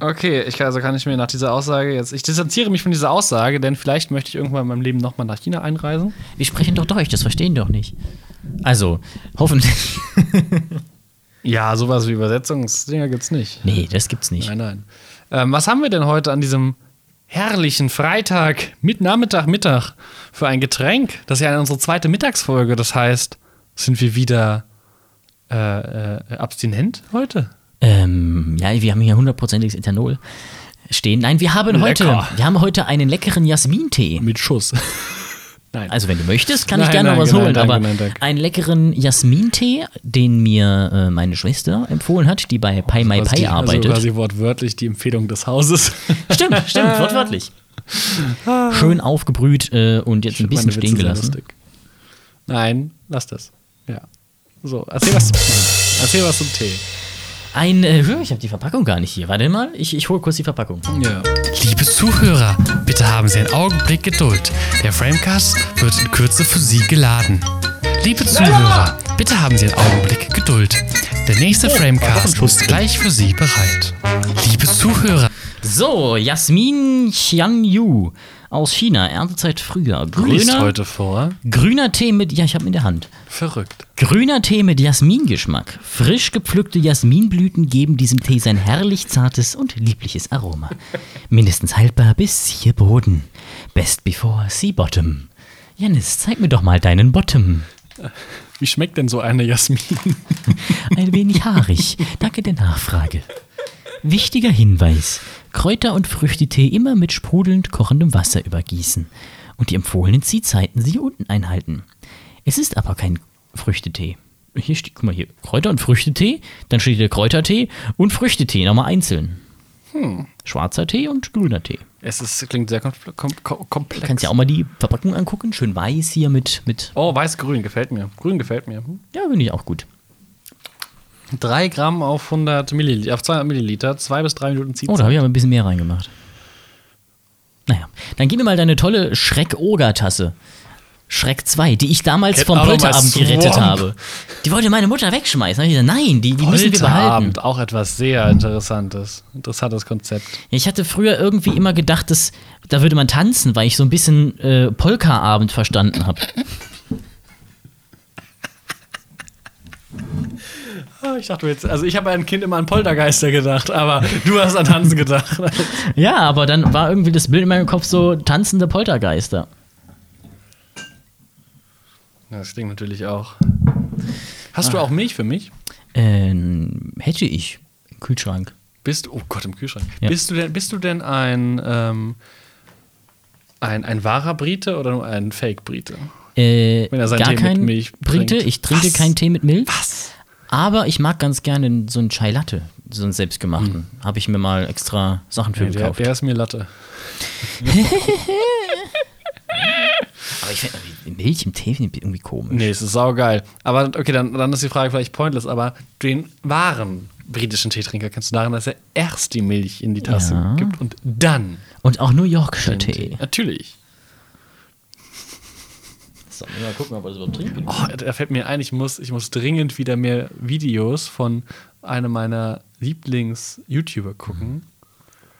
Okay, 0.00 0.42
ich, 0.42 0.62
also 0.62 0.80
kann 0.80 0.94
ich 0.94 1.06
mir 1.06 1.16
nach 1.16 1.26
dieser 1.26 1.52
Aussage 1.52 1.94
jetzt. 1.94 2.12
Ich 2.12 2.22
distanziere 2.22 2.70
mich 2.70 2.82
von 2.82 2.92
dieser 2.92 3.10
Aussage, 3.10 3.60
denn 3.60 3.76
vielleicht 3.76 4.10
möchte 4.10 4.28
ich 4.28 4.34
irgendwann 4.36 4.62
in 4.62 4.68
meinem 4.68 4.80
Leben 4.80 4.98
nochmal 4.98 5.26
nach 5.26 5.40
China 5.40 5.60
einreisen. 5.62 6.14
Wir 6.36 6.46
sprechen 6.46 6.74
doch 6.74 6.86
Deutsch, 6.86 7.08
das 7.10 7.22
verstehen 7.22 7.54
doch 7.54 7.68
nicht. 7.68 7.94
Also, 8.62 9.00
hoffentlich. 9.38 9.98
Ja, 11.46 11.76
sowas 11.76 12.08
wie 12.08 12.12
Übersetzungsdinger 12.12 13.08
gibt's 13.08 13.30
nicht. 13.30 13.64
Nee, 13.64 13.88
das 13.90 14.08
gibt's 14.08 14.32
nicht. 14.32 14.48
Nein, 14.48 14.58
nein. 14.58 14.84
Ähm, 15.30 15.52
was 15.52 15.68
haben 15.68 15.80
wir 15.80 15.90
denn 15.90 16.04
heute 16.04 16.32
an 16.32 16.40
diesem 16.40 16.74
herrlichen 17.26 17.88
Freitag, 17.88 18.72
mit 18.80 19.00
Nachmittag, 19.00 19.46
Mittag 19.46 19.94
für 20.32 20.48
ein 20.48 20.60
Getränk? 20.60 21.20
Das 21.26 21.38
ist 21.40 21.44
ja 21.44 21.58
unsere 21.58 21.78
zweite 21.78 22.08
Mittagsfolge. 22.08 22.74
Das 22.74 22.96
heißt, 22.96 23.38
sind 23.76 24.00
wir 24.00 24.16
wieder 24.16 24.64
äh, 25.48 26.16
äh, 26.16 26.36
abstinent 26.36 27.04
heute? 27.12 27.50
Ähm, 27.80 28.56
ja, 28.58 28.82
wir 28.82 28.90
haben 28.90 29.00
hier 29.00 29.16
hundertprozentiges 29.16 29.76
Ethanol 29.76 30.18
stehen. 30.90 31.20
Nein, 31.20 31.38
wir 31.38 31.54
haben 31.54 31.80
heute, 31.80 32.04
wir 32.34 32.44
haben 32.44 32.60
heute 32.60 32.86
einen 32.86 33.08
leckeren 33.08 33.44
Jasmintee. 33.44 34.18
Mit 34.20 34.40
Schuss. 34.40 34.72
Nein. 35.76 35.90
Also 35.90 36.08
wenn 36.08 36.18
du 36.18 36.24
möchtest, 36.24 36.66
kann 36.68 36.80
ich 36.80 36.86
Nein, 36.86 36.92
gerne 36.92 37.08
nein, 37.10 37.18
noch 37.18 37.24
was 37.24 37.32
nein, 37.32 37.42
holen. 37.42 37.54
danke, 37.54 37.74
aber 37.74 37.80
nein, 37.86 38.14
einen 38.20 38.38
leckeren 38.38 38.92
Jasmintee, 38.92 39.84
den 40.02 40.40
mir 40.40 40.90
äh, 40.92 41.10
meine 41.10 41.36
Schwester 41.36 41.86
empfohlen 41.90 42.28
hat, 42.28 42.50
die 42.50 42.58
bei 42.58 42.82
Pai 42.82 43.04
Mai 43.04 43.20
Quasi- 43.20 43.42
Pai 43.44 43.48
arbeitet. 43.50 43.86
Also 43.86 43.92
quasi 44.08 44.14
wortwörtlich 44.14 44.76
die 44.76 44.86
Empfehlung 44.86 45.28
des 45.28 45.46
Hauses. 45.46 45.92
Stimmt, 46.30 46.62
stimmt, 46.66 46.98
wortwörtlich. 46.98 47.50
Schön 48.72 49.00
aufgebrüht 49.00 49.72
äh, 49.72 50.00
und 50.04 50.24
jetzt 50.24 50.40
ein 50.40 50.48
bisschen 50.48 50.72
stehen 50.72 50.96
gelassen. 50.96 51.26
lustig. 51.26 51.44
Nein, 52.46 52.90
lass 53.08 53.26
das. 53.26 53.52
Ja. 53.86 54.00
So, 54.62 54.84
erzähl 54.90 55.14
was, 55.14 55.30
erzähl 56.00 56.24
was 56.24 56.38
zum 56.38 56.48
Tee. 56.52 56.72
Ein, 57.56 57.84
äh, 57.84 58.00
ich 58.00 58.30
habe 58.30 58.38
die 58.38 58.48
Verpackung 58.48 58.84
gar 58.84 59.00
nicht 59.00 59.12
hier. 59.12 59.28
Warte 59.28 59.48
mal, 59.48 59.70
ich, 59.72 59.96
ich 59.96 60.10
hole 60.10 60.20
kurz 60.20 60.36
die 60.36 60.44
Verpackung. 60.44 60.82
Ja. 61.02 61.22
Liebe 61.62 61.84
Zuhörer, 61.86 62.54
bitte 62.84 63.10
haben 63.10 63.28
Sie 63.28 63.38
einen 63.38 63.50
Augenblick 63.54 64.02
Geduld. 64.02 64.52
Der 64.82 64.92
Framecast 64.92 65.56
wird 65.80 65.98
in 66.02 66.10
Kürze 66.10 66.44
für 66.44 66.58
Sie 66.58 66.86
geladen. 66.86 67.40
Liebe 68.04 68.26
Zuhörer, 68.26 68.98
bitte 69.16 69.40
haben 69.40 69.56
Sie 69.56 69.68
einen 69.68 69.74
Augenblick 69.74 70.34
Geduld. 70.34 70.76
Der 71.26 71.36
nächste 71.36 71.70
Framecast 71.70 72.42
ist 72.42 72.68
gleich 72.68 72.98
für 72.98 73.10
Sie 73.10 73.32
bereit. 73.32 73.94
Liebe 74.50 74.66
Zuhörer, 74.66 75.30
So, 75.62 76.16
Jasmin 76.16 77.10
Xiang-Yu 77.10 78.12
aus 78.50 78.72
China, 78.72 79.08
Erntezeit 79.08 79.60
früher. 79.60 80.06
Grüner, 80.06 80.60
heute 80.60 80.84
vor. 80.84 81.30
grüner 81.48 81.92
Tee 81.92 82.12
mit, 82.12 82.32
ja, 82.32 82.44
ich 82.44 82.54
habe 82.54 82.66
in 82.66 82.72
der 82.72 82.82
Hand. 82.82 83.08
Verrückt. 83.26 83.86
Grüner 83.96 84.42
Tee 84.42 84.62
mit 84.62 84.80
Jasmingeschmack. 84.80 85.78
Frisch 85.82 86.32
gepflückte 86.32 86.78
Jasminblüten 86.78 87.68
geben 87.68 87.96
diesem 87.96 88.20
Tee 88.20 88.38
sein 88.38 88.56
herrlich 88.56 89.08
zartes 89.08 89.54
und 89.54 89.76
liebliches 89.76 90.32
Aroma. 90.32 90.70
Mindestens 91.30 91.76
haltbar 91.76 92.14
bis 92.14 92.46
hier 92.46 92.72
Boden. 92.72 93.24
Best 93.74 94.04
before 94.04 94.46
sea 94.48 94.72
bottom. 94.72 95.28
Janis, 95.76 96.18
zeig 96.18 96.40
mir 96.40 96.48
doch 96.48 96.62
mal 96.62 96.80
deinen 96.80 97.12
Bottom. 97.12 97.62
Wie 98.58 98.66
schmeckt 98.66 98.96
denn 98.96 99.08
so 99.08 99.20
eine 99.20 99.42
Jasmin? 99.42 99.78
Ein 100.96 101.12
wenig 101.12 101.44
haarig. 101.44 101.96
Danke 102.18 102.42
der 102.42 102.54
Nachfrage. 102.54 103.22
Wichtiger 104.02 104.50
Hinweis: 104.50 105.20
Kräuter- 105.56 105.94
und 105.94 106.06
Früchtetee 106.06 106.66
immer 106.66 106.94
mit 106.94 107.12
sprudelnd 107.12 107.72
kochendem 107.72 108.12
Wasser 108.12 108.44
übergießen 108.44 109.06
und 109.56 109.70
die 109.70 109.74
empfohlenen 109.74 110.20
Ziehzeiten 110.20 110.82
Sie 110.82 110.98
unten 110.98 111.30
einhalten. 111.30 111.82
Es 112.44 112.58
ist 112.58 112.76
aber 112.76 112.94
kein 112.94 113.18
Früchtetee. 113.54 114.18
Hier 114.54 114.74
steht, 114.76 114.94
guck 114.94 115.04
mal 115.04 115.14
hier, 115.14 115.28
Kräuter- 115.42 115.70
und 115.70 115.80
Früchtetee, 115.80 116.42
dann 116.68 116.78
steht 116.78 116.98
hier 116.98 117.08
Kräutertee 117.08 117.68
und 117.96 118.12
Früchtetee, 118.12 118.66
nochmal 118.66 118.84
einzeln. 118.84 119.40
Schwarzer 120.44 120.86
Tee 120.86 121.08
und 121.08 121.32
grüner 121.32 121.62
Tee. 121.62 121.78
Es 122.02 122.20
ist, 122.20 122.46
klingt 122.50 122.68
sehr 122.68 122.80
kom 122.80 122.92
kom 123.42 123.70
komplex. 123.70 124.02
Du 124.02 124.06
kannst 124.06 124.24
ja 124.24 124.28
auch 124.28 124.34
mal 124.34 124.44
die 124.44 124.66
Verpackung 124.78 125.14
angucken, 125.14 125.54
schön 125.54 125.74
weiß 125.74 126.10
hier 126.10 126.28
mit, 126.28 126.64
mit 126.66 126.92
oh, 126.94 127.14
weiß-grün 127.14 127.62
gefällt 127.62 127.92
mir. 127.92 128.10
Grün 128.18 128.38
gefällt 128.38 128.68
mir. 128.68 128.84
Hm. 128.84 129.00
ja, 129.14 129.22
finde 129.22 129.42
ich 129.46 129.52
auch 129.52 129.64
gut. 129.64 129.86
3 131.40 131.68
Gramm 131.68 132.02
auf 132.02 132.24
100 132.32 132.72
Milliliter, 132.72 133.14
auf 133.14 133.22
200 133.22 133.46
Milliliter, 133.46 133.96
2 133.96 134.22
bis 134.22 134.34
3 134.34 134.50
Minuten 134.50 134.74
Ziehzeit. 134.74 134.94
Oh, 134.94 134.96
da 134.96 135.04
habe 135.04 135.12
ich 135.12 135.18
aber 135.18 135.28
ein 135.28 135.32
bisschen 135.32 135.50
mehr 135.50 135.64
reingemacht. 135.64 136.08
Naja, 137.66 137.88
dann 138.16 138.28
gib 138.28 138.38
mir 138.38 138.44
mal 138.44 138.56
deine 138.56 138.76
tolle 138.76 139.16
Schreck-Oger-Tasse. 139.16 140.34
Schreck 141.08 141.46
2, 141.46 141.76
die 141.76 141.90
ich 141.90 142.02
damals 142.02 142.38
Get 142.38 142.46
vom 142.46 142.58
Polterabend 142.58 143.14
gerettet 143.14 143.60
habe. 143.60 143.94
Die 144.44 144.50
wollte 144.50 144.68
meine 144.70 144.88
Mutter 144.88 145.12
wegschmeißen. 145.12 145.62
Da 145.62 145.64
ich 145.64 145.70
gesagt, 145.70 145.86
nein, 145.86 146.20
die, 146.20 146.34
die 146.34 146.46
müssen 146.46 146.72
wir 146.72 146.80
behalten. 146.80 147.38
Auch 147.38 147.60
etwas 147.60 147.96
sehr 147.96 148.28
interessantes. 148.28 149.22
Interessantes 149.32 149.86
Konzept. 149.86 150.24
Ich 150.50 150.66
hatte 150.66 150.84
früher 150.84 151.16
irgendwie 151.16 151.50
immer 151.50 151.72
gedacht, 151.72 152.10
dass 152.10 152.32
da 152.68 152.82
würde 152.82 152.96
man 152.96 153.06
tanzen, 153.06 153.54
weil 153.54 153.68
ich 153.68 153.76
so 153.76 153.84
ein 153.84 153.90
bisschen 153.90 154.36
äh, 154.40 154.72
Polka-Abend 154.72 155.52
verstanden 155.52 156.06
habe. 156.06 156.20
Ah, 161.06 161.16
Ich 161.18 161.26
dachte 161.28 161.46
jetzt, 161.46 161.64
also 161.66 161.84
ich 161.84 161.96
habe 161.96 162.10
ein 162.10 162.26
Kind 162.26 162.42
immer 162.42 162.56
an 162.56 162.66
Poltergeister 162.66 163.30
gedacht, 163.30 163.70
aber 163.70 164.04
du 164.24 164.40
hast 164.40 164.56
an 164.56 164.64
Tanzen 164.64 164.96
gedacht. 164.96 165.40
Ja, 165.94 166.16
aber 166.16 166.46
dann 166.46 166.72
war 166.74 166.88
irgendwie 166.90 167.12
das 167.12 167.28
Bild 167.28 167.42
in 167.44 167.48
meinem 167.48 167.66
Kopf 167.66 167.84
so 167.84 168.16
tanzende 168.16 168.66
Poltergeister. 168.66 169.46
Das 172.30 172.52
klingt 172.54 172.68
natürlich 172.70 173.06
auch. 173.06 173.34
Hast 174.52 174.72
du 174.72 174.78
auch 174.78 174.90
Milch 174.90 175.14
für 175.14 175.24
mich? 175.24 175.52
Ähm, 175.94 176.92
hätte 176.98 177.24
ich 177.24 177.58
im 177.90 178.00
Kühlschrank. 178.00 178.52
Bist 178.84 179.08
oh 179.08 179.22
Gott, 179.28 179.44
im 179.44 179.54
Kühlschrank. 179.56 179.86
Ja. 180.00 180.08
Bist, 180.08 180.30
du 180.30 180.34
denn, 180.34 180.52
bist 180.52 180.72
du 180.72 180.78
denn 180.78 181.02
ein, 181.02 181.60
ähm, 181.64 182.14
ein, 183.60 183.84
ein 183.84 184.04
wahrer 184.04 184.34
Brite 184.34 184.76
oder 184.78 184.90
nur 184.92 185.04
ein 185.06 185.32
Fake-Brite? 185.32 185.94
Äh, 186.36 186.90
Wenn 186.90 187.00
er 187.00 187.08
seinen 187.08 187.18
gar 187.20 187.28
Tee 187.28 187.34
mit 187.36 187.42
kein 187.42 187.64
Milch 187.64 187.92
Brite. 187.92 188.26
trinkt. 188.26 188.46
Ich 188.46 188.60
trinke 188.60 188.86
Was? 188.86 188.92
keinen 188.92 189.14
Tee 189.14 189.30
mit 189.30 189.42
Milch. 189.44 189.66
Was? 189.68 190.10
Aber 190.48 190.86
ich 190.86 190.98
mag 190.98 191.18
ganz 191.18 191.42
gerne 191.42 191.86
so 191.88 191.98
einen 191.98 192.08
Chai 192.10 192.30
Latte, 192.30 192.62
so 192.90 193.02
einen 193.02 193.12
selbstgemachten. 193.12 193.86
Habe 194.04 194.18
ich 194.18 194.28
mir 194.28 194.38
mal 194.38 194.68
extra 194.68 195.22
Sachen 195.28 195.54
für 195.54 195.64
Hm. 195.66 195.72
der, 195.72 195.80
gekauft. 195.82 195.98
der 196.00 196.12
ist 196.12 196.22
mir 196.22 196.34
Latte. 196.34 196.66
Aber 200.42 200.50
ich 200.52 200.60
finde 200.60 201.22
Milch 201.22 201.44
im 201.46 201.52
Tee 201.52 201.74
finde 201.74 201.96
ich 201.96 202.02
irgendwie 202.02 202.18
komisch. 202.18 202.52
Nee, 202.52 202.68
es 202.68 202.82
ist 202.82 202.92
saugeil. 202.92 203.42
Aber 203.64 203.84
okay, 203.96 204.12
dann, 204.12 204.32
dann 204.34 204.52
ist 204.52 204.62
die 204.62 204.68
Frage 204.68 204.90
vielleicht 204.90 205.12
pointless, 205.12 205.46
aber 205.46 205.74
den 206.02 206.30
wahren 206.42 207.08
britischen 207.28 207.70
Teetrinker 207.70 208.10
kennst 208.10 208.30
du 208.30 208.34
daran, 208.34 208.52
dass 208.52 208.66
er 208.66 208.76
erst 208.94 209.34
die 209.34 209.42
Milch 209.42 209.82
in 209.82 209.94
die 209.94 210.02
Tasse 210.02 210.34
Ja. 210.34 210.54
gibt 210.54 210.80
und 210.80 210.94
dann 211.02 211.58
Und 211.82 212.00
auch 212.00 212.12
nur 212.12 212.26
Yorkshire 212.26 212.78
Tee. 212.78 213.16
Natürlich. 213.18 213.76
So, 216.38 216.46
mal 216.62 216.72
gucken, 216.76 216.96
ob 216.96 217.04
wir 217.04 217.08
das 217.10 217.16
überhaupt 217.16 217.36
trinken. 217.36 217.64
Oh, 217.66 217.86
da 217.96 218.12
fällt 218.12 218.30
mir 218.30 218.46
ein, 218.46 218.60
ich 218.60 218.72
muss, 218.72 218.98
ich 218.98 219.10
muss 219.12 219.30
dringend 219.30 219.78
wieder 219.78 219.96
mehr 219.96 220.28
Videos 220.38 221.08
von 221.08 221.42
einem 221.82 222.12
meiner 222.12 222.60
Lieblings-YouTuber 222.80 224.14
gucken. 224.14 224.62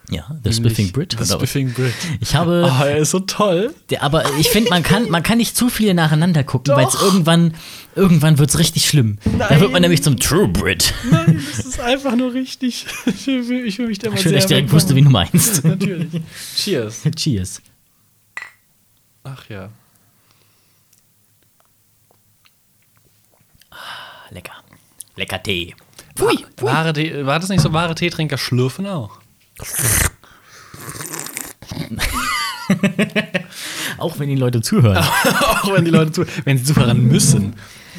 Ja, 0.09 0.25
The 0.43 0.53
Spiffing 0.53 0.93
Brit. 0.93 1.17
The? 1.19 1.33
Spiffing 1.33 1.73
Brit. 1.73 1.93
Ich 2.21 2.33
habe, 2.33 2.71
Oh, 2.79 2.83
er 2.83 2.99
ist 2.99 3.11
so 3.11 3.19
toll. 3.19 3.75
der, 3.89 4.03
aber 4.03 4.23
ich 4.39 4.47
finde, 4.49 4.69
man 4.69 4.81
kann, 4.81 5.09
man 5.09 5.21
kann 5.21 5.37
nicht 5.37 5.57
zu 5.57 5.69
viele 5.69 5.93
nacheinander 5.93 6.45
gucken, 6.45 6.73
weil 6.75 6.87
es 6.87 6.95
irgendwann, 6.95 7.53
irgendwann 7.93 8.37
wird 8.39 8.49
es 8.49 8.57
richtig 8.57 8.87
schlimm. 8.87 9.17
Da 9.37 9.59
wird 9.59 9.71
man 9.73 9.81
nämlich 9.81 10.01
zum 10.01 10.17
True 10.17 10.47
Brit. 10.47 10.93
Nein, 11.11 11.43
das 11.55 11.65
ist 11.65 11.79
einfach 11.81 12.15
nur 12.15 12.33
richtig. 12.33 12.85
Ich 13.05 13.27
will, 13.27 13.65
ich 13.67 13.77
will 13.79 13.87
mich 13.87 13.99
da 13.99 14.09
mal 14.09 14.17
Schön, 14.17 14.31
dass 14.31 14.45
ich 14.45 14.47
direkt 14.47 14.71
wusste, 14.71 14.95
wie 14.95 15.01
du 15.01 15.09
meinst. 15.09 15.65
Natürlich. 15.65 16.21
Cheers. 16.55 17.03
Cheers. 17.15 17.61
Ach 19.25 19.49
ja. 19.49 19.69
Lecker. 24.31 24.53
Lecker 25.17 25.41
Tee. 25.43 25.75
Pfui, 26.15 26.45
wahre 26.61 26.93
Tee, 26.93 27.25
war 27.25 27.39
das 27.39 27.49
nicht 27.49 27.61
so, 27.61 27.73
wahre 27.73 27.93
Teetrinker 27.95 28.37
schlürfen 28.37 28.87
auch? 28.87 29.19
Auch 33.97 34.19
wenn 34.19 34.29
die 34.29 34.35
Leute 34.35 34.61
zuhören. 34.61 34.97
auch 35.23 35.73
wenn 35.73 35.85
die 35.85 35.91
Leute 35.91 36.11
zu, 36.11 36.25
wenn 36.43 36.57
sie 36.57 36.65
zuhören 36.73 37.07
müssen. 37.07 37.55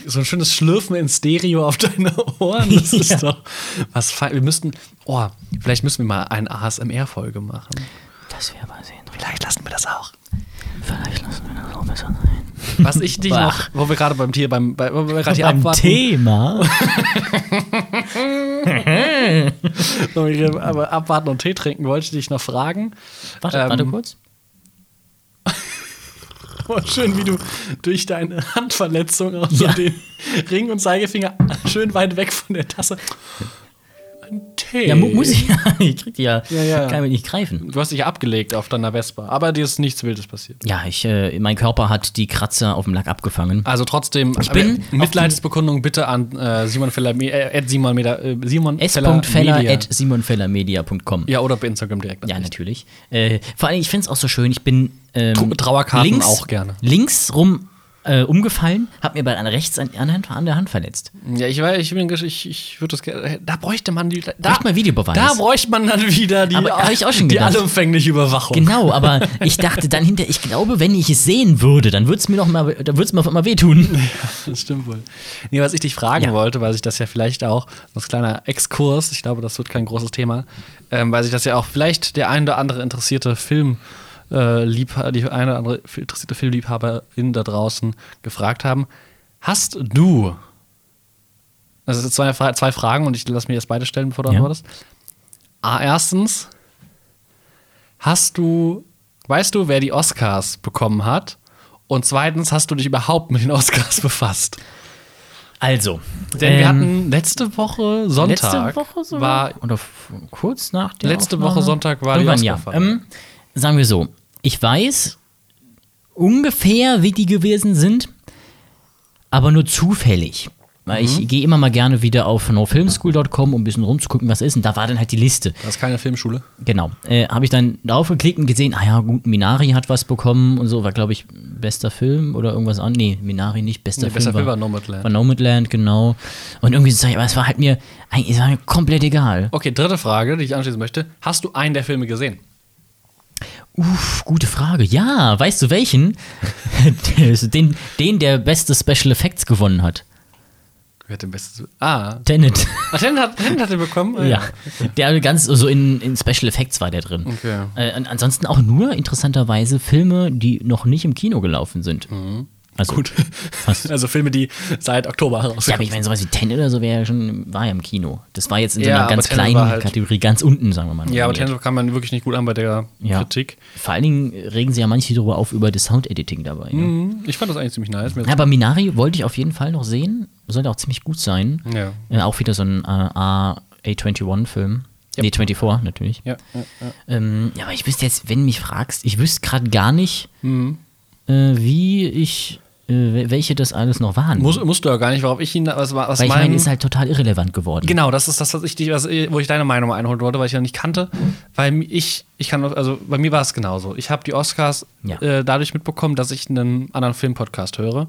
So 0.06 0.20
ein 0.20 0.24
schönes 0.24 0.54
Schlürfen 0.54 0.94
in 0.96 1.08
Stereo 1.08 1.66
auf 1.66 1.76
deine 1.76 2.14
Ohren, 2.38 2.72
das 2.74 2.92
ist 2.94 3.10
Ja. 3.10 3.16
doch 3.18 3.42
was 3.92 4.10
fein. 4.10 4.32
Wir 4.32 4.42
müssten, 4.42 4.70
oh, 5.04 5.26
vielleicht 5.60 5.84
müssen 5.84 5.98
wir 5.98 6.06
mal 6.06 6.22
eine 6.24 6.50
ASMR-Folge 6.50 7.40
machen. 7.40 7.70
Das 8.30 8.54
wäre 8.54 8.64
aber 8.64 8.82
sehen. 8.84 8.96
Vielleicht 9.10 9.42
lassen 9.44 9.64
wir 9.64 9.70
das 9.70 9.86
auch. 9.86 10.12
Vielleicht 10.82 11.22
lassen 11.22 11.42
wir 11.52 11.62
das 11.62 11.74
auch 11.74 11.84
besser 11.84 12.06
sein. 12.22 12.37
Was 12.78 12.96
ich 13.00 13.18
dich 13.20 13.32
noch, 13.32 13.68
wo 13.74 13.88
wir 13.88 13.96
gerade 13.96 14.14
beim 14.14 14.32
Tier, 14.32 14.48
beim, 14.48 14.76
bei, 14.76 14.92
wo 14.94 15.06
wir 15.08 15.22
gerade 15.22 15.34
hier 15.36 15.44
Beim 15.46 15.58
abwarten, 15.58 15.80
Thema. 15.80 16.60
wo 20.14 20.26
wir 20.26 20.34
hier 20.34 20.62
aber 20.62 20.92
abwarten 20.92 21.28
und 21.28 21.42
Tee 21.42 21.54
trinken, 21.54 21.84
wollte 21.84 22.04
ich 22.04 22.10
dich 22.10 22.30
noch 22.30 22.40
fragen. 22.40 22.92
Warte, 23.40 23.58
Ähm, 23.58 23.68
warte 23.68 23.84
kurz. 23.86 24.16
Aber 26.68 26.82
schön, 26.86 27.16
wie 27.16 27.24
du 27.24 27.36
durch 27.82 28.06
deine 28.06 28.42
Handverletzung 28.54 29.34
auch 29.36 29.50
so 29.50 29.64
Ja. 29.66 29.72
den 29.72 29.94
Ring 30.50 30.70
und 30.70 30.78
Zeigefinger 30.80 31.34
schön 31.66 31.94
weit 31.94 32.16
weg 32.16 32.32
von 32.32 32.54
der 32.54 32.68
Tasse. 32.68 32.96
Ein 34.30 34.42
Tee. 34.56 34.86
Ja, 34.88 34.94
mu 34.96 35.08
muss 35.08 35.30
ich 35.30 35.48
ja. 35.48 35.56
Ich 35.78 35.96
krieg 35.96 36.14
die 36.14 36.22
ja, 36.22 36.42
Ja, 36.50 36.62
ja. 36.62 36.86
kann 36.88 37.02
mich 37.02 37.12
nicht 37.12 37.26
greifen. 37.26 37.70
Du 37.70 37.80
hast 37.80 37.90
dich 37.92 38.04
abgelegt 38.04 38.54
auf 38.54 38.68
deiner 38.68 38.92
Vespa, 38.92 39.26
aber 39.28 39.52
dir 39.52 39.64
ist 39.64 39.78
nichts 39.78 40.02
Wildes 40.04 40.26
passiert. 40.26 40.58
Ja, 40.64 40.82
ich, 40.86 41.04
äh, 41.04 41.38
mein 41.38 41.56
Körper 41.56 41.88
hat 41.88 42.16
die 42.16 42.26
Kratzer 42.26 42.76
auf 42.76 42.84
dem 42.84 42.94
Lack 42.94 43.06
abgefangen. 43.08 43.64
Also 43.64 43.84
trotzdem, 43.84 44.34
Ich 44.40 44.50
bin 44.50 44.82
äh, 44.92 44.96
Mitleidsbekundung 44.96 45.82
bitte 45.82 46.08
an 46.08 46.32
äh, 46.36 46.66
Simon 46.68 46.90
Feller, 46.90 47.14
äh, 47.20 47.56
at 47.58 47.68
Simon, 47.70 47.94
Meda, 47.94 48.16
äh, 48.16 48.36
Simon 48.44 48.78
s.feller 48.78 49.56
Media. 49.58 49.72
at 49.72 49.86
simonfellermedia.com. 49.90 51.24
Ja, 51.28 51.40
oder 51.40 51.56
bei 51.56 51.66
Instagram 51.66 52.00
direkt. 52.00 52.28
Ja, 52.28 52.38
natürlich. 52.38 52.86
Äh, 53.10 53.40
vor 53.56 53.68
allem, 53.68 53.80
ich 53.80 53.88
finde 53.88 54.04
es 54.04 54.08
auch 54.08 54.16
so 54.16 54.28
schön, 54.28 54.50
ich 54.50 54.62
bin 54.62 54.90
ähm, 55.14 55.56
Trauerkarten 55.56 56.10
links, 56.10 56.26
auch 56.26 56.46
gerne. 56.46 56.74
links 56.80 57.34
rum 57.34 57.68
äh, 58.08 58.22
umgefallen, 58.22 58.88
hab 59.02 59.14
mir 59.14 59.22
bei 59.22 59.36
einer 59.36 59.52
rechts 59.52 59.78
an, 59.78 59.90
an, 59.98 60.10
an 60.28 60.44
der 60.46 60.56
Hand 60.56 60.70
verletzt. 60.70 61.12
Ja, 61.36 61.46
ich 61.46 61.60
weiß, 61.60 61.78
ich, 61.78 61.90
bin, 61.94 62.08
ich, 62.10 62.48
ich 62.48 62.80
würde 62.80 62.92
das 62.92 63.02
gerne. 63.02 63.38
Da 63.44 63.56
bräuchte 63.56 63.92
man 63.92 64.10
die. 64.10 64.20
Da, 64.20 64.32
Bräuchte 64.40 64.64
man 64.64 64.74
Videobeweis. 64.74 65.14
Da 65.14 65.34
bräuchte 65.34 65.70
man 65.70 65.86
dann 65.86 66.00
wieder 66.08 66.46
die, 66.46 66.56
Aber 66.56 66.90
ich 66.90 67.04
auch 67.04 67.12
schon 67.12 67.28
die 67.28 67.34
gedacht. 67.36 67.54
allumfängliche 67.56 68.10
Überwachung. 68.10 68.54
Genau, 68.56 68.90
aber 68.92 69.20
ich 69.44 69.56
dachte 69.58 69.88
dann 69.88 70.04
hinter, 70.04 70.28
ich 70.28 70.40
glaube, 70.42 70.80
wenn 70.80 70.94
ich 70.94 71.10
es 71.10 71.24
sehen 71.24 71.60
würde, 71.60 71.90
dann 71.90 72.06
würde 72.06 72.18
es 72.18 72.28
mir 72.28 72.36
noch 72.36 72.46
mal, 72.46 72.74
dann 72.74 72.96
würde 72.96 73.04
es 73.04 73.12
mir 73.12 73.20
auf 73.20 73.28
einmal 73.28 73.44
wehtun. 73.44 73.88
Das 74.46 74.60
stimmt 74.62 74.86
wohl. 74.86 74.98
Nee, 75.50 75.60
was 75.60 75.74
ich 75.74 75.80
dich 75.80 75.94
fragen 75.94 76.26
Ja. 76.26 76.32
wollte, 76.32 76.60
weil 76.60 76.72
sich 76.72 76.80
das 76.82 76.98
ja 76.98 77.06
vielleicht 77.06 77.44
auch, 77.44 77.66
das 77.94 78.08
kleiner 78.08 78.42
Exkurs, 78.46 79.12
ich 79.12 79.22
glaube, 79.22 79.42
das 79.42 79.58
wird 79.58 79.68
kein 79.68 79.84
großes 79.84 80.10
Thema, 80.10 80.44
ähm, 80.90 81.12
weil 81.12 81.22
sich 81.22 81.32
das 81.32 81.44
ja 81.44 81.56
auch 81.56 81.66
vielleicht 81.66 82.16
der 82.16 82.30
ein 82.30 82.44
oder 82.44 82.56
andere 82.58 82.82
interessierte 82.82 83.36
Film. 83.36 83.76
Äh, 84.30 84.64
Liebha 84.64 85.10
die 85.10 85.24
eine 85.28 85.52
oder 85.52 85.58
andere 85.58 85.80
interessierte 85.96 86.34
Filmliebhaberin 86.34 87.32
da 87.32 87.42
draußen 87.42 87.96
gefragt 88.22 88.64
haben. 88.64 88.86
Hast 89.40 89.78
du, 89.80 90.36
also 91.86 92.08
zwei, 92.08 92.32
zwei 92.52 92.72
Fragen 92.72 93.06
und 93.06 93.16
ich 93.16 93.26
lasse 93.28 93.48
mir 93.48 93.54
jetzt 93.54 93.68
beide 93.68 93.86
stellen, 93.86 94.10
bevor 94.10 94.24
du 94.24 94.30
Ja. 94.30 94.36
antwortest. 94.36 94.66
A, 95.62 95.80
erstens, 95.80 96.48
hast 97.98 98.38
du, 98.38 98.84
weißt 99.28 99.54
du, 99.54 99.68
wer 99.68 99.80
die 99.80 99.92
Oscars 99.92 100.56
bekommen 100.58 101.04
hat? 101.04 101.38
Und 101.86 102.04
zweitens, 102.04 102.52
hast 102.52 102.70
du 102.70 102.74
dich 102.74 102.86
überhaupt 102.86 103.30
mit 103.30 103.42
den 103.42 103.50
Oscars 103.50 104.00
befasst? 104.02 104.58
Also, 105.60 106.00
Denn 106.34 106.52
wir 106.58 106.60
ähm, 106.60 106.68
hatten 106.68 107.10
letzte 107.10 107.56
Woche 107.56 108.08
Sonntag 108.08 108.42
letzte 108.42 108.76
Woche 108.76 109.04
sogar? 109.04 109.50
war 109.54 109.62
oder 109.64 109.78
kurz 110.30 110.72
nach 110.72 110.94
der 110.94 111.08
Letzte 111.08 111.36
Aufnahme? 111.36 111.54
Woche 111.56 111.62
Sonntag 111.62 112.02
war 112.02 112.18
die 112.18 112.24
Irgendwann, 112.24 112.44
ja. 112.44 112.60
Ähm, 112.72 113.06
Sagen 113.54 113.76
wir 113.76 113.84
so, 113.84 114.06
ich 114.42 114.60
weiß 114.62 115.18
ungefähr, 116.14 117.02
wie 117.02 117.12
die 117.12 117.26
gewesen 117.26 117.74
sind, 117.74 118.08
aber 119.30 119.50
nur 119.52 119.64
zufällig. 119.66 120.50
Weil 120.84 121.02
Mhm. 121.02 121.08
ich 121.20 121.28
gehe 121.28 121.42
immer 121.42 121.58
mal 121.58 121.70
gerne 121.70 122.00
wieder 122.00 122.24
auf 122.26 122.48
nofilmschool.com, 122.50 123.52
um 123.52 123.60
ein 123.60 123.64
bisschen 123.64 123.84
rumzugucken, 123.84 124.26
was 124.26 124.40
ist. 124.40 124.56
Und 124.56 124.64
da 124.64 124.74
war 124.74 124.86
dann 124.86 124.98
halt 124.98 125.12
die 125.12 125.16
Liste. 125.16 125.52
das 125.62 125.76
ist 125.76 125.80
keine 125.82 125.98
Filmschule. 125.98 126.42
Genau. 126.64 126.90
Äh, 127.06 127.28
Habe 127.28 127.44
ich 127.44 127.50
dann 127.50 127.78
drauf 127.84 128.08
geklickt 128.08 128.38
und 128.38 128.46
gesehen, 128.46 128.72
ah 128.72 128.82
ja, 128.86 128.98
gut, 129.00 129.26
Minari 129.26 129.68
hat 129.72 129.90
was 129.90 130.04
bekommen 130.06 130.56
und 130.56 130.66
so, 130.66 130.84
war, 130.84 130.92
glaube 130.92 131.12
ich, 131.12 131.26
bester 131.30 131.90
Film 131.90 132.34
oder 132.34 132.52
irgendwas 132.54 132.78
an. 132.80 132.92
Nee, 132.94 133.18
Minari 133.20 133.60
nicht, 133.60 133.84
bester 133.84 134.06
Nee, 134.06 134.12
Film. 134.12 134.14
besser 134.14 134.32
Film 134.32 134.46
war 134.46 134.56
Nomadland. 134.56 135.04
War 135.04 135.10
Nomadland, 135.10 135.68
genau. 135.68 136.16
Und 136.62 136.72
irgendwie 136.72 136.92
so, 136.92 137.06
aber 137.06 137.24
es 137.24 137.36
war 137.36 137.46
halt 137.46 137.58
mir, 137.58 137.76
eigentlich, 138.08 138.30
es 138.30 138.40
war 138.40 138.48
mir 138.48 138.56
komplett 138.56 139.04
egal. 139.04 139.48
Okay, 139.52 139.72
dritte 139.72 139.98
Frage, 139.98 140.38
die 140.38 140.44
ich 140.44 140.56
anschließen 140.56 140.78
möchte. 140.78 141.04
Hast 141.20 141.44
du 141.44 141.52
einen 141.52 141.74
der 141.74 141.84
Filme 141.84 142.06
gesehen? 142.06 142.38
Uff, 143.74 144.24
gute 144.24 144.46
Frage. 144.46 144.82
Ja, 144.84 145.38
weißt 145.38 145.62
du 145.62 145.70
welchen? 145.70 146.16
den, 147.52 147.76
den, 147.98 148.18
der 148.18 148.38
beste 148.38 148.74
Special 148.74 149.12
Effects 149.12 149.46
gewonnen 149.46 149.82
hat. 149.82 150.04
Wer 151.06 151.14
hat 151.14 151.22
den 151.22 151.30
besten? 151.30 151.68
Ah, 151.80 152.14
Tenet. 152.24 152.66
Ach, 152.92 152.98
Tenet 152.98 153.18
hat, 153.20 153.36
Tenet 153.36 153.60
hat 153.60 153.70
den 153.70 153.78
bekommen? 153.78 154.16
Ah, 154.18 154.24
ja. 154.24 154.42
Der 154.96 155.18
ganz 155.20 155.44
so 155.44 155.66
in, 155.66 156.00
in 156.02 156.16
Special 156.16 156.48
Effects 156.48 156.80
war 156.82 156.90
der 156.90 157.00
drin. 157.00 157.24
Okay. 157.26 157.64
Äh, 157.76 157.92
an- 157.92 158.06
ansonsten 158.06 158.44
auch 158.46 158.58
nur 158.58 158.92
interessanterweise 158.92 159.78
Filme, 159.78 160.30
die 160.30 160.60
noch 160.64 160.84
nicht 160.84 161.04
im 161.06 161.14
Kino 161.14 161.40
gelaufen 161.40 161.82
sind. 161.82 162.08
Also, 162.78 162.94
Gut. 162.94 163.12
Fast. 163.52 163.90
Also 163.90 164.08
Filme, 164.08 164.30
die 164.30 164.48
seit 164.78 165.06
Oktober 165.06 165.42
herauskommen. 165.42 165.64
Ja, 165.66 165.74
aber 165.74 165.82
ich 165.82 165.90
meine, 165.90 166.04
sowas 166.04 166.22
wie 166.22 166.26
Tenet 166.26 166.56
oder 166.58 166.70
so 166.70 166.80
wäre 166.80 167.00
ja 167.00 167.04
schon, 167.04 167.52
war 167.52 167.64
ja 167.66 167.72
im 167.72 167.82
Kino. 167.82 168.20
Das 168.32 168.50
war 168.50 168.58
jetzt 168.60 168.76
in 168.76 168.84
so 168.84 168.88
Ja, 168.88 168.94
einer 168.96 169.04
aber 169.06 169.14
ganz 169.16 169.28
kleinen 169.28 169.56
halt- 169.58 169.82
Kategorie, 169.82 170.18
ganz 170.18 170.40
unten, 170.42 170.72
sagen 170.72 170.88
wir 170.88 170.94
mal. 170.94 171.10
Ja, 171.12 171.24
aber. 171.24 171.34
Tenet 171.34 171.60
kam 171.60 171.74
man 171.74 171.92
wirklich 171.92 172.12
nicht 172.12 172.24
gut 172.24 172.34
an 172.34 172.44
bei 172.46 172.54
der 172.54 172.86
Ja. 173.00 173.18
Kritik. 173.18 173.58
Vor 173.76 173.92
allen 173.94 174.02
Dingen 174.04 174.32
regen 174.48 174.72
sie 174.72 174.80
ja 174.80 174.86
manche 174.86 175.12
darüber 175.14 175.36
auf, 175.36 175.52
über 175.52 175.70
das 175.70 175.84
Sound-Editing 175.84 176.44
dabei. 176.44 176.70
Ne? 176.70 176.82
Mhm. 176.82 177.16
Ich 177.26 177.36
fand 177.36 177.50
das 177.50 177.56
eigentlich 177.58 177.72
ziemlich 177.74 177.90
nice. 177.90 178.12
Ja, 178.14 178.32
aber 178.32 178.46
Minari 178.46 178.96
wollte 178.96 179.18
ich 179.18 179.24
auf 179.24 179.36
jeden 179.36 179.52
Fall 179.52 179.72
noch 179.72 179.84
sehen. 179.84 180.28
Sollte 180.46 180.70
auch 180.70 180.76
ziemlich 180.76 181.02
gut 181.02 181.18
sein. 181.18 181.60
Ja. 181.74 181.92
Äh, 182.10 182.22
auch 182.22 182.38
wieder 182.38 182.54
so 182.54 182.62
ein 182.62 182.84
äh, 182.84 182.88
A21-Film. 183.84 184.84
Ja. 185.16 185.22
Nee, 185.22 185.30
24 185.34 185.82
natürlich. 185.84 186.22
ja, 186.24 186.36
ja, 186.54 186.60
ja. 186.80 186.92
Ähm, 187.08 187.50
ja, 187.56 187.64
aber 187.64 187.72
ich 187.72 187.86
wüsste 187.86 188.04
jetzt, 188.04 188.28
wenn 188.28 188.38
du 188.40 188.44
mich 188.44 188.60
fragst, 188.60 189.04
ich 189.04 189.18
wüsste 189.18 189.40
gerade 189.40 189.68
gar 189.68 189.90
nicht, 189.90 190.28
Mhm. 190.42 190.78
äh, 191.26 191.56
wie 191.56 192.06
ich, 192.06 192.60
welche 192.90 193.54
das 193.54 193.74
alles 193.74 194.00
noch 194.00 194.16
waren. 194.16 194.38
Muss, 194.38 194.58
musst 194.64 194.82
du 194.84 194.88
ja 194.88 194.96
gar 194.96 195.10
nicht, 195.10 195.22
worauf 195.22 195.40
ich 195.40 195.54
ihn, 195.54 195.66
was, 195.66 195.94
was 195.94 196.18
Weil 196.20 196.26
ich 196.26 196.32
mein- 196.32 196.40
meine, 196.44 196.54
ist 196.54 196.66
halt 196.66 196.80
total 196.80 197.06
irrelevant 197.08 197.52
geworden. 197.52 197.86
Genau, 197.86 198.10
das 198.10 198.28
ist 198.28 198.40
das, 198.40 198.54
was 198.54 198.62
ich, 198.62 198.76
dich- 198.76 198.90
was, 198.90 199.04
wo 199.06 199.38
ich 199.40 199.46
deine 199.46 199.66
Meinung 199.66 199.92
einholen 199.92 200.20
wollte, 200.22 200.38
weil 200.38 200.46
ich 200.46 200.52
ja 200.52 200.60
nicht 200.62 200.74
kannte. 200.74 201.10
Weil 201.54 201.82
ich, 201.82 202.24
ich 202.38 202.48
kann, 202.48 202.64
also 202.64 202.98
bei 203.06 203.18
mir 203.18 203.30
war 203.30 203.42
es 203.42 203.52
genauso. 203.52 203.94
Ich 203.94 204.08
habe 204.10 204.24
die 204.24 204.32
Oscars 204.32 204.86
Ja. 205.02 205.20
äh, 205.20 205.44
dadurch 205.44 205.74
mitbekommen, 205.74 206.14
dass 206.16 206.30
ich 206.30 206.48
einen 206.48 206.88
anderen 206.94 207.12
Filmpodcast 207.12 207.76
höre. 207.76 208.06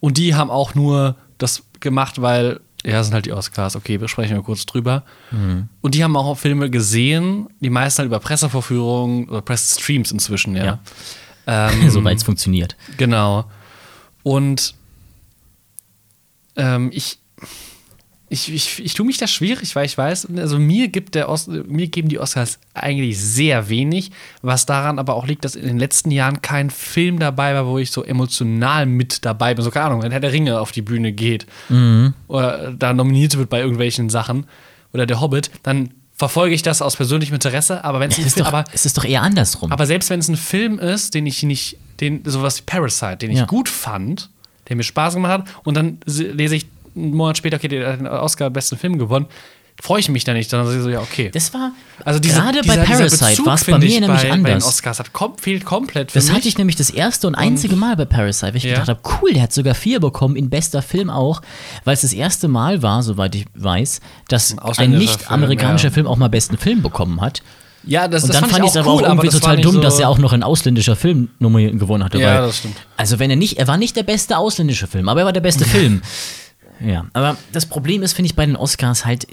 Und 0.00 0.18
die 0.18 0.34
haben 0.34 0.50
auch 0.50 0.74
nur 0.74 1.14
das 1.38 1.62
gemacht, 1.78 2.20
weil, 2.20 2.58
ja, 2.84 3.04
sind 3.04 3.14
halt 3.14 3.26
die 3.26 3.32
Oscars, 3.32 3.76
okay, 3.76 4.00
wir 4.00 4.08
sprechen 4.08 4.36
mal 4.36 4.42
kurz 4.42 4.66
drüber. 4.66 5.04
Mhm. 5.30 5.68
Und 5.80 5.94
die 5.94 6.02
haben 6.02 6.16
auch 6.16 6.36
Filme 6.36 6.70
gesehen, 6.70 7.46
die 7.60 7.70
meisten 7.70 7.98
halt 8.00 8.06
über 8.08 8.18
Pressevorführungen 8.18 9.28
oder 9.28 9.42
Pressestreams 9.42 10.10
inzwischen, 10.10 10.56
ja. 10.56 10.64
Ja. 10.64 10.78
Ähm, 11.70 11.88
Soweit 11.90 12.16
es 12.16 12.24
funktioniert. 12.24 12.76
Genau. 12.96 13.44
Und 14.28 14.74
ähm, 16.56 16.90
ich, 16.92 17.18
ich, 18.28 18.52
ich, 18.52 18.84
ich 18.84 18.92
tue 18.92 19.06
mich 19.06 19.16
da 19.16 19.26
schwierig, 19.26 19.74
weil 19.74 19.86
ich 19.86 19.96
weiß, 19.96 20.28
also 20.36 20.58
mir 20.58 20.88
gibt 20.88 21.14
der 21.14 21.30
Os 21.30 21.46
mir 21.46 21.86
geben 21.86 22.10
die 22.10 22.18
Oscars 22.18 22.58
eigentlich 22.74 23.18
sehr 23.18 23.70
wenig, 23.70 24.10
was 24.42 24.66
daran 24.66 24.98
aber 24.98 25.14
auch 25.14 25.26
liegt, 25.26 25.46
dass 25.46 25.56
in 25.56 25.64
den 25.64 25.78
letzten 25.78 26.10
Jahren 26.10 26.42
kein 26.42 26.68
Film 26.68 27.18
dabei 27.18 27.54
war, 27.54 27.66
wo 27.66 27.78
ich 27.78 27.90
so 27.90 28.04
emotional 28.04 28.84
mit 28.84 29.24
dabei 29.24 29.54
bin. 29.54 29.64
So 29.64 29.70
keine 29.70 29.86
Ahnung, 29.86 30.02
wenn 30.02 30.12
Herr 30.12 30.20
der 30.20 30.32
Ringe 30.32 30.60
auf 30.60 30.72
die 30.72 30.82
Bühne 30.82 31.12
geht 31.12 31.46
oder 32.26 32.74
da 32.74 32.92
nominiert 32.92 33.38
wird 33.38 33.48
bei 33.48 33.60
irgendwelchen 33.60 34.10
Sachen 34.10 34.44
oder 34.92 35.06
der 35.06 35.22
Hobbit, 35.22 35.50
dann 35.62 35.94
verfolge 36.18 36.54
ich 36.54 36.62
das 36.62 36.82
aus 36.82 36.96
persönlichem 36.96 37.34
Interesse, 37.34 37.84
aber 37.84 38.00
wenn 38.00 38.10
es 38.10 38.18
ist, 38.18 38.38
doch, 38.40 38.46
aber 38.46 38.64
es 38.72 38.84
ist 38.84 38.98
doch 38.98 39.04
eher 39.04 39.22
andersrum. 39.22 39.70
aber 39.72 39.86
selbst 39.86 40.10
wenn 40.10 40.18
es 40.20 40.28
ein 40.28 40.36
Film 40.36 40.78
ist, 40.78 41.14
den 41.14 41.24
ich 41.26 41.42
nicht, 41.44 41.78
den, 42.00 42.22
sowas 42.24 42.58
wie 42.58 42.62
Parasite, 42.66 43.16
den 43.18 43.30
ich 43.30 43.38
Ja. 43.38 43.46
gut 43.46 43.68
fand, 43.68 44.28
der 44.68 44.76
mir 44.76 44.82
Spaß 44.82 45.14
gemacht 45.14 45.32
hat, 45.32 45.46
und 45.64 45.74
dann 45.76 45.98
se- 46.06 46.24
lese 46.32 46.56
ich 46.56 46.66
einen 46.96 47.14
Monat 47.14 47.38
später, 47.38 47.56
okay, 47.56 47.68
der 47.68 47.92
hat 47.92 48.00
den 48.00 48.06
Oscar 48.08 48.50
besten 48.50 48.76
Film 48.76 48.98
gewonnen, 48.98 49.26
freue 49.80 50.00
ich 50.00 50.08
mich 50.08 50.24
da 50.24 50.32
nicht, 50.34 50.50
sondern 50.50 50.82
so, 50.82 50.88
ja, 50.88 51.00
okay. 51.00 51.30
das 51.32 51.54
war, 51.54 51.70
also 52.04 52.18
diese, 52.18 52.34
gerade 52.40 52.62
bei 52.62 52.76
Parasite 52.78 53.26
dieser 53.30 53.46
war 53.46 53.54
es 53.54 53.64
bei 53.64 53.78
mir 53.78 53.84
ich, 53.84 54.00
nämlich 54.00 54.22
bei, 54.22 54.28
Bei 54.28 54.32
anders. 54.34 54.66
Oscars 54.66 54.98
hat 54.98 55.12
kom 55.12 55.38
fehlt 55.38 55.64
komplett 55.64 56.10
für 56.10 56.18
Das 56.18 56.26
mich. 56.26 56.34
hatte 56.36 56.48
ich 56.48 56.58
nämlich 56.58 56.74
das 56.76 56.90
erste 56.90 57.26
und 57.28 57.36
einzige 57.36 57.76
Mal 57.76 57.94
bei 57.96 58.04
Parasite, 58.04 58.48
weil 58.48 58.56
ich 58.56 58.64
Ja. 58.64 58.72
gedacht 58.80 58.88
habe, 58.88 59.00
cool, 59.22 59.32
der 59.32 59.42
hat 59.44 59.52
sogar 59.52 59.74
vier 59.74 60.00
bekommen, 60.00 60.34
in 60.34 60.50
bester 60.50 60.82
Film 60.82 61.10
auch, 61.10 61.42
weil 61.84 61.94
es 61.94 62.00
das 62.00 62.12
erste 62.12 62.48
Mal 62.48 62.82
war, 62.82 63.02
soweit 63.04 63.34
ich 63.36 63.44
weiß, 63.54 64.00
dass 64.28 64.50
Ein 64.52 64.58
ein, 64.58 64.64
ausländischer 64.64 65.12
nicht-amerikanischer 65.12 65.90
Film, 65.90 65.90
ja. 65.90 65.94
Film 65.94 66.06
auch 66.08 66.16
mal 66.16 66.28
besten 66.28 66.58
Film 66.58 66.82
bekommen 66.82 67.20
hat. 67.20 67.42
ja, 67.84 68.08
das, 68.08 68.24
Und 68.24 68.30
das 68.34 68.40
dann 68.40 68.50
fand 68.50 68.64
ich 68.64 68.70
es 68.70 68.76
auch 68.76 68.80
aber 68.80 68.90
auch 68.90 68.96
cool, 69.02 69.06
irgendwie 69.06 69.26
das 69.26 69.34
war 69.36 69.40
total 69.42 69.56
nicht 69.56 69.64
dumm, 69.66 69.74
so, 69.74 69.80
dass 69.80 70.00
er 70.00 70.08
auch 70.08 70.18
noch 70.18 70.32
ein 70.32 70.42
ausländischer 70.42 70.96
Film 70.96 71.28
nominiert 71.38 71.78
gewonnen 71.78 72.02
hatte. 72.02 72.18
Ja, 72.18 72.40
das 72.40 72.58
stimmt. 72.58 72.76
Also 72.96 73.20
wenn 73.20 73.30
er 73.30 73.36
nicht, 73.36 73.58
er 73.58 73.68
war 73.68 73.76
nicht 73.76 73.94
der 73.94 74.02
beste 74.02 74.36
ausländische 74.38 74.88
Film, 74.88 75.08
aber 75.08 75.20
er 75.20 75.26
war 75.26 75.32
der 75.32 75.40
beste 75.40 75.64
Film. 75.64 76.02
Ja, 76.84 77.06
aber 77.12 77.36
das 77.52 77.66
Problem 77.66 78.02
ist, 78.02 78.12
finde 78.12 78.26
ich, 78.26 78.36
bei 78.36 78.46
den 78.46 78.54
Oscars 78.56 79.04
halt, 79.04 79.26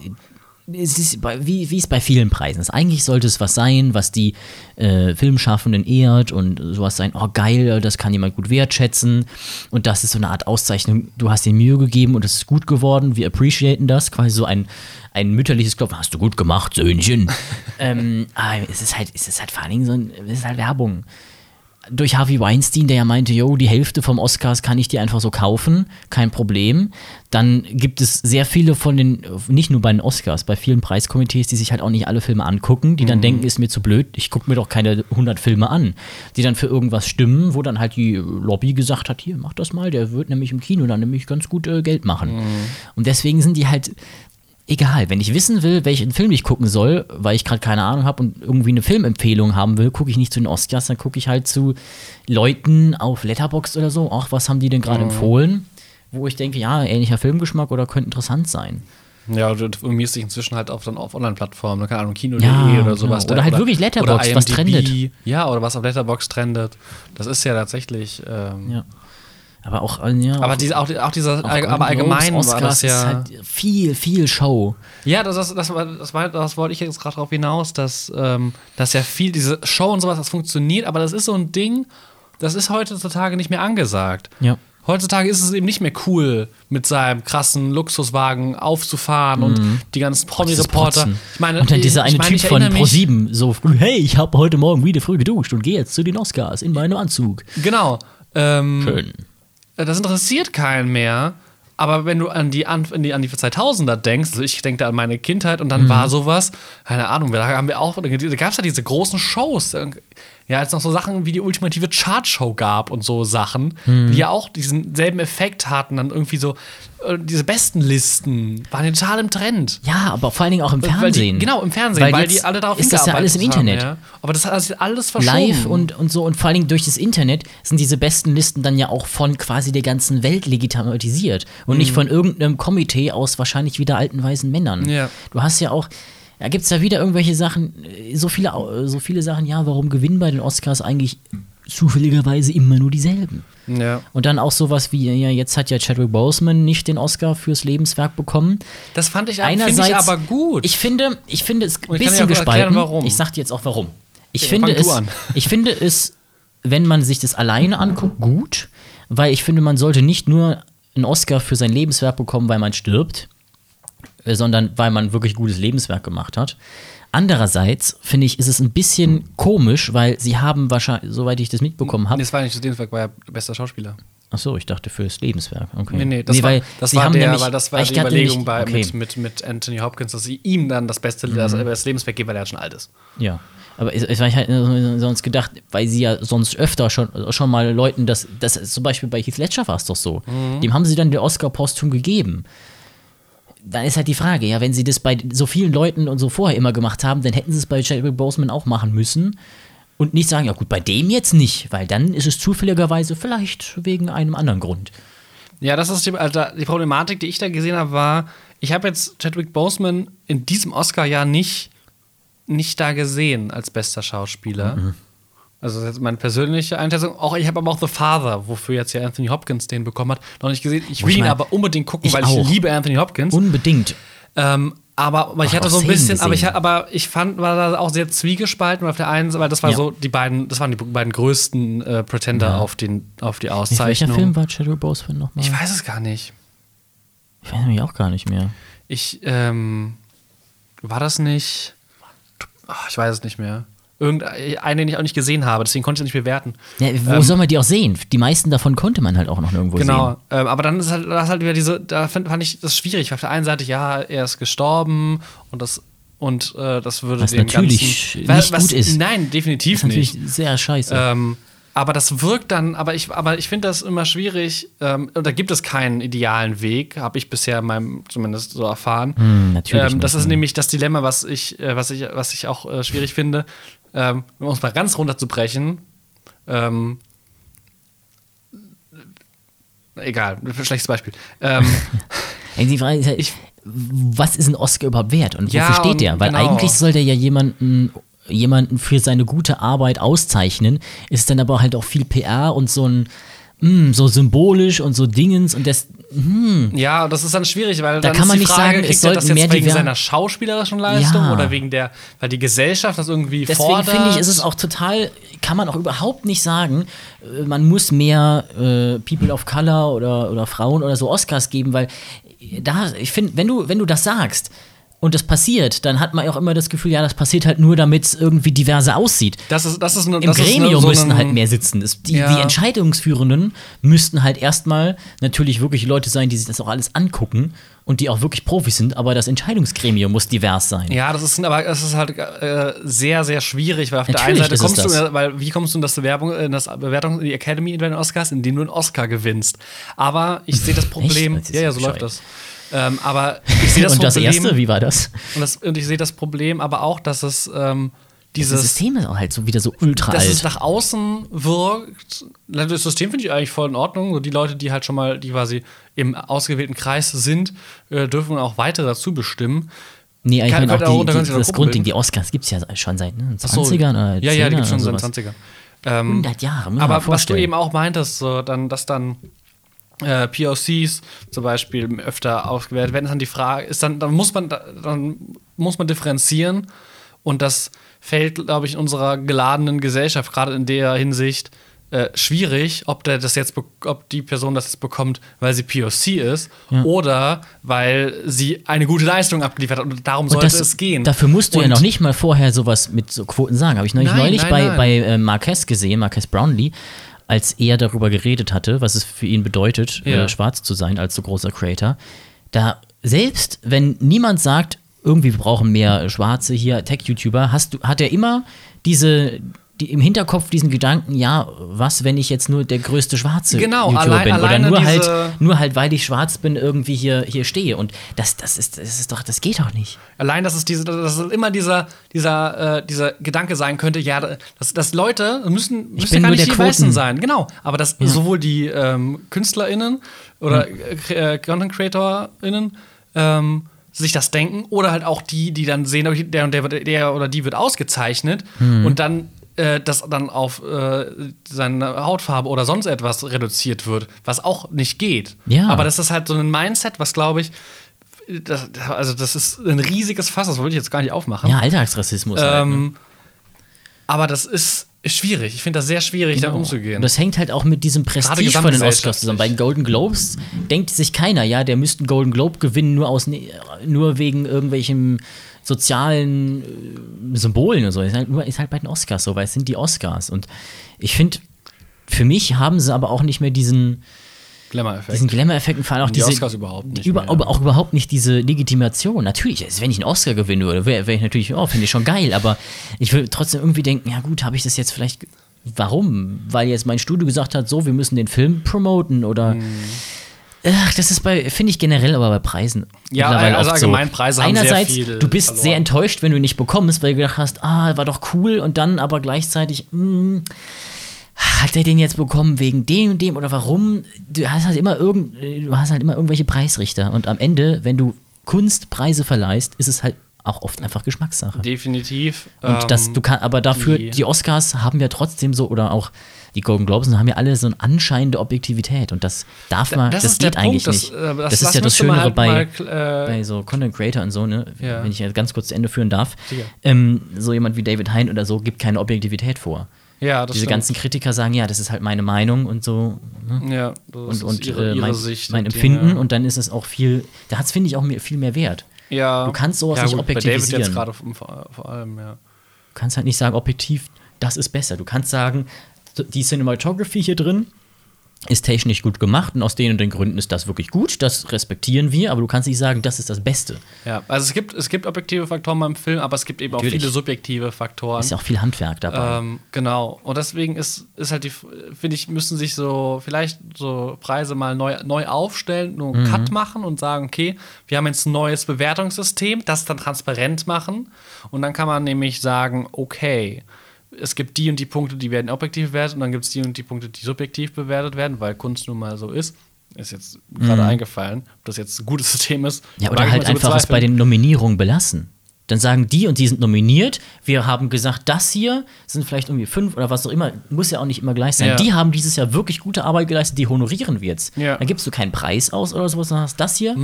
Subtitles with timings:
[0.71, 2.71] es ist bei, wie, wie es bei vielen Preisen ist.
[2.71, 4.33] Eigentlich sollte es was sein, was die
[4.75, 9.25] äh, Filmschaffenden ehrt und sowas sein, oh geil, das kann jemand gut wertschätzen.
[9.69, 12.45] Und das ist so eine Art Auszeichnung, du hast dir Mühe gegeben und es ist
[12.47, 14.67] gut geworden, wir appreciaten das, quasi so ein,
[15.13, 17.29] ein mütterliches Klopfen, hast du gut gemacht, Söhnchen.
[17.79, 20.45] ähm, aber es ist halt, es ist halt vor allen Dingen so ein, es ist
[20.45, 21.03] halt Werbung.
[21.91, 25.19] Durch Harvey Weinstein, der ja meinte, yo, die Hälfte vom Oscars kann ich dir einfach
[25.19, 26.91] so kaufen, kein Problem.
[27.29, 31.47] Dann gibt es sehr viele von den, nicht nur bei den Oscars, bei vielen Preiskomitees,
[31.47, 34.07] die sich halt auch nicht alle Filme angucken, die dann denken, ist mir zu blöd,
[34.15, 35.95] ich gucke mir doch keine 100 Filme an,
[36.37, 39.73] die dann für irgendwas stimmen, wo dann halt die Lobby gesagt hat, hier, mach das
[39.73, 42.29] mal, der wird nämlich im Kino dann nämlich ganz gut äh, Geld machen.
[42.95, 43.91] Und deswegen sind die halt
[44.67, 48.03] egal, wenn ich wissen will, welchen Film ich gucken soll, weil ich gerade keine Ahnung
[48.05, 51.19] habe und irgendwie eine Filmempfehlung haben will, gucke ich nicht zu den Oscars, dann gucke
[51.19, 51.75] ich halt zu
[52.27, 54.11] Leuten auf Letterboxd oder so.
[54.11, 55.65] Ach, was haben die denn gerade empfohlen?
[56.11, 58.83] Wo ich denke, ja, ähnlicher Filmgeschmack oder könnte interessant sein.
[59.27, 62.95] Ja, du informierst dich inzwischen halt auf, dann auf Online-Plattformen, keine Ahnung, Kino.de Ja, oder
[62.95, 63.23] sowas.
[63.25, 63.33] genau.
[63.33, 64.87] Oder halt wirklich Letterboxd, was trendet.
[65.25, 66.77] Ja, oder was auf Letterbox trendet.
[67.15, 68.21] Das ist ja tatsächlich.
[68.27, 68.85] Ähm, Ja.
[69.67, 72.17] Aber auch, äh, ja, Aber auch- diese, auch, auch dieser, auch all, aber Golden Globes,
[72.29, 72.89] allgemein war das ja.
[72.99, 74.75] ist halt viel, viel Show.
[75.05, 78.11] Ja, das, das, das, war, das, war, das wollte ich jetzt gerade darauf hinaus, dass,
[78.15, 81.51] ähm, dass ja viel, diese Show und sowas, das funktioniert, aber das ist so ein
[81.51, 81.87] Ding,
[82.37, 84.29] das ist heutzutage nicht mehr angesagt.
[84.39, 84.57] Ja.
[84.87, 89.59] Heutzutage ist es eben nicht mehr cool, mit seinem krassen Luxuswagen aufzufahren und
[89.95, 91.07] die ganzen Promi-Reporter.
[91.33, 93.51] Ich meine, und dann dieser ich eine meine, Typ ich von erinnere mich- Pro7, so
[93.53, 96.61] früh, hey, ich habe heute Morgen wieder früh geduscht und gehe jetzt zu den Oscars
[96.61, 97.43] in meinem Anzug.
[97.63, 97.97] Genau.
[98.35, 99.13] Ähm, Schön.
[99.75, 101.33] Das interessiert keinen mehr.
[101.77, 104.77] Aber wenn du an die, an, an die, an die 2000er denkst, also ich denke
[104.77, 105.89] da an meine Kindheit und dann Mhm.
[105.89, 106.53] war sowas,
[106.85, 109.75] keine Ahnung, da haben wir auch, da gab es ja diese großen Shows.
[110.47, 114.11] Ja, als noch so Sachen wie die ultimative Chartshow gab und so Sachen, Mhm.
[114.11, 116.53] die ja auch diesen selben Effekt hatten, dann irgendwie so,
[117.03, 119.79] äh, diese besten Listen waren ja total im Trend.
[119.83, 121.39] Ja, aber vor allen Dingen auch im Weil Fernsehen.
[121.39, 123.73] Die, genau, im Fernsehen, weil, jetzt die alle darauf ist das ja alles im hingearbeitet
[123.73, 123.85] Internet.
[123.91, 124.17] Haben, ja.
[124.21, 125.35] Aber das hat ist alles verschoben.
[125.47, 126.23] Live und, und so.
[126.23, 129.39] Und vor allen Dingen durch das Internet sind diese besten Listen dann ja auch von
[129.39, 131.45] quasi der ganzen Welt legitimisiert.
[131.65, 134.81] Und nicht von irgendeinem Komitee aus wahrscheinlich wieder alten weißen Männern.
[134.81, 134.89] Mhm.
[134.89, 135.09] Ja.
[135.31, 135.89] Du hast ja auch.
[136.39, 138.51] Da gibt es ja wieder irgendwelche Sachen, äh, so viele,
[138.87, 141.17] so viele Sachen, ja, warum gewinnen bei den Oscars eigentlich
[141.67, 143.43] zufälligerweise immer nur dieselben?
[143.67, 144.01] Ja.
[144.13, 147.63] Und dann auch sowas wie, ja, jetzt hat ja Chadwick Boseman nicht den Oscar fürs
[147.63, 148.59] Lebenswerk bekommen.
[148.93, 150.65] Das fand ich, Einerseits, ich aber gut.
[150.65, 152.75] Ich finde, ich finde es ein bisschen gespalten.
[152.75, 153.05] erklären.
[153.05, 153.87] Ich sag dir jetzt auch warum.
[154.31, 154.87] Ich Ja, finde es,
[155.33, 156.13] ich finde es,
[156.61, 158.69] wenn man sich das alleine anguckt, gut,
[159.09, 160.63] weil ich finde, man sollte nicht nur
[160.95, 163.29] einen Oscar für sein Lebenswerk bekommen, weil man stirbt,
[164.25, 166.57] sondern weil man wirklich gutes Lebenswerk gemacht hat.
[167.11, 171.61] Andererseits finde ich, ist es ein bisschen komisch, weil sie haben wahrscheinlich, soweit ich das
[171.61, 173.95] mitbekommen habe, Nee, das war nicht das Lebenswerk, war ja bester Schauspieler.
[174.31, 175.69] Ach so, ich dachte fürs Lebenswerk.
[175.77, 175.95] Okay.
[175.95, 178.29] Nee, nee, das war, weil das sie war, der, nämlich- weil das war die Überlegung
[178.39, 178.71] nämlich- bei, okay.
[178.91, 178.99] Mhm.
[178.99, 182.27] mit, mit, mit Anthony Hopkins, dass sie ihm dann das beste das, das Lebenswerk geben,
[182.27, 182.89] weil er schon alt ist.
[183.17, 183.39] Ja.
[183.77, 184.49] Aber ich, ich, ich halt
[184.99, 189.09] sonst gedacht, weil sie ja sonst öfter schon, schon mal Leuten das, das zum Beispiel
[189.09, 190.21] bei Heath Ledger war es doch so.
[190.61, 192.43] Dem haben sie dann den Oscar posthum gegeben.
[193.67, 196.29] Dann ist halt die Frage, ja, wenn sie das bei so vielen Leuten und so
[196.29, 199.39] vorher immer gemacht haben, dann hätten sie es bei Chadwick Boseman auch machen müssen.
[199.97, 203.79] Und nicht sagen, ja gut, bei dem jetzt nicht, weil dann ist es zufälligerweise vielleicht
[203.83, 204.91] wegen einem anderen Grund.
[205.61, 208.87] Ja, das ist die, also die Problematik, die ich da gesehen habe, war, ich habe
[208.87, 211.71] jetzt Chadwick Boseman in diesem Oscar-Jahr nicht,
[212.45, 214.75] nicht da gesehen als bester Schauspieler.
[214.75, 214.95] Mhm.
[215.65, 217.17] Also das ist meine persönliche Einschätzung.
[217.17, 220.19] Auch ich habe aber auch The Father, wofür jetzt ja Anthony Hopkins den bekommen hat,
[220.43, 220.83] noch nicht gesehen.
[220.91, 222.37] Ich will ich ihn mein- aber unbedingt gucken, ich weil auch.
[222.37, 223.33] ich liebe Anthony Hopkins.
[223.33, 223.95] Unbedingt.
[224.35, 227.79] Ähm, aber, aber ich hatte so ein bisschen, aber ich, aber ich fand, war da
[227.79, 229.75] auch sehr zwiegespalten, weil auf der einen Seite, weil das war Ja.
[229.75, 232.57] so die beiden, das waren die beiden größten äh, Pretender Ja.
[232.59, 234.15] auf, den, auf die Welcher Auszeichnung.
[234.15, 235.43] Film war Chadwick Boseman nochmal?
[235.43, 236.31] Ich weiß es gar nicht.
[237.41, 238.51] Ich weiß nämlich auch gar nicht mehr.
[238.87, 239.95] Ich, ähm,
[240.83, 241.73] war das nicht?
[242.67, 243.65] Ach, ich weiß es nicht mehr.
[243.97, 246.53] Irgendeinen, den ich auch nicht gesehen habe, deswegen konnte ich es nicht bewerten.
[246.79, 247.97] Ja, wo Ähm, soll man die auch sehen?
[248.11, 249.87] Die meisten davon konnte man halt auch noch nirgendwo sehen.
[249.87, 252.59] Genau, ähm, aber dann ist halt, das ist halt wieder diese, da fand, fand ich
[252.59, 253.13] das schwierig.
[253.13, 255.81] Auf der einen Seite, ja, er ist gestorben und das
[256.17, 258.97] und äh, das würde Was dem natürlich Ganzen, nicht gut ist.
[258.97, 260.29] Nein, definitiv ist natürlich nicht.
[260.29, 260.93] sehr scheiße.
[260.97, 261.37] Ähm,
[261.73, 264.69] aber das wirkt dann, aber ich, aber ich finde das immer schwierig.
[264.79, 268.63] Ähm, und da gibt es keinen idealen Weg, habe ich bisher in meinem zumindest so
[268.63, 269.13] erfahren.
[269.17, 272.33] Hm, natürlich Ähm, das nicht, ist nämlich das Dilemma, was ich, äh, was ich, was
[272.33, 273.45] ich auch äh, schwierig finde.
[273.95, 275.79] Ähm, um es mal ganz runterzubrechen.
[276.47, 276.99] Ähm,
[279.95, 281.13] egal, schlechtes Beispiel.
[281.39, 281.65] Ähm,
[282.57, 283.33] die Frage ist halt,
[283.63, 286.19] was ist ein Oscar überhaupt wert und Ja, wofür steht der?
[286.19, 286.49] Weil genau.
[286.49, 287.91] eigentlich soll der ja jemanden,
[288.27, 290.79] jemanden für seine gute Arbeit auszeichnen,
[291.09, 293.09] ist dann aber halt auch viel PR und so ein
[293.61, 295.87] mm, so symbolisch und so Dingens und das
[296.73, 299.13] Ja, das ist dann schwierig, weil Da dann kann man nicht Frage, sagen, es er
[299.13, 301.33] das sollten mehr jetzt wegen seiner schauspielerischen Leistung Ja.
[301.33, 303.89] oder wegen der, weil die Gesellschaft das irgendwie Deswegen fordert?
[303.89, 306.85] finde ich, ist es auch total, kann man auch überhaupt nicht sagen,
[307.21, 311.73] äh, man muss mehr äh, People of Color oder, oder Frauen oder so Oscars geben,
[311.73, 311.87] weil
[312.61, 314.51] da, ich finde, wenn du, wenn du das sagst,
[314.99, 317.75] und das passiert, dann hat man auch immer das Gefühl, ja, das passiert halt nur,
[317.75, 319.37] damit es irgendwie diverser aussieht.
[319.49, 321.81] Das ist, das ist eine, Im das ist eine- Gremium so müssen halt mehr sitzen.
[321.81, 322.33] Das, die, Ja.
[322.35, 327.53] die Entscheidungsführenden müssten halt erstmal natürlich wirklich Leute sein, die sich das auch alles angucken
[327.83, 330.91] und die auch wirklich Profis sind, aber das Entscheidungsgremium muss divers sein.
[330.91, 334.37] Ja, das ist aber es ist halt äh, sehr sehr schwierig, weil auf der einen
[334.39, 337.19] Natürlich Seite es kommst du, weil wie kommst du in das Bewerbung, in das Bewertung
[337.19, 339.59] in die Academy bei den Oscars, indem du einen Oscar gewinnst.
[339.97, 341.37] Aber ich sehe das Problem.
[341.37, 342.21] Ist ja, ja, so läuft das.
[342.73, 344.31] Ähm, aber ich sehe das und das Problem.
[344.33, 345.11] erste, wie war das?
[345.35, 348.97] und, das, und ich sehe das Problem, aber auch, dass es ähm, Das dieses System
[348.97, 350.55] ist auch halt so wieder so ultra dass es alt.
[350.55, 352.25] nach außen wirkt.
[352.47, 354.13] Das System finde ich eigentlich voll in Ordnung.
[354.13, 355.63] So die Leute, die halt schon mal, die quasi
[355.95, 357.53] im ausgewählten Kreis sind,
[357.89, 359.69] äh, dürfen auch weitere dazu bestimmen.
[360.23, 362.59] Nee, ich Kann- kann auch die, die, noch das Grundding, die Oscars gibt es ja
[362.75, 363.61] schon seit ne, Ach so.
[363.61, 365.25] 20ern oder 10ern Ja, ja, die gibt schon oder seit sowas.
[365.27, 365.33] 20er.
[365.87, 369.17] Ähm, 100 Jahre, muss aber was du eben auch meintest, so, dann, dass dann
[370.03, 374.33] äh, POCs zum Beispiel öfter ausgewählt werden, ist dann die Frage, ist dann, dann muss
[374.33, 375.15] man dann
[375.57, 376.67] muss man differenzieren
[377.23, 381.49] und das fällt, glaube ich, in unserer geladenen Gesellschaft gerade in der Hinsicht
[381.91, 383.53] äh, schwierig, ob der das jetzt,
[383.85, 386.49] ob die Person das jetzt bekommt, weil sie POC ist
[386.83, 391.03] oder weil sie eine gute Leistung abgeliefert hat und darum Und sollte das, es gehen.
[391.03, 393.77] Dafür musst du ja Und- noch nicht mal vorher sowas mit so Quoten sagen.
[393.77, 394.77] Habe ich neulich, Nein, neulich nein, bei, nein.
[394.77, 396.71] bei äh, Marquez gesehen, Marquez Brownlee,
[397.27, 400.25] als er darüber geredet hatte, was es für ihn bedeutet, Ja.
[400.25, 401.97] äh, schwarz zu sein als so großer Creator.
[402.51, 408.01] Da selbst, wenn niemand sagt, irgendwie wir brauchen mehr Schwarze hier, Tech-YouTuber, hast du, hat
[408.01, 408.43] er immer
[408.85, 409.39] diese
[409.81, 413.91] die, im Hinterkopf diesen Gedanken, ja, was, wenn ich jetzt nur der größte schwarze Genau,
[413.91, 415.09] YouTuber allein- bin oder nur halt,
[415.41, 417.75] nur halt, weil ich schwarz bin, irgendwie hier, hier stehe.
[417.75, 419.99] Und das, das ist, das ist doch, das geht doch nicht.
[420.17, 424.37] Allein, dass es diese, dass es immer dieser, dieser, äh, dieser Gedanke sein könnte, ja,
[424.59, 427.19] dass, dass Leute müssen, müssen ja bin gar nicht die Weißen sein.
[427.19, 427.47] Genau.
[427.63, 429.99] Aber dass sowohl die ähm, KünstlerInnen
[430.39, 430.67] oder
[431.09, 432.77] äh, Content CreatorInnen
[433.15, 437.13] ähm, sich das denken oder halt auch die, die dann sehen, der und der, der
[437.13, 438.85] oder die wird ausgezeichnet Hm.
[438.85, 441.05] und dann äh, das dann auf äh,
[441.47, 445.37] seine Hautfarbe oder sonst etwas reduziert wird, was auch nicht geht.
[445.45, 445.69] Ja.
[445.69, 447.51] Aber das ist halt so ein Mindset, was glaube ich,
[448.27, 451.49] das, also das ist ein riesiges Fass, das wollte ich jetzt gar nicht aufmachen.
[451.49, 452.41] Ja, Alltagsrassismus.
[452.41, 452.73] halt, ne?
[452.73, 452.95] ähm,
[454.07, 455.55] aber das ist schwierig.
[455.55, 456.97] Ich finde das sehr schwierig, damit umzugehen.
[456.97, 459.37] Und das hängt halt auch mit diesem Prestige von den Oscars zusammen.
[459.37, 460.37] Bei den Golden Globes
[460.69, 463.49] denkt sich keiner, ja, der müsste einen Golden Globe gewinnen, nur, aus, ne,
[463.85, 465.19] nur wegen irgendwelchen
[465.63, 466.63] sozialen
[467.33, 468.01] äh, Symbolen und so.
[468.01, 470.29] Ist halt, nur, ist halt bei den Oscars so, weil es sind die Oscars.
[470.29, 470.47] Und
[470.99, 471.39] ich finde,
[472.07, 474.03] für mich haben sie aber auch nicht mehr diesen,
[474.75, 475.13] Glamour-Effekt.
[475.13, 476.27] diesen Glamour-Effekt und vor allem auch Die diese.
[476.27, 477.29] Oscars überhaupt nicht Über, mehr.
[477.31, 479.23] aber auch überhaupt nicht diese Legitimation.
[479.23, 481.89] Natürlich, also wenn ich einen Oscar gewinnen würde, wäre wär ich natürlich, oh, finde ich
[481.89, 482.57] schon geil, aber
[482.99, 485.25] ich würde trotzdem irgendwie denken, ja gut, habe ich das jetzt vielleicht.
[485.75, 486.41] Warum?
[486.47, 489.53] Weil jetzt mein Studio gesagt hat, so, wir müssen den Film promoten oder.
[489.53, 489.63] Hm.
[490.67, 492.87] Ach, das ist bei, finde ich generell aber bei Preisen.
[493.11, 493.73] Ja, also so.
[493.75, 495.63] allgemein Preise haben sehr Einerseits, viel du bist verloren.
[495.63, 498.57] sehr enttäuscht, wenn du ihn nicht bekommst, weil du gedacht hast, ah, war doch cool
[498.59, 500.41] und dann aber gleichzeitig, mh,
[501.35, 504.03] hat er den jetzt bekommen wegen dem und dem oder warum?
[504.29, 507.97] Du hast halt immer irgend, du hast halt immer irgendwelche Preisrichter und am Ende, wenn
[507.97, 508.15] du
[508.45, 511.59] Kunstpreise verleihst, ist es halt auch oft einfach Geschmackssache.
[511.59, 512.47] Definitiv.
[512.61, 516.11] Und das, du kann, aber dafür, die- die, Oscars haben ja trotzdem so, oder auch
[516.53, 520.23] die Golden Globes haben ja alle so eine anscheinende Objektivität und das darf man, das,
[520.23, 521.11] ist geht eigentlich Punkt, nicht.
[521.11, 523.63] das, äh, Das, das- ist das ja das Schönere halt bei, mal, äh, bei so
[523.63, 524.65] Content Creator und so, ne?
[524.79, 525.03] Ja.
[525.03, 526.35] Wenn ich jetzt ganz kurz zu Ende führen darf.
[526.83, 529.87] Ähm, so jemand wie David Hein oder so gibt keine Objektivität vor.
[530.19, 530.69] Ja, Diese stimmt.
[530.69, 533.75] ganzen Kritiker sagen, ja, das ist halt meine Meinung und so ne?
[533.75, 536.19] ja, das und, ist und ihre, äh, ihre mein, Sicht mein Empfinden Dinge.
[536.19, 538.55] und dann ist es auch viel, da hat es, finde ich, auch mehr, viel mehr
[538.55, 538.85] Wert.
[539.09, 539.45] ja.
[539.45, 540.81] du kannst sowas ja, nicht gut, Bei David objektivisieren.
[540.81, 541.13] jetzt gerade
[541.71, 542.33] vor, allem, ja.
[542.33, 544.09] Du kannst halt nicht sagen, objektiv,
[544.39, 544.95] das ist besser.
[544.95, 545.65] Du kannst sagen,
[546.17, 547.67] die Cinematography hier drin
[548.47, 551.51] ist technisch gut gemacht und aus den und den Gründen ist das wirklich gut, das
[551.51, 553.77] respektieren wir, aber du kannst nicht sagen, das ist das Beste.
[554.05, 556.79] Ja, also es gibt, es gibt objektive Faktoren beim Film, aber es gibt eben auch
[556.79, 557.01] Natürlich.
[557.01, 558.19] viele subjektive Faktoren.
[558.19, 559.39] Ist ja auch viel Handwerk dabei.
[559.39, 560.19] Ähm, genau.
[560.23, 564.75] Und deswegen ist, ist halt die, finde ich, müssen sich so vielleicht so Preise mal
[564.75, 567.55] neu, neu aufstellen, nur einen Cut machen und sagen, okay,
[567.87, 571.11] wir haben jetzt ein neues Bewertungssystem, das dann transparent machen.
[571.51, 573.63] Und dann kann man nämlich sagen, okay,
[574.19, 576.61] es gibt die und die Punkte, die werden objektiv bewertet und dann gibt es die
[576.61, 579.55] und die Punkte, die subjektiv bewertet werden, weil Kunst nun mal so ist.
[579.95, 582.83] Ist jetzt gerade eingefallen, ob das jetzt ein gutes System ist.
[582.97, 585.29] ja, oder halt einfach es bei den Nominierungen belassen.
[585.67, 587.19] Dann sagen die und die sind nominiert.
[587.43, 590.51] Wir haben gesagt, das hier sind vielleicht irgendwie fünf oder was auch immer.
[590.69, 591.69] Muss ja auch nicht immer gleich sein.
[591.69, 591.75] Ja.
[591.75, 594.55] Die haben dieses Jahr wirklich gute Arbeit geleistet, die honorieren wir jetzt.
[594.57, 594.75] Ja.
[594.75, 594.79] Mhm.
[594.79, 596.95] Dann gibst du keinen Preis aus oder sowas, sondern hast das hier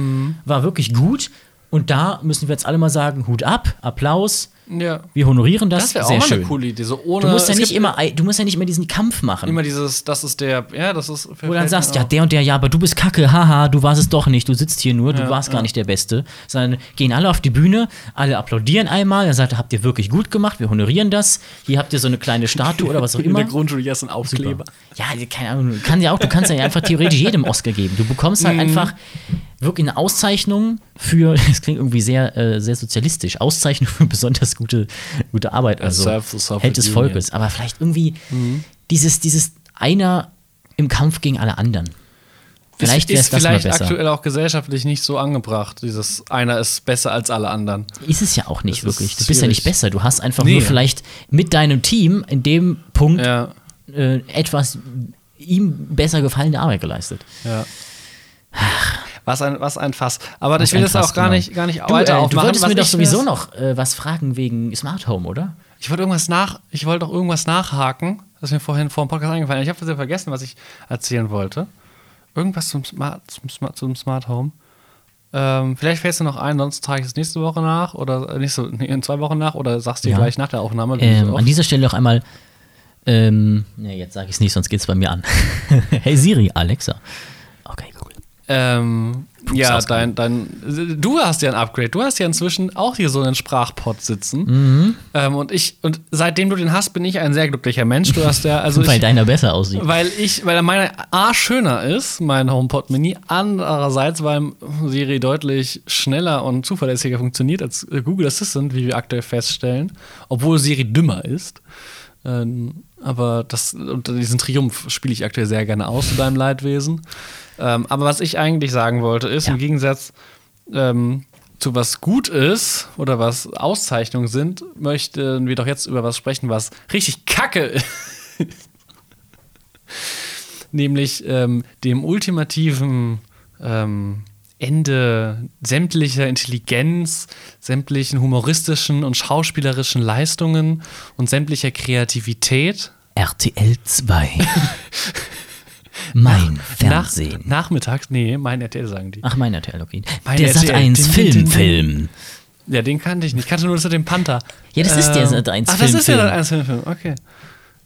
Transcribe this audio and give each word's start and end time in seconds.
war 0.45 0.62
wirklich 0.64 0.93
gut. 0.93 1.32
Und 1.72 1.89
da 1.89 2.20
müssen 2.22 2.49
wir 2.49 2.53
jetzt 2.53 2.66
alle 2.66 2.78
mal 2.78 2.89
sagen: 2.89 3.26
Hut 3.26 3.43
ab, 3.43 3.76
Applaus. 3.82 4.51
Ja. 4.70 5.01
Wir 5.14 5.26
honorieren 5.28 5.70
das, 5.70 5.91
Das 5.91 5.95
wäre 5.95 6.05
auch 6.05 6.09
sehr 6.09 6.18
mal 6.20 6.26
schön. 6.28 6.38
eine 6.39 6.45
coole 6.47 6.68
Idee. 6.68 6.84
So 6.84 7.01
ohne, 7.03 7.26
Du 7.26 7.32
musst 7.34 7.49
ja 7.49 7.55
nicht 7.55 7.74
immer, 7.74 7.97
du 8.16 8.24
musst 8.24 8.39
ja 8.39 8.45
nicht 8.45 8.55
immer 8.55 8.64
diesen 8.66 8.88
Kampf 8.88 9.22
machen. 9.22 9.49
immer 9.49 9.64
dieses, 9.64 10.03
das 10.05 10.24
ist 10.24 10.39
der, 10.39 10.66
ja, 10.74 10.93
das 10.93 11.09
ist. 11.09 11.28
wo 11.41 11.47
du 11.47 11.53
dann 11.53 11.68
sagst, 11.68 11.93
ja, 11.95 12.03
der 12.03 12.24
und 12.24 12.32
der, 12.32 12.41
ja, 12.41 12.55
aber 12.55 12.70
du 12.70 12.80
bist 12.80 12.95
kacke, 12.95 13.32
haha, 13.32 13.68
du 13.68 13.84
warst 13.84 13.99
es 13.99 14.07
doch 14.09 14.28
nicht, 14.28 14.47
du 14.47 14.53
sitzt 14.53 14.80
hier 14.80 14.93
nur, 14.93 15.14
du 15.14 15.24
Ja, 15.24 15.30
warst 15.30 15.49
gar 15.49 15.57
ja. 15.57 15.62
nicht 15.64 15.76
der 15.76 15.84
Beste. 15.84 16.24
Sondern 16.47 16.80
gehen 16.95 17.12
alle 17.12 17.30
auf 17.30 17.41
die 17.41 17.49
Bühne, 17.49 17.89
alle 18.14 18.38
applaudieren 18.38 18.88
einmal, 18.88 19.26
dann 19.26 19.34
sagt 19.34 19.57
habt 19.57 19.74
ihr 19.74 19.84
wirklich 19.84 20.09
gut 20.09 20.32
gemacht, 20.32 20.59
wir 20.59 20.70
honorieren 20.70 21.09
das. 21.09 21.41
Hier 21.66 21.78
habt 21.80 21.91
ihr 21.91 21.99
so 21.99 22.07
eine 22.07 22.18
kleine 22.18 22.47
Statue 22.47 22.89
oder 22.89 23.01
was 23.01 23.16
auch 23.16 23.20
in 23.22 23.26
immer. 23.26 23.39
der 23.39 23.47
Grundschule 23.49 23.82
jetzt 23.82 24.03
ein 24.03 24.09
Aufkleber. 24.09 24.64
Ja, 24.95 25.05
keine 25.30 25.49
Ahnung, 25.49 25.70
du 25.72 25.80
kannst 25.84 26.03
ja 26.03 26.14
auch, 26.14 26.20
du 26.20 26.28
kannst 26.30 26.49
ja 26.49 26.64
einfach 26.64 26.82
theoretisch 26.82 27.20
jedem 27.20 27.43
Oscar 27.43 27.72
geben. 27.74 27.95
Du 27.97 28.05
bekommst 28.05 28.43
Mhm. 28.43 28.47
halt 28.47 28.59
einfach 28.59 28.93
wirklich 29.59 29.88
eine 29.88 29.95
Auszeichnung 29.97 30.80
für, 30.97 31.36
das 31.47 31.62
klingt 31.62 31.78
irgendwie 31.80 32.01
sehr, 32.01 32.36
äh, 32.36 32.59
sehr 32.59 32.76
sozialistisch, 32.76 33.39
Auszeichnung 33.39 33.88
für 33.88 34.05
besonders 34.07 34.51
gute, 34.56 34.88
gute 35.32 35.54
Arbeit, 35.54 35.82
also 35.82 36.10
Held 36.60 36.78
des. 36.78 36.88
Volkes. 36.89 37.32
Aber 37.32 37.49
vielleicht 37.49 37.82
irgendwie 37.82 38.14
Mhm. 38.30 38.64
dieses, 38.89 39.20
dieses 39.20 39.54
einer 39.76 40.32
im 40.78 40.88
Kampf 40.88 41.22
gegen 41.22 41.39
alle 41.39 41.58
anderen. 41.58 41.89
Vielleicht 42.78 43.10
wäre 43.10 43.20
es 43.20 43.26
ist 43.26 43.34
das 43.34 43.43
mal 43.43 43.49
vielleicht 43.60 43.66
besser. 43.80 43.84
aktuell 43.86 44.08
auch 44.08 44.24
gesellschaftlich 44.24 44.86
nicht 44.86 45.04
so 45.04 45.20
angebracht. 45.20 45.84
Dieses 45.84 46.24
einer 46.32 46.58
ist 46.58 46.84
besser 46.86 47.12
als 47.12 47.30
alle 47.30 47.49
anderen. 47.52 47.86
Ist 48.08 48.24
es 48.24 48.36
ja 48.36 48.47
auch 48.47 48.64
nicht 48.64 48.84
Das 48.84 48.93
ist 48.95 48.99
wirklich. 48.99 49.18
Du 49.18 49.26
bist 49.28 49.41
ja 49.41 49.47
nicht 49.47 49.64
besser. 49.64 49.91
Du 49.91 50.02
hast 50.02 50.20
einfach 50.20 50.43
Nee. 50.43 50.54
nur 50.54 50.62
vielleicht 50.64 51.04
mit 51.30 51.54
deinem 51.54 51.84
Team 51.84 52.26
in 52.28 52.41
dem 52.41 52.78
Punkt 52.93 53.24
Ja, 53.24 53.49
äh, 53.93 54.22
etwas 54.34 54.80
ihm 55.38 55.74
besser 55.95 56.24
gefallene 56.24 56.60
Arbeit 56.60 56.82
geleistet. 56.82 57.22
ja. 57.43 57.66
Was 59.26 59.41
ein, 59.41 59.59
was 59.59 59.78
ein 59.78 59.93
Fass. 59.93 60.19
Aber 60.39 60.59
Was 60.59 60.69
ich 60.69 60.74
will 60.74 60.82
das 60.82 60.95
auch 60.95 61.01
Fass, 61.01 61.13
gar 61.13 61.26
genau. 61.26 61.36
nicht, 61.36 61.53
gar 61.53 61.67
nicht 61.67 61.82
Du, 61.82 61.93
weiter 61.93 62.13
äh, 62.13 62.15
du 62.17 62.22
aufmachen. 62.24 62.45
wolltest 62.47 62.63
Was 62.63 62.69
mir 62.69 62.76
doch 62.76 62.86
sowieso 62.86 63.22
noch 63.24 63.53
äh, 63.53 63.78
was 63.78 63.93
fragen 63.93 64.36
wegen 64.36 64.76
Smart 64.76 65.07
Home, 65.07 65.28
oder? 65.28 65.53
Ich 65.80 65.89
wollte 65.89 66.03
irgendwas 66.03 66.28
nach, 66.30 66.59
ich 66.72 66.86
wollte 66.86 67.05
auch 67.05 67.11
irgendwas 67.11 67.45
nachhaken, 67.47 68.22
das 68.39 68.51
mir 68.51 68.59
vorhin 68.59 68.89
vor 68.89 69.05
dem 69.05 69.09
Podcast 69.09 69.32
eingefallen 69.34 69.61
ist. 69.61 69.67
Ich 69.67 69.76
habe 69.76 69.86
sehr 69.86 69.95
vergessen, 69.95 70.32
was 70.32 70.41
ich 70.41 70.55
erzählen 70.89 71.30
wollte. 71.30 71.67
Irgendwas 72.36 72.69
zum 72.69 72.84
Smart, 72.86 73.22
zum 73.30 73.49
Smart, 73.49 73.78
zum 73.78 73.95
Smart 73.95 74.28
Home. 74.28 74.51
Ähm, 75.34 75.78
vielleicht 75.78 76.01
fällst 76.01 76.19
du 76.19 76.24
noch 76.24 76.36
ein, 76.36 76.57
sonst 76.57 76.84
trage 76.84 77.01
ich 77.01 77.07
es 77.07 77.15
nächste 77.15 77.41
Woche 77.41 77.61
nach 77.61 77.93
oder 77.93 78.30
äh, 78.36 78.39
nächste, 78.39 78.63
nee, 78.63 78.86
in 78.86 79.01
zwei 79.01 79.19
Wochen 79.19 79.38
nach 79.38 79.55
oder 79.55 79.80
sagst 79.80 80.03
du 80.03 80.09
dir 80.09 80.13
Ja. 80.13 80.17
gleich 80.17 80.38
nach 80.38 80.49
der 80.49 80.61
Aufnahme. 80.61 80.97
Ähm, 80.99 81.36
an 81.36 81.45
dieser 81.45 81.63
Stelle 81.63 81.84
noch 81.84 81.93
einmal. 81.93 82.22
Ähm, 83.05 83.65
nee, 83.78 83.97
jetzt 83.97 84.13
sage 84.13 84.28
ich 84.28 84.36
es 84.36 84.39
nicht, 84.39 84.53
sonst 84.53 84.69
geht 84.69 84.80
es 84.82 84.88
bei 84.88 84.93
mir 84.95 85.09
an. 85.09 85.24
hey 85.89 86.15
Siri, 86.17 86.51
Alexa. 86.53 86.95
Ähm, 88.47 89.27
ja, 89.53 89.77
ausgegangen. 89.77 90.15
dein, 90.15 90.47
dein, 90.65 91.01
du 91.01 91.17
hast 91.19 91.41
ja 91.41 91.49
ein 91.49 91.55
Upgrade. 91.55 91.89
Du 91.89 92.01
hast 92.01 92.19
ja 92.19 92.25
inzwischen 92.25 92.75
auch 92.75 92.95
hier 92.95 93.09
so 93.09 93.21
einen 93.21 93.35
Sprachpod 93.35 94.01
sitzen. 94.01 94.43
Mhm. 94.45 94.95
Ähm, 95.13 95.35
und 95.35 95.51
ich, 95.51 95.77
und 95.81 95.99
seitdem 96.11 96.49
du 96.49 96.55
den 96.55 96.71
hast, 96.71 96.91
bin 96.91 97.05
ich 97.05 97.19
ein 97.19 97.33
sehr 97.33 97.47
glücklicher 97.47 97.85
Mensch. 97.85 98.11
Du 98.13 98.23
hast 98.23 98.43
ja, 98.43 98.61
also 98.61 98.81
Weil 98.85 98.95
ich, 98.95 99.01
deiner 99.01 99.25
besser 99.25 99.53
aussieht. 99.53 99.81
weil 99.83 100.07
ich, 100.17 100.45
weil 100.45 100.61
meine 100.61 100.91
A 101.11 101.33
schöner 101.33 101.83
ist, 101.83 102.21
mein 102.21 102.51
HomePod 102.51 102.89
Mini. 102.89 103.17
Andererseits, 103.27 104.23
weil 104.23 104.51
Siri 104.85 105.19
deutlich 105.19 105.81
schneller 105.87 106.43
und 106.43 106.65
zuverlässiger 106.65 107.17
funktioniert 107.17 107.61
als 107.61 107.87
Google 108.03 108.27
Assistant, 108.27 108.75
wie 108.75 108.87
wir 108.87 108.95
aktuell 108.95 109.21
feststellen. 109.21 109.91
Obwohl 110.29 110.59
Siri 110.59 110.85
dümmer 110.85 111.25
ist. 111.25 111.61
Ähm, 112.23 112.83
aber 113.03 113.43
das, 113.47 113.75
diesen 113.75 114.37
Triumph 114.37 114.85
spiele 114.89 115.13
ich 115.13 115.25
aktuell 115.25 115.47
sehr 115.47 115.65
gerne 115.65 115.87
aus 115.87 116.09
zu 116.09 116.15
deinem 116.15 116.35
Leidwesen. 116.35 117.01
Ähm, 117.62 117.86
aber 117.89 118.05
was 118.05 118.20
ich 118.22 118.38
eigentlich 118.39 118.72
sagen 118.72 119.01
wollte, 119.01 119.28
ist, 119.28 119.47
Ja. 119.47 119.53
im 119.53 119.59
Gegensatz 119.59 120.14
ähm, 120.74 121.26
zu 121.59 121.76
was 121.76 122.01
gut 122.01 122.28
ist 122.28 122.88
oder 122.97 123.20
was 123.20 123.45
Auszeichnungen 123.53 124.28
sind, 124.28 124.64
möchten 124.76 125.47
wir 125.47 125.55
doch 125.55 125.68
jetzt 125.68 125.86
über 125.86 126.03
was 126.03 126.18
sprechen, 126.18 126.49
was 126.49 126.72
richtig 126.91 127.26
kacke 127.26 127.59
ist. 127.66 127.86
Nämlich 130.72 131.24
ähm, 131.28 131.64
dem 131.84 132.03
ultimativen 132.05 133.20
ähm, 133.62 134.24
Ende 134.57 135.49
sämtlicher 135.62 136.28
Intelligenz, 136.28 137.28
sämtlichen 137.59 138.22
humoristischen 138.22 139.03
und 139.03 139.18
schauspielerischen 139.18 140.01
Leistungen 140.01 140.84
und 141.18 141.30
sämtlicher 141.30 141.72
Kreativität. 141.72 142.91
RTL 143.16 143.76
2. 143.84 144.30
mein 146.13 146.53
Nach, 146.55 146.63
Fernsehen. 146.63 147.41
nachmittags, 147.45 148.09
nee, 148.09 148.37
mein 148.37 148.61
RTL 148.61 148.87
sagen 148.87 149.11
die. 149.11 149.19
Ach, 149.23 149.35
mein 149.37 149.53
RTL, 149.53 149.81
okay. 149.81 150.01
Mein 150.23 150.37
der 150.37 150.47
RTL. 150.47 150.67
Sat 150.67 150.75
1 150.75 151.11
Din, 151.11 151.31
din, 151.31 151.31
Film. 151.33 151.47
Film. 151.47 152.09
Ja, 152.67 152.81
den 152.81 152.99
kannte 152.99 153.27
ich 153.27 153.33
nicht. 153.33 153.43
Ich 153.45 153.49
kannte 153.49 153.65
nur 153.65 153.75
das 153.75 153.83
mit 153.83 153.93
dem 153.93 154.05
Panther. 154.05 154.39
Ja, 154.73 154.83
das 154.83 154.95
ist 154.97 155.11
der 155.11 155.23
Ähm, 155.23 155.29
Sat 155.29 155.49
1 155.49 155.69
Ach, 155.69 155.77
das 155.77 155.87
Film, 155.89 155.99
ist 155.99 156.07
der 156.07 156.15
Film. 156.15 156.27
Sat 156.27 156.37
1 156.37 156.47
Film, 156.49 156.65
Film. 156.65 156.81
Okay. 156.85 157.15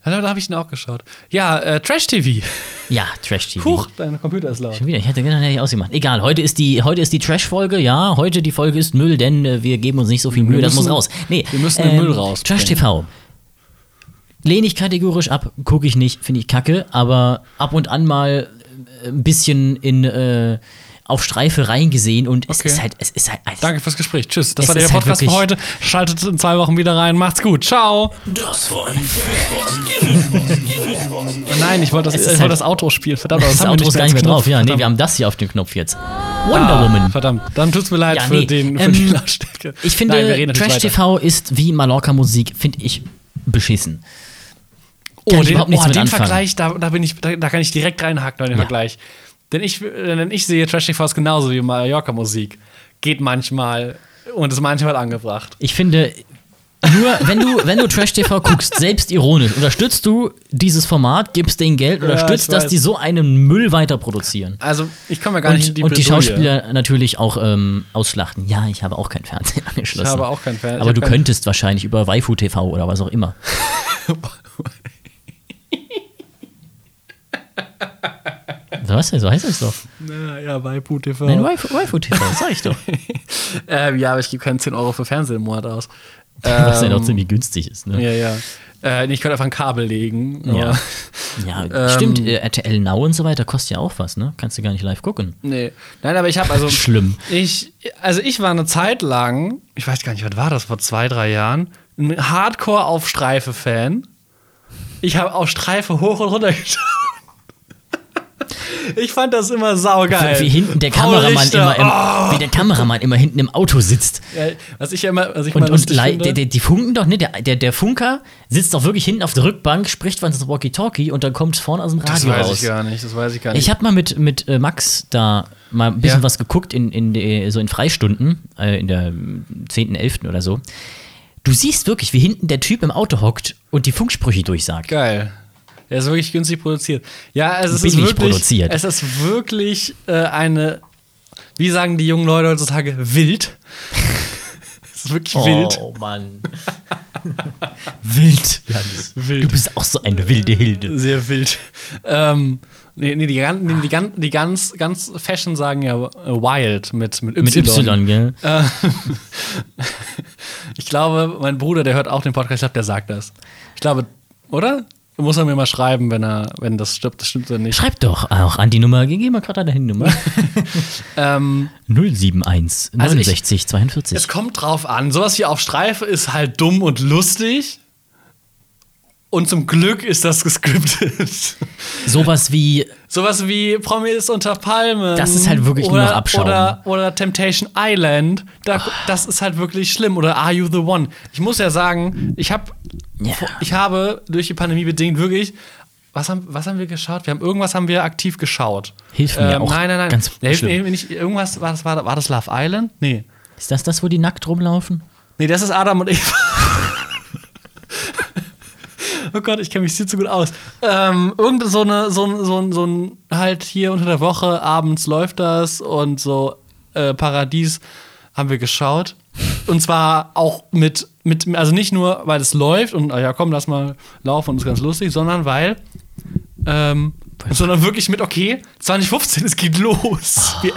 Ja, 0.05 0.21
da 0.21 0.29
habe 0.29 0.37
ich 0.37 0.47
ihn 0.47 0.53
auch 0.53 0.67
geschaut. 0.67 1.03
Ja, 1.31 1.57
äh, 1.57 1.79
Trash 1.79 2.05
TV. 2.05 2.45
Ja, 2.89 3.05
Trash 3.27 3.47
TV. 3.53 3.65
Huch, 3.65 3.87
dein 3.97 4.21
Computer 4.21 4.49
ist 4.49 4.59
laut. 4.59 4.75
Schon 4.75 4.85
wieder, 4.85 4.99
ich 4.99 5.07
hätte 5.07 5.23
hätte 5.23 5.47
ich 5.47 5.59
ausgemacht. 5.59 5.91
Egal, 5.93 6.21
heute 6.21 6.43
ist 6.43 6.59
die, 6.59 6.83
heute 6.83 7.01
ist 7.01 7.11
die 7.11 7.17
Trash-Folge, 7.17 7.79
ja. 7.79 8.13
Heute 8.15 8.43
die 8.43 8.51
Folge 8.51 8.77
ist 8.77 8.93
Müll, 8.93 9.17
denn 9.17 9.43
äh, 9.45 9.63
wir 9.63 9.79
geben 9.79 9.97
uns 9.97 10.09
nicht 10.09 10.21
so 10.21 10.29
viel 10.29 10.43
Mühe, 10.43 10.61
das 10.61 10.75
müssen- 10.75 10.89
muss 10.89 11.07
raus. 11.07 11.09
Nee, 11.29 11.39
ähm, 11.39 11.45
wir 11.53 11.59
müssen 11.59 11.81
den 11.81 11.95
Müll 11.95 12.11
rausbringen. 12.11 12.59
Trash 12.59 12.65
TV. 12.69 13.05
Lehne 14.45 14.67
ich 14.67 14.75
kategorisch 14.75 15.29
ab, 15.29 15.51
gucke 15.63 15.87
ich 15.87 15.95
nicht, 15.95 16.23
finde 16.23 16.39
ich 16.39 16.47
kacke, 16.47 16.85
aber 16.91 17.41
ab 17.57 17.73
und 17.73 17.87
an 17.89 18.05
mal 18.05 18.47
äh, 19.03 19.07
ein 19.09 19.23
bisschen 19.23 19.75
in 19.77 20.03
äh, 20.05 20.59
auf 21.07 21.23
Streife 21.23 21.67
reingesehen 21.67 22.27
und 22.27 22.47
es 22.49 22.59
Okay. 22.61 22.69
ist 22.69 22.81
halt, 22.81 22.93
es 22.99 23.09
ist 23.11 23.29
halt. 23.29 23.39
Es 23.51 23.59
Danke 23.59 23.79
fürs 23.79 23.95
Gespräch. 23.97 24.27
Tschüss. 24.27 24.55
Das 24.55 24.67
war 24.67 24.73
der 24.75 24.83
halt 24.85 24.93
Podcast 24.93 25.19
für 25.21 25.27
wirklich- 25.27 25.39
heute. 25.39 25.57
Schaltet 25.79 26.23
in 26.23 26.37
zwei 26.39 26.57
Wochen 26.57 26.77
wieder 26.77 26.95
rein. 26.95 27.15
Macht's 27.15 27.41
gut. 27.43 27.63
Ciao. 27.63 28.11
Das 28.25 28.71
war 28.71 28.87
ein 28.87 28.99
Nein, 31.59 31.83
ich 31.83 31.91
wollte 31.93 32.09
das, 32.09 32.21
ich 32.21 32.27
wollte 32.27 32.39
halt- 32.41 32.51
das 32.51 32.61
Outro 32.61 32.89
spielen. 32.89 33.17
Verdammt, 33.17 33.43
Das 33.43 33.51
haben 33.59 33.67
wir 33.67 33.71
Auto 33.73 33.87
ist 33.87 33.93
gar 33.95 34.03
nicht 34.05 34.13
mehr 34.13 34.21
als 34.23 34.27
drauf. 34.27 34.43
Knopf. 34.43 34.47
Ja, 34.47 34.59
nee, 34.59 34.63
Verdammt. 34.67 34.79
wir 34.79 34.85
haben 34.85 34.97
das 34.97 35.17
hier 35.17 35.27
auf 35.27 35.35
dem 35.35 35.47
Knopf 35.47 35.75
jetzt. 35.75 35.95
Wonder 36.47 36.69
Ah, 36.69 36.83
Woman. 36.83 37.11
Verdammt. 37.11 37.41
Dann 37.55 37.71
tut's 37.71 37.91
mir 37.91 37.97
leid 37.97 38.17
Ja, 38.17 38.23
für, 38.23 38.33
nee, 38.35 38.45
den, 38.45 38.77
für 38.77 38.83
ähm, 38.85 38.93
die 38.93 39.07
Lautstärke. 39.09 39.73
Ich 39.83 39.95
finde, 39.95 40.15
Nein, 40.21 40.53
Trash. 40.53 40.77
TV 40.79 41.17
ist 41.17 41.57
wie 41.57 41.71
Mallorca-Musik, 41.71 42.53
finde 42.57 42.79
ich 42.81 43.01
beschissen. 43.45 44.03
Oh, 45.25 45.33
ich 45.33 45.39
den, 45.41 45.49
überhaupt 45.49 45.69
nichts 45.69 45.85
oh, 45.85 45.87
mit 45.87 45.95
den 45.95 46.01
anfangen. 46.03 46.27
Vergleich, 46.27 46.55
da, 46.55 46.73
da, 46.73 46.89
bin 46.89 47.03
ich, 47.03 47.15
da, 47.19 47.35
da 47.35 47.49
kann 47.49 47.59
ich 47.59 47.71
direkt 47.71 48.01
reinhaken 48.01 48.37
bei 48.37 48.45
den 48.45 48.53
Ja. 48.53 48.57
Vergleich. 48.57 48.97
Denn 49.51 49.61
ich, 49.61 49.79
denn 49.79 50.31
ich 50.31 50.45
sehe 50.45 50.65
Trash 50.67 50.85
TV 50.85 51.05
genauso 51.07 51.51
wie 51.51 51.61
Mallorca-Musik. 51.61 52.59
Geht 53.01 53.21
manchmal 53.21 53.97
und 54.33 54.51
ist 54.51 54.61
manchmal 54.61 54.95
angebracht. 54.95 55.55
Ich 55.59 55.73
finde, 55.73 56.11
nur 56.93 57.17
wenn 57.21 57.39
du, 57.39 57.65
wenn 57.65 57.77
du 57.77 57.87
Trash 57.87 58.13
TV 58.13 58.41
guckst, 58.41 58.75
selbstironisch, 58.79 59.53
unterstützt 59.55 60.05
du 60.05 60.31
dieses 60.51 60.85
Format, 60.85 61.33
gibst 61.33 61.59
denen 61.59 61.77
Geld, 61.77 62.01
Ja, 62.01 62.09
unterstützt, 62.09 62.49
ich 62.49 62.53
dass 62.53 62.67
die 62.67 62.77
so 62.77 62.97
einen 62.97 63.37
Müll 63.37 63.71
weiter 63.71 63.97
produzieren. 63.97 64.57
Also, 64.59 64.87
ich 65.09 65.21
komme 65.21 65.37
ja 65.37 65.41
gar 65.41 65.53
nicht 65.53 65.65
in 65.65 65.69
Und, 65.69 65.77
die 65.77 65.83
und 65.83 65.97
die 65.97 66.01
Bredouille. 66.03 66.23
Schauspieler 66.23 66.73
natürlich 66.73 67.19
auch 67.19 67.37
ähm, 67.41 67.85
ausschlachten. 67.93 68.47
Ja, 68.47 68.67
ich 68.67 68.83
habe 68.83 68.97
auch 68.97 69.09
kein 69.09 69.25
Fernsehen 69.25 69.65
angeschlossen. 69.67 70.07
Ich 70.07 70.11
habe 70.11 70.27
auch 70.27 70.41
kein 70.41 70.57
Fernsehen. 70.57 70.81
Aber 70.81 70.93
du 70.93 71.01
könntest 71.01 71.45
wahrscheinlich 71.45 71.83
über 71.83 72.07
Waifu 72.07 72.35
TV 72.35 72.67
oder 72.67 72.87
was 72.87 73.01
auch 73.01 73.09
immer. 73.09 73.35
Was? 78.87 79.09
So 79.09 79.29
heißt 79.29 79.45
es 79.45 79.59
doch. 79.59 79.73
Ja, 80.07 80.37
ja, 80.39 80.59
bei 80.59 80.79
PuTV. 80.79 81.21
Nein, 81.21 81.43
Waifu, 81.43 81.73
Waifu 81.73 81.97
TV, 81.99 82.23
sag 82.39 82.51
ich 82.51 82.61
doch. 82.61 82.75
Ähm, 83.67 83.97
ja, 83.99 84.11
aber 84.11 84.19
ich 84.19 84.29
gebe 84.29 84.43
keine 84.43 84.59
10 84.59 84.73
Euro 84.73 84.91
für 84.91 85.05
Fernsehen 85.05 85.37
im 85.37 85.43
Monat 85.43 85.65
aus. 85.65 85.87
Was 86.41 86.81
ja 86.81 86.87
Ähm, 86.87 86.91
doch 86.91 87.01
ziemlich 87.01 87.27
günstig 87.27 87.69
ist. 87.71 87.87
Ne? 87.87 88.01
Ja, 88.01 88.11
ja. 88.11 88.37
Äh, 88.83 89.11
ich 89.11 89.21
könnte 89.21 89.33
einfach 89.33 89.45
ein 89.45 89.49
Kabel 89.51 89.85
legen. 89.85 90.41
Ja. 90.53 90.73
Ja, 91.45 91.65
Ähm, 91.73 91.89
stimmt. 91.89 92.19
Äh, 92.19 92.35
RTL 92.35 92.79
Now 92.79 92.97
und 93.03 93.13
so 93.13 93.23
weiter 93.23 93.45
kostet 93.45 93.71
ja 93.71 93.77
auch 93.77 93.93
was, 93.97 94.17
ne? 94.17 94.33
Kannst 94.37 94.57
du 94.57 94.61
gar 94.61 94.71
nicht 94.71 94.83
live 94.83 95.01
gucken. 95.01 95.35
Nee. 95.41 95.71
Nein, 96.03 96.17
aber 96.17 96.27
ich 96.27 96.37
habe 96.37 96.51
also. 96.51 96.69
Schlimm. 96.69 97.15
Ich, 97.29 97.73
also 98.01 98.19
ich 98.21 98.39
war 98.41 98.51
eine 98.51 98.65
Zeit 98.65 99.01
lang, 99.01 99.61
ich 99.75 99.87
weiß 99.87 100.03
gar 100.03 100.11
nicht, 100.13 100.25
was 100.25 100.35
war 100.35 100.49
das, 100.49 100.65
vor 100.65 100.77
zwei, 100.77 101.07
drei 101.07 101.29
Jahren, 101.31 101.69
ein 101.97 102.29
Hardcore 102.29 102.83
auf 102.85 103.07
Streife-Fan. 103.07 104.05
Ich 105.01 105.15
habe 105.17 105.33
auf 105.33 105.49
Streife 105.49 106.01
hoch 106.01 106.19
und 106.19 106.27
runter 106.29 106.51
geschaut. 106.51 106.79
Ich 108.95 109.13
fand 109.13 109.33
das 109.33 109.49
immer 109.49 109.75
saugeil. 109.77 110.39
Wie 110.39 110.49
hinten 110.49 110.79
der 110.79 110.91
Kameramann 110.91 111.49
immer 111.49 111.75
im, 111.77 111.87
oh! 111.87 112.33
wie 112.33 112.39
der 112.39 112.49
Kameramann 112.49 113.01
immer 113.01 113.15
hinten 113.15 113.39
im 113.39 113.49
Auto 113.49 113.79
sitzt. 113.79 114.21
Ja, 114.35 114.47
was 114.77 114.91
ich 114.91 115.01
ja 115.01 115.09
immer, 115.09 115.33
was 115.33 115.47
ich 115.47 115.55
Und, 115.55 115.69
und 115.69 115.89
finde, 115.89 116.33
der, 116.33 116.45
die 116.45 116.59
funken 116.59 116.93
doch, 116.93 117.05
ne? 117.05 117.17
Der, 117.17 117.41
der, 117.41 117.55
der 117.55 117.73
Funker 117.73 118.21
sitzt 118.49 118.73
doch 118.73 118.83
wirklich 118.83 119.05
hinten 119.05 119.23
auf 119.23 119.33
der 119.33 119.45
Rückbank, 119.45 119.89
spricht 119.89 120.21
was 120.21 120.35
ins 120.35 120.47
Walkie-Talkie 120.47 121.11
und 121.11 121.23
dann 121.23 121.33
kommt 121.33 121.57
vorne 121.57 121.83
aus 121.83 121.91
dem 121.91 122.01
das 122.01 122.25
Radio 122.25 122.29
weiß 122.29 122.47
raus. 122.47 122.61
ich 122.61 122.67
gar 122.67 122.83
nicht, 122.83 123.03
das 123.03 123.15
weiß 123.15 123.35
ich 123.35 123.41
gar 123.41 123.53
nicht. 123.53 123.61
Ich 123.63 123.69
habe 123.69 123.83
mal 123.83 123.91
mit, 123.91 124.19
mit 124.19 124.47
äh, 124.47 124.59
Max 124.59 125.07
da 125.09 125.45
mal 125.71 125.87
ein 125.87 126.01
bisschen 126.01 126.19
Ja. 126.19 126.23
was 126.23 126.37
geguckt, 126.37 126.73
in, 126.73 126.91
in 126.91 127.13
de, 127.13 127.49
so 127.49 127.59
in 127.59 127.67
Freistunden, 127.67 128.43
äh, 128.59 128.79
in 128.79 128.87
der 128.87 129.07
ähm, 129.07 129.45
10.11. 129.69 130.27
oder 130.27 130.41
so. 130.41 130.59
Du 131.43 131.53
siehst 131.53 131.87
wirklich, 131.87 132.11
wie 132.13 132.19
hinten 132.19 132.47
der 132.47 132.59
Typ 132.59 132.83
im 132.83 132.91
Auto 132.91 133.21
hockt 133.21 133.55
und 133.71 133.85
die 133.85 133.91
Funksprüche 133.91 134.43
durchsagt. 134.43 134.89
Geil. 134.89 135.31
Er 135.89 135.99
ist 135.99 136.05
wirklich 136.05 136.31
günstig 136.31 136.61
produziert. 136.61 137.05
Ja, 137.33 137.59
es 137.61 137.71
ist 137.71 137.81
Billig 137.83 137.97
wirklich, 137.97 138.15
produziert. 138.15 138.73
Es 138.73 138.83
ist 138.83 139.21
wirklich 139.23 139.93
äh, 140.07 140.13
eine, 140.13 140.81
wie 141.57 141.69
sagen 141.69 141.97
die 141.97 142.07
jungen 142.07 142.25
Leute 142.25 142.49
heutzutage, 142.49 142.95
wild. 142.97 143.55
es 144.93 145.05
ist 145.05 145.13
wirklich 145.13 145.35
wild. 145.35 145.77
Oh 145.79 145.93
Mann. 145.99 146.41
wild. 148.03 148.61
Janis. 148.67 149.13
Wild. 149.15 149.43
Du 149.43 149.47
bist 149.49 149.75
auch 149.77 149.83
so 149.83 150.01
eine 150.01 150.27
wilde 150.27 150.53
Hilde. 150.53 150.97
Sehr 150.97 151.27
wild. 151.27 151.57
Ähm, 152.03 152.59
nee, 152.95 153.15
nee, 153.15 153.27
die, 153.27 153.35
die, 153.35 153.89
gan- 153.89 154.13
die 154.15 154.29
ganz, 154.29 154.73
ganz 154.73 155.11
Fashion 155.17 155.55
sagen 155.55 155.81
ja 155.83 155.95
äh, 155.95 156.09
wild 156.31 156.93
mit, 156.93 157.21
mit 157.21 157.37
Y. 157.37 157.43
Mit 157.45 157.55
Y, 157.55 158.05
gell? 158.05 158.33
Ich 160.77 160.85
glaube, 160.87 161.37
mein 161.41 161.57
Bruder, 161.57 161.83
der 161.83 161.93
hört 161.93 162.07
auch 162.07 162.21
den 162.21 162.33
Podcast, 162.33 162.55
ich 162.55 162.59
glaube, 162.59 162.73
der 162.73 162.83
sagt 162.83 163.09
das. 163.09 163.33
Ich 163.75 163.81
glaube, 163.81 164.05
oder? 164.49 164.85
Muss 165.17 165.37
er 165.37 165.45
mir 165.45 165.55
mal 165.55 165.65
schreiben, 165.65 166.11
wenn 166.11 166.23
er, 166.23 166.51
wenn 166.59 166.77
das 166.77 166.97
stimmt, 166.97 167.21
das 167.21 167.29
stimmt 167.29 167.49
oder 167.49 167.57
nicht. 167.59 167.75
Schreib 167.77 167.99
doch 168.01 168.29
auch 168.31 168.57
an 168.57 168.69
die 168.69 168.79
Nummer. 168.79 169.05
Geh 169.07 169.29
mal 169.29 169.39
gerade 169.39 169.61
an 169.61 169.67
deine 169.67 169.79
Nummer. 169.79 170.07
Ähm, 171.17 171.69
071 171.87 172.99
Also 172.99 173.15
ich- 173.15 173.27
69 173.27 173.67
42. 173.67 174.17
es 174.17 174.27
kommt 174.27 174.59
drauf 174.61 174.85
an. 174.85 175.11
Sowas 175.11 175.37
wie 175.39 175.45
auf 175.45 175.59
Streife 175.61 176.03
ist 176.05 176.33
halt 176.33 176.59
dumm 176.59 176.81
und 176.81 176.99
lustig. 176.99 177.79
Und 179.31 179.49
zum 179.49 179.67
Glück 179.67 180.03
ist 180.03 180.23
das 180.23 180.43
gescriptet. 180.43 181.57
Sowas 182.07 182.51
wie 182.51 182.85
Sowas 183.09 183.47
wie 183.47 183.77
Promis 183.79 184.29
unter 184.29 184.55
Palmen. 184.55 185.17
Das 185.17 185.35
ist 185.35 185.47
halt 185.49 185.65
wirklich 185.65 185.87
nur 185.87 185.95
oder, 185.95 186.05
noch 186.05 186.11
Abschaum. 186.13 186.43
Oder, 186.45 186.81
oder 186.85 187.15
Temptation 187.15 187.69
Island. 187.77 188.45
Da, 188.63 188.81
Das 189.07 189.25
ist 189.25 189.41
halt 189.41 189.57
wirklich 189.57 189.91
schlimm. 189.91 190.15
Oder 190.17 190.37
Are 190.37 190.51
You 190.53 190.67
the 190.71 190.77
One? 190.77 191.09
Ich 191.33 191.39
muss 191.41 191.57
ja 191.57 191.69
sagen, 191.69 192.33
ich, 192.37 192.51
hab, 192.51 192.73
Ja. 193.19 193.33
ich 193.59 193.73
habe 193.73 194.21
durch 194.29 194.47
die 194.47 194.53
Pandemie 194.53 194.85
bedingt 194.85 195.17
wirklich. 195.17 195.53
Was 196.13 196.29
haben, 196.29 196.43
was 196.47 196.65
haben 196.67 196.79
wir 196.79 196.85
geschaut? 196.87 197.25
Wir 197.27 197.31
haben 197.31 197.41
irgendwas 197.41 197.75
haben 197.75 197.89
wir 197.89 198.05
aktiv 198.05 198.37
geschaut. 198.37 198.93
Hilf 199.11 199.37
mir 199.37 199.59
auch 199.59 199.69
Nein, 199.69 199.89
nein, 199.89 199.97
nein. 199.97 200.09
ganz 200.09 200.31
hilf 200.39 200.59
schlimm. 200.59 200.71
hilf 200.71 200.83
mir 200.85 200.91
nicht. 200.91 201.11
Irgendwas 201.11 201.59
war 201.59 201.71
das, 201.71 201.83
war, 201.83 202.05
war 202.05 202.15
das 202.15 202.29
Love 202.29 202.49
Island? 202.49 202.91
Nee. 203.01 203.25
Ist 203.57 203.69
das 203.71 203.83
das, 203.83 204.01
wo 204.01 204.07
die 204.07 204.17
nackt 204.17 204.47
rumlaufen? 204.47 205.03
Nee, 205.37 205.47
das 205.47 205.61
ist 205.61 205.71
Adam 205.71 205.99
und 205.99 206.09
Eva. 206.09 206.31
oh 209.35 209.41
Gott, 209.41 209.59
ich 209.59 209.69
kenne 209.69 209.83
mich 209.83 209.93
viel 209.93 210.05
zu 210.05 210.17
gut 210.17 210.27
aus. 210.27 210.53
Ähm, 210.81 211.33
irgend 211.37 211.63
so 211.65 211.81
eine, 211.81 212.11
so 212.11 212.25
ein, 212.25 212.45
so 212.45 212.59
ein, 212.59 212.71
so 212.71 213.17
halt 213.31 213.63
hier 213.63 213.91
unter 213.91 214.05
der 214.05 214.19
Woche, 214.19 214.61
abends 214.61 215.07
läuft 215.07 215.39
das 215.39 215.81
und 215.81 216.19
so 216.19 216.55
äh, 216.93 217.13
Paradies 217.13 217.79
haben 218.33 218.49
wir 218.49 218.57
geschaut. 218.57 219.15
Und 219.67 219.81
zwar 219.81 220.31
auch 220.33 220.63
mit, 220.71 221.07
mit, 221.23 221.53
also 221.55 221.73
nicht 221.73 221.91
nur, 221.91 222.21
weil 222.25 222.39
es 222.39 222.53
läuft 222.53 222.93
und, 222.93 223.11
ah 223.11 223.19
ja, 223.19 223.33
komm, 223.33 223.51
lass 223.51 223.67
mal 223.67 223.95
laufen 224.23 224.51
und 224.51 224.57
ist 224.57 224.65
ganz 224.65 224.79
lustig, 224.79 225.11
sondern 225.11 225.43
weil, 225.43 225.77
ähm, 226.65 227.13
sondern 227.51 227.81
wirklich 227.83 228.09
mit, 228.09 228.21
okay, 228.21 228.61
2015, 228.79 229.45
es 229.45 229.55
geht 229.55 229.77
los. 229.77 230.55
Wir, 230.61 230.73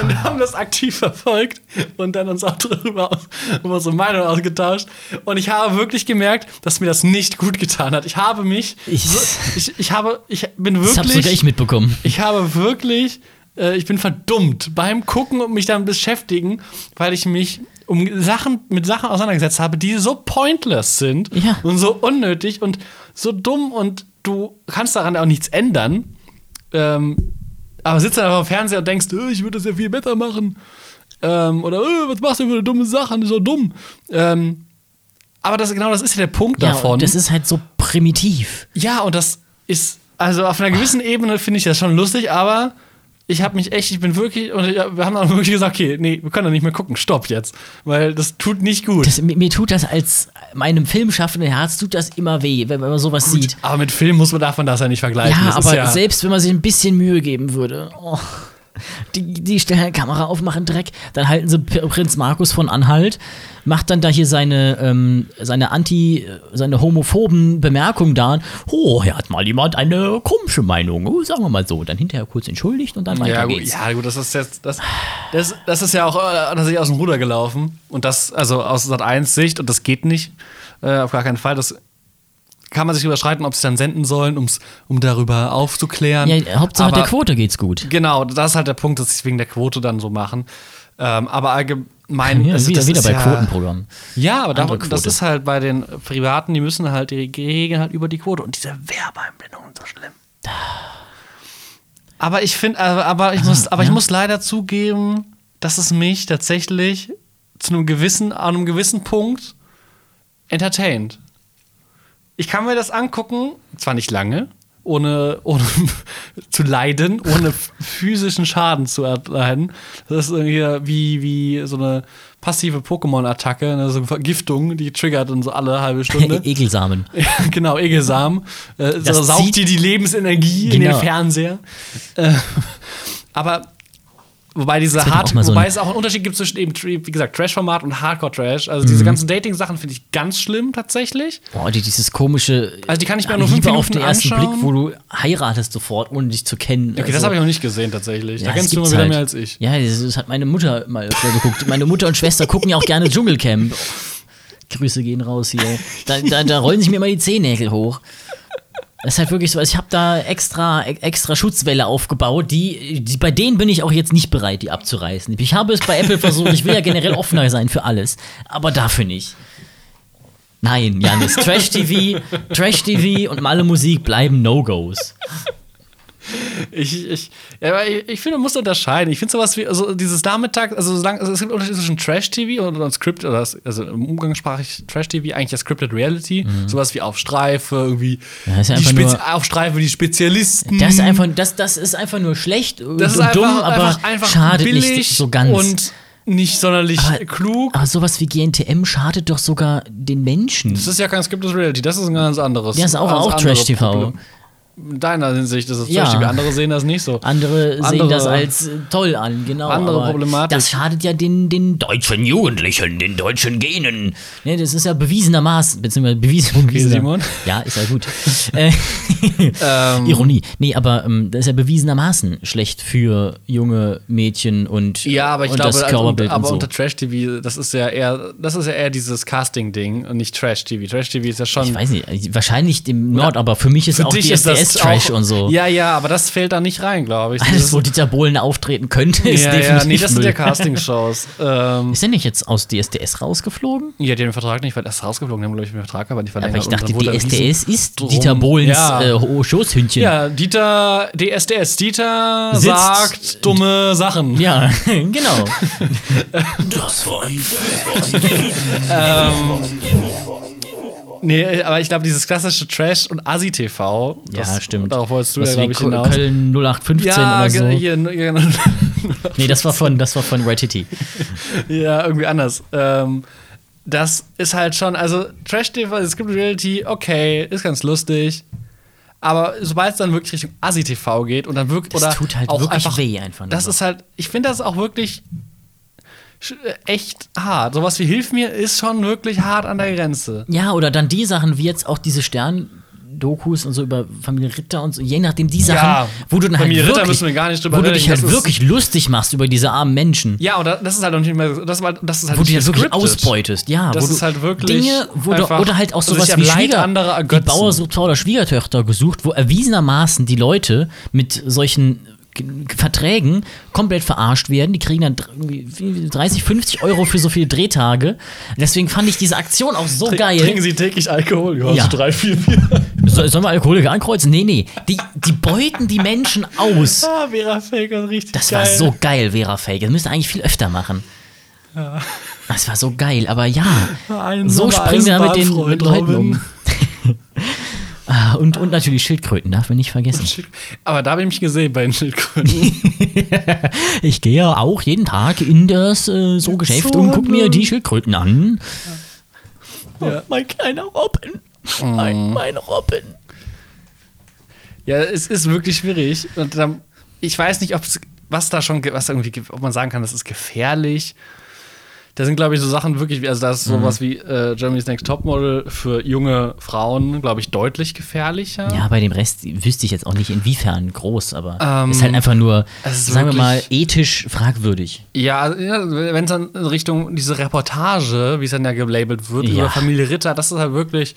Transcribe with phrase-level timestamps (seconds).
[0.00, 1.60] und wir haben das aktiv verfolgt
[1.96, 3.28] und dann uns auch darüber aus,
[3.62, 4.86] unsere Meinung ausgetauscht.
[5.24, 8.06] Und ich habe wirklich gemerkt, dass mir das nicht gut getan hat.
[8.06, 9.18] Ich habe mich, Ich- so,
[9.56, 11.96] ich, ich habe, ich bin Das hab sogar wirklich, ich mitbekommen.
[12.02, 13.20] ich habe wirklich,
[13.56, 16.60] äh, ich bin verdummt beim Gucken und mich dann beschäftigen,
[16.96, 21.56] weil ich mich um Sachen mit Sachen auseinandergesetzt habe, die so pointless sind Ja.
[21.62, 22.78] und so unnötig und
[23.18, 26.16] so dumm und du kannst daran auch nichts ändern.
[26.72, 27.16] Ähm,
[27.82, 30.14] aber sitzt dann einfach am Fernseher und denkst, äh, ich würde das ja viel besser
[30.14, 30.56] machen.
[31.22, 33.14] Ähm, oder äh, was machst du für eine dumme Sache?
[33.14, 33.72] Das ist so dumm.
[34.10, 34.66] Ähm,
[35.42, 36.98] aber das, genau das ist ja der Punkt Ja, davon.
[37.00, 38.68] das ist halt so primitiv.
[38.74, 42.72] Ja, und das ist, also auf einer gewissen Ebene finde ich das schon lustig, aber
[43.30, 46.18] ich habe mich echt, ich bin wirklich, und wir haben dann wirklich gesagt, okay, nee,
[46.22, 47.54] wir können da nicht mehr gucken, stopp jetzt.
[47.84, 49.06] Weil das tut nicht gut.
[49.06, 52.98] Das, mir, mir tut das als meinem filmschaffenden Herz tut das immer weh, wenn man
[52.98, 53.58] sowas sieht.
[53.60, 55.38] aber mit Film muss man davon das ja nicht vergleichen.
[55.44, 57.90] Ja, das aber ist selbst wenn man sich ein bisschen Mühe geben würde.
[58.00, 58.18] Oh.
[59.14, 63.18] Die, die stellen Kamera auf, machen Dreck, dann halten sie Prinz Markus von Anhalt,
[63.64, 68.38] macht dann da hier seine, ähm, seine anti, seine homophoben Bemerkungen da.
[68.70, 71.84] Oh, hier hat mal jemand eine komische Meinung, oh, sagen wir mal so.
[71.84, 73.72] Dann hinterher kurz entschuldigt und dann weiter ja, gut, geht's.
[73.72, 74.78] ja, gut, das ist jetzt, das,
[75.32, 77.78] das, das ist ja auch äh, tatsächlich aus dem Ruder gelaufen.
[77.88, 80.32] Und das, also aus Sat 1 Sicht, und das geht nicht,
[80.82, 81.54] äh, auf gar keinen Fall.
[81.54, 81.74] Das
[82.70, 86.28] kann man sich überschreiten, ob sie dann senden sollen, um's, um darüber aufzuklären.
[86.28, 87.86] Ja, Hauptsache Aber- der Quote geht's gut.
[87.88, 90.44] Genau, das ist halt der Punkt, dass sie es wegen der Quote dann so machen.
[90.98, 92.44] Ähm, aber allgemein.
[92.44, 93.86] Ja, es- wieder, wieder bei ja, Quotenprogrammen.
[94.16, 97.80] Ja, aber Andere da, das ist halt bei den Privaten, die müssen halt, die regeln
[97.80, 98.42] halt über die Quote.
[98.42, 100.12] Und diese Werbeeinblendungen so schlimm.
[102.18, 103.94] Aber ich finde, aber, ich muss, aber ich ja.
[103.94, 107.12] muss leider zugeben, dass es mich tatsächlich
[107.60, 109.54] zu einem gewissen, an einem gewissen Punkt
[110.48, 111.20] entertaint.
[112.38, 114.48] Ich kann mir das angucken, zwar nicht lange,
[114.84, 115.64] ohne, ohne
[116.50, 119.72] zu leiden, ohne physischen Schaden zu erleiden.
[120.08, 122.04] Das ist irgendwie wie, wie so eine
[122.40, 126.36] passive Pokémon-Attacke, eine so Vergiftung, die triggert dann so alle halbe Stunde.
[126.44, 127.06] Ekelsamen.
[127.12, 128.44] Ja, genau, Egelsamen.
[128.78, 130.92] Äh, so Das saugt dir die Lebensenergie in Genau.
[130.96, 131.58] den Fernseher.
[132.14, 132.32] Äh,
[133.32, 133.62] aber
[134.58, 137.34] wobei diese Hard, mal so wobei es auch einen Unterschied gibt zwischen eben, wie gesagt,
[137.36, 138.68] Trash-Format und Hardcore-Trash.
[138.68, 138.90] Also Mhm.
[138.90, 141.40] diese ganzen Dating-Sachen finde ich ganz schlimm tatsächlich.
[141.52, 142.78] Boah, die, dieses komische.
[142.86, 144.50] Also die kann ich mir nur fünf Liebe auf Minuten den ersten anschauen.
[144.50, 146.94] Blick, wo du heiratest sofort, ohne dich zu kennen.
[146.98, 148.42] Okay, das habe ich noch nicht gesehen tatsächlich.
[148.42, 149.08] da Ja, kennst das du immer wieder halt.
[149.10, 149.56] mehr als ich.
[149.60, 151.66] Ja, das, das hat meine Mutter mal öfter geguckt.
[151.66, 153.74] Meine Mutter und Schwester gucken ja auch gerne Dschungelcamp.
[154.70, 155.62] Grüße gehen raus hier.
[156.06, 158.00] Da, da, da rollen sich mir immer die Zehennägel hoch.
[159.02, 163.16] Das ist halt wirklich so, also ich habe da extra, extra Schutzwelle aufgebaut, die, die,
[163.16, 165.36] bei denen bin ich auch jetzt nicht bereit, die abzureißen.
[165.38, 168.72] Ich habe es bei Apple versucht, ich will ja generell offener sein für alles, aber
[168.72, 169.36] dafür nicht.
[170.60, 172.20] Nein, Janis, Trash-TV,
[172.52, 175.14] Trash-TV und Malle Musik bleiben No-Gos.
[176.70, 179.12] Ich, ich, ja, ich, ich finde, man muss unterscheiden.
[179.12, 182.66] Ich finde sowas wie, also dieses Nachmittag, also, solange, also es gibt Unterschiede zwischen Trash-TV
[182.66, 187.00] und, und Script, oder das, also im Umgangssprachlich Trash-TV, eigentlich ja Scripted Reality, sowas wie
[187.00, 188.52] auf Streife, irgendwie Mhm.
[188.54, 190.78] Ja, ist die nur- auf Streife, die Spezialisten.
[190.78, 193.86] Das ist einfach, das, das ist einfach nur schlecht und Das ist einfach, dumm, aber
[193.88, 195.50] einfach, einfach schadet nicht so ganz.
[195.56, 195.92] und
[196.26, 197.74] nicht sonderlich Aber- klug.
[197.74, 200.74] aber sowas wie GNTM schadet doch sogar den Menschen.
[200.74, 202.76] Das ist ja kein Scripted Reality, das ist ein ganz anderes.
[202.76, 204.12] Ja, ist auch, auch Trash-TV.
[204.98, 206.04] Deiner Hinsicht ist es Ja.
[206.04, 206.24] Trash-TV.
[206.28, 207.20] Andere sehen das nicht so.
[207.20, 209.68] Andere, sehen Andere- das als äh, toll an, genau.
[209.68, 210.56] Andere aber Problematik.
[210.56, 214.14] Das schadet ja den, den deutschen Jugendlichen, den deutschen Genen.
[214.44, 216.66] Ne, das ist ja bewiesenermaßen, beziehungsweise bewiesen.
[216.66, 217.20] bewiesener- Simon?
[217.46, 218.06] Ja, ist ja gut.
[218.54, 218.70] äh,
[219.60, 220.42] Ähm, Ironie.
[220.58, 225.52] Nee, aber ähm, das ist ja bewiesenermaßen schlecht für junge Mädchen und, Ja, aber ich
[225.52, 226.52] glaube, das also, aber und so.
[226.54, 230.86] unter Trash-TV, das ist ja eher, das ist ja eher dieses Casting-Ding und nicht Trash-TV.
[230.86, 231.64] Trash-TV ist ja schon.
[231.64, 234.82] ich weiß nicht, wahrscheinlich im Nord, aber für mich ist für auch die ist das
[234.82, 235.48] SDS-Trash auch- und so.
[235.50, 237.42] Ja, ja, aber das fällt da nicht rein, glaube ich.
[237.42, 240.32] Alles, wo Dieter Bohlen auftreten könnte, ist ja, definitiv ja, nee, das sind ja.
[240.32, 241.26] Casting-Shows.
[241.40, 243.94] ähm, Ist der nicht jetzt aus DSDS rausgeflogen?
[243.98, 246.10] ja, die haben den Vertrag nicht, weil erst rausgeflogen, die haben, glaube ich, den Vertrag
[246.10, 246.56] aber nicht verlängert.
[246.66, 249.02] Aber ich dachte, DSDS ist drum- Dieter Bohlens Ja.
[249.02, 250.02] äh, Ho- Schoßhündchen.
[250.02, 251.76] Ja, Dieter, DSDS.
[251.76, 254.40] Dieter Sitzt- sagt dumme Sachen.
[254.40, 255.44] Ja, genau.
[256.70, 257.40] Das war ein
[261.22, 264.22] Nee, aber ich glaube, dieses klassische Trash- und Asi-TV.
[264.32, 264.92] Ja, das- stimmt.
[264.92, 266.08] Darauf wolltest du Was ja, glaube ich, hinaus.
[266.10, 267.66] Köln 0815 ja, oder so.
[267.68, 268.32] hier, hier,
[269.36, 270.86] Nee, das war von, das war von Waititi.
[271.68, 272.62] ja, irgendwie anders.
[272.72, 273.24] Ähm,
[273.84, 278.44] das ist halt schon, also Trash-TV, es gibt Reality, okay, ist ganz lustig.
[279.20, 281.92] Aber sobald es dann wirklich Richtung Asi-TV geht und dann wirklich.
[281.92, 284.60] Das oder tut halt auch wirklich einfach, weh einfach Das ist halt, ich finde das
[284.60, 285.22] auch wirklich
[286.86, 287.74] echt hart.
[287.74, 290.44] Sowas wie Hilf mir ist schon wirklich hart an der Grenze.
[290.48, 294.82] Ja, oder dann die Sachen, wie jetzt auch diese Stern-Dokus und so über Familie Ritter
[294.82, 297.72] und so, je nachdem die Sachen, Ja, wo du dann halt Familie Ritter wirklich, wir
[297.72, 300.36] wo du dich halt wirklich lustig machst über diese armen Menschen.
[300.38, 301.48] Ja, oder das ist halt auch nicht mehr.
[301.64, 303.90] Das, ist halt- das ist halt wo du ja wirklich ausbeutest, ja.
[303.92, 306.86] Das wo du ist halt wirklich Dinge, wo du, oder halt auch sowas wie Schwieger,
[306.86, 307.40] die.
[307.40, 312.00] Bauersucht oder Schwiegertöchter gesucht, wo erwiesenermaßen die Leute mit solchen
[312.76, 314.72] Verträgen komplett verarscht werden.
[314.72, 318.16] Die kriegen dann dr- irgendwie 30, 50 Euro für so viele Drehtage.
[318.56, 320.38] Deswegen fand ich diese Aktion auch so geil.
[320.40, 321.58] Trinken Sie täglich Alkohol?
[321.58, 321.86] Ja, Ja.
[321.88, 322.62] drei, vier Bier.
[323.06, 324.30] So, sollen wir Alkoholiker ankreuzen?
[324.30, 324.66] Nee, nee.
[324.86, 327.04] Die, die beuten die Menschen aus.
[327.04, 328.58] Ah, Vera Faker, richtig Das geil.
[328.60, 329.80] war so geil, Vera Fake.
[329.80, 331.02] Das müsste eigentlich viel öfter machen.
[332.48, 333.64] Das war so geil, aber ja.
[334.08, 336.40] Ein so springen wir mit den, mit Leuten um.
[338.10, 340.26] Ah, und, und natürlich Schildkröten, darf man nicht vergessen.
[340.84, 342.50] Aber da habe ich mich gesehen bei den Schildkröten.
[344.02, 347.66] Ich gehe ja auch jeden Tag in das äh, so Geschäft und gucke mir die
[347.66, 348.60] Schildkröten an.
[350.00, 350.22] Ja.
[350.28, 351.40] Mein kleiner Robin.
[351.82, 353.02] Mein, mein Robin.
[354.86, 356.28] ja, es ist wirklich schwierig.
[356.36, 356.80] Und dann,
[357.20, 358.00] ich weiß nicht, ob's,
[358.30, 361.14] was da schon, was irgendwie, ge- ob man sagen kann, das ist gefährlich.
[362.18, 365.06] Da sind, glaube ich, so Sachen wirklich, also da ist sowas wie äh, Germany's Next
[365.06, 368.74] Topmodel für junge Frauen, glaube ich, deutlich gefährlicher.
[368.74, 372.16] Ja, bei dem Rest wüsste ich jetzt auch nicht, inwiefern groß, aber Ähm, ist halt
[372.16, 375.06] einfach nur, sagen wir mal, ethisch fragwürdig.
[375.14, 379.46] Ja, ja wenn es dann in Richtung diese Reportage, wie es dann ja gelabelt wird,
[379.46, 379.54] Ja.
[379.54, 381.14] über Familie Ritter, das ist halt wirklich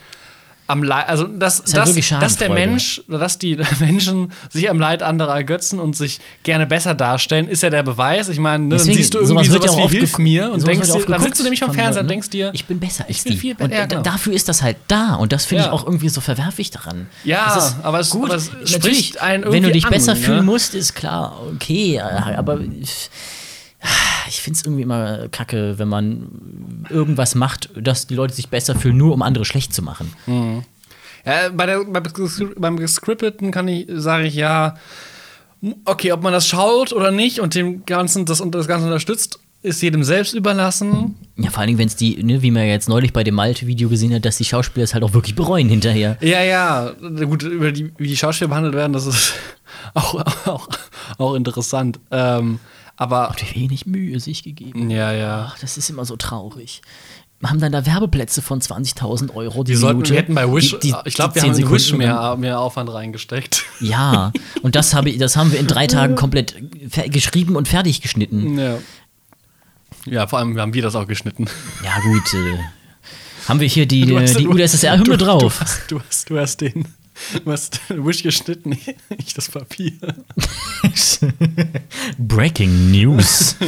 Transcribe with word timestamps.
am 0.72 0.84
Leid, 0.84 1.08
also 1.10 1.26
das, 1.26 1.60
halt 1.60 1.76
das, 1.78 1.90
wirklich 1.90 2.10
dass 2.10 2.38
der. 2.38 2.50
Mensch, 2.50 3.02
dass 3.08 3.38
die 3.38 3.58
Menschen 3.80 4.32
sich 4.50 4.70
am 4.70 4.80
Leid 4.80 5.04
anderer 5.04 5.36
ergötzen 5.36 5.80
und 5.80 5.96
sich 5.96 6.20
gerne 6.44 6.66
besser 6.66 6.96
darstellen, 6.96 7.48
ist 7.48 7.64
ja 7.64 7.70
der 7.70 7.84
Beweis. 7.84 8.30
Ich 8.30 8.40
meine, 8.40 8.64
ne, 8.66 8.78
dann 8.78 8.86
siehst 8.86 9.14
du 9.14 9.20
irgendwie 9.20 9.46
sowas 9.46 9.64
sowas, 9.72 9.78
ja 9.78 9.92
wie 9.92 9.98
Hilf 9.98 10.18
mir 10.18 10.52
und 10.52 10.66
denkst 10.66 10.88
ja 10.88 10.96
dir, 10.96 11.06
dann 11.06 11.22
sitzt 11.22 11.40
du 11.40 11.44
nämlich 11.44 11.60
vom 11.60 11.68
von 11.70 11.76
Fernseher 11.76 12.02
und 12.02 12.08
Leuten, 12.08 12.08
denkst 12.08 12.30
dir, 12.30 12.52
ich 12.54 12.66
bin 12.66 12.80
besser 12.80 13.06
als 13.08 13.24
bin 13.24 13.34
die. 13.34 13.40
viel 13.40 13.52
und 13.52 13.58
besser, 13.70 13.82
da- 13.82 13.86
genau. 13.88 14.02
dafür 14.02 14.34
ist 14.34 14.50
das 14.50 14.62
halt 14.62 14.78
da 14.88 15.16
und 15.16 15.32
das 15.32 15.46
finde 15.46 15.64
Ja. 15.64 15.70
ich 15.70 15.74
auch 15.74 15.86
irgendwie 15.86 16.10
so 16.10 16.22
verwerflich 16.22 16.72
daran. 16.72 17.08
Ja, 17.24 17.56
ist 17.58 17.76
aber 17.84 18.00
es- 18.00 18.10
gut. 18.10 18.30
aber 18.30 18.36
es 18.36 18.50
spricht 18.72 19.22
einen 19.22 19.44
wenn 19.44 19.52
du 19.52 19.58
irgendwie 19.58 19.72
dich 19.74 19.86
an, 19.86 19.92
besser 19.92 20.14
ne? 20.14 20.20
fühlen 20.20 20.46
musst, 20.46 20.74
ist 20.76 20.94
klar, 20.96 21.40
okay, 21.54 22.00
aber 22.00 22.60
ich, 22.82 23.10
ich 24.28 24.42
finde 24.42 24.58
es 24.58 24.66
irgendwie 24.66 24.84
immer 24.84 25.28
kacke, 25.30 25.78
wenn 25.78 25.88
man 25.88 26.86
irgendwas 26.90 27.36
macht, 27.36 27.70
dass 27.76 28.08
die 28.08 28.16
Leute 28.16 28.34
sich 28.34 28.50
besser 28.50 28.76
fühlen, 28.76 28.98
nur 28.98 29.14
um 29.14 29.22
andere 29.22 29.46
schlecht 29.46 29.74
zu 29.74 29.82
machen. 29.82 30.14
Ja, 31.26 31.50
bei 31.54 31.66
der, 31.66 31.84
bei, 31.86 32.02
beim 32.58 32.78
Gescripteten 32.78 33.52
kann 33.52 33.68
ich, 33.68 33.88
sage 33.90 34.28
ich 34.28 34.36
ja, 34.36 34.76
okay, 35.86 36.12
ob 36.12 36.24
man 36.24 36.34
das 36.34 36.48
schaut 36.48 36.94
oder 36.94 37.12
nicht 37.12 37.40
und 37.40 37.56
dem 37.56 37.86
Ganzen 37.86 38.26
das, 38.26 38.44
das 38.46 38.68
Ganze 38.68 38.86
unterstützt, 38.86 39.40
ist 39.64 39.82
jedem 39.82 40.04
selbst 40.04 40.34
überlassen. 40.34 41.16
Ja, 41.38 41.52
vor 41.52 41.60
allen 41.60 41.68
Dingen, 41.68 41.80
wenn 41.80 41.88
es 41.88 41.96
die, 41.96 42.22
ne, 42.24 42.42
wie 42.42 42.50
man 42.50 42.64
ja 42.64 42.70
jetzt 42.70 42.90
neulich 42.90 43.14
bei 43.14 43.24
dem 43.24 43.36
Malte-Video 43.36 43.90
gesehen 43.90 44.14
hat, 44.14 44.26
dass 44.26 44.38
die 44.38 44.46
Schauspieler 44.46 44.84
es 44.84 44.96
halt 44.96 45.04
auch 45.04 45.14
wirklich 45.14 45.36
bereuen 45.36 45.70
hinterher. 45.70 46.18
Ja, 46.22 46.42
ja, 46.42 46.92
gut, 47.26 47.44
über 47.44 47.72
die, 47.72 47.92
wie 47.98 48.08
die 48.08 48.18
Schauspieler 48.18 48.50
behandelt 48.50 48.74
werden, 48.74 48.94
das 48.94 49.06
ist 49.06 49.34
auch, 49.94 50.16
auch, 50.48 50.68
auch 51.20 51.36
interessant. 51.36 52.00
Ähm, 52.10 52.60
aber, 52.98 53.34
Wie 53.40 53.62
wenig 53.62 53.86
Mühe 53.86 54.20
sich 54.20 54.44
gegeben. 54.44 54.90
ja, 54.90 55.12
ja. 55.12 55.52
Ach, 55.52 55.60
das 55.60 55.78
ist 55.78 55.90
immer 55.90 56.06
so 56.06 56.16
traurig. 56.16 56.82
Wir 57.40 57.50
haben 57.50 57.60
dann 57.60 57.72
da 57.72 57.86
Werbeplätze 57.88 58.44
von 58.44 58.62
20.000 58.62 59.34
Euro 59.34 59.64
die 59.64 59.72
Die 59.72 59.78
sollten, 59.78 59.98
Minute. 59.98 60.12
wir 60.14 60.18
hätten 60.20 60.36
bei 60.36 60.52
Wish, 60.54 60.78
Die- 60.80 60.90
die- 60.92 60.96
ich 61.06 61.16
glaube, 61.16 61.34
wir 61.34 61.42
haben 61.42 61.54
10 61.56 61.64
in 61.66 61.72
Wish 61.72 61.92
mehr, 61.94 62.38
mehr 62.38 62.60
Aufwand 62.60 62.94
reingesteckt. 62.94 63.64
Ja, 63.80 64.32
und 64.62 64.76
das, 64.76 64.94
habe, 64.94 65.12
das 65.18 65.36
haben 65.36 65.52
wir 65.52 65.60
in 65.60 65.66
drei 65.66 65.88
Tagen 65.88 66.16
komplett 66.16 66.56
geschrieben 67.12 67.56
und 67.56 67.68
fertig 67.68 68.02
geschnitten. 68.02 68.60
Ja. 68.60 68.78
Ja, 70.06 70.28
vor 70.28 70.40
allem 70.40 70.60
haben 70.60 70.74
wir 70.74 70.82
das 70.84 70.96
auch 70.96 71.08
geschnitten. 71.08 71.46
Ja, 71.84 72.00
gut. 72.02 72.34
Äh, 72.34 72.58
haben 73.48 73.60
wir 73.60 73.68
hier 73.68 73.88
die, 73.88 74.02
äh, 74.14 74.34
die 74.36 74.48
UdSSR-Hymne 74.48 75.18
drauf? 75.18 75.42
Du 75.58 75.60
hast, 75.60 75.92
du 75.92 76.00
hast, 76.00 76.30
du 76.30 76.40
hast 76.40 76.62
den. 76.62 76.86
Du 77.44 77.52
hast 77.52 77.80
Wish 77.90 78.24
geschnitten, 78.24 78.78
ich 79.18 79.34
das 79.34 79.50
Papier. 79.50 79.94
Breaking 82.18 82.92
News. 82.92 83.56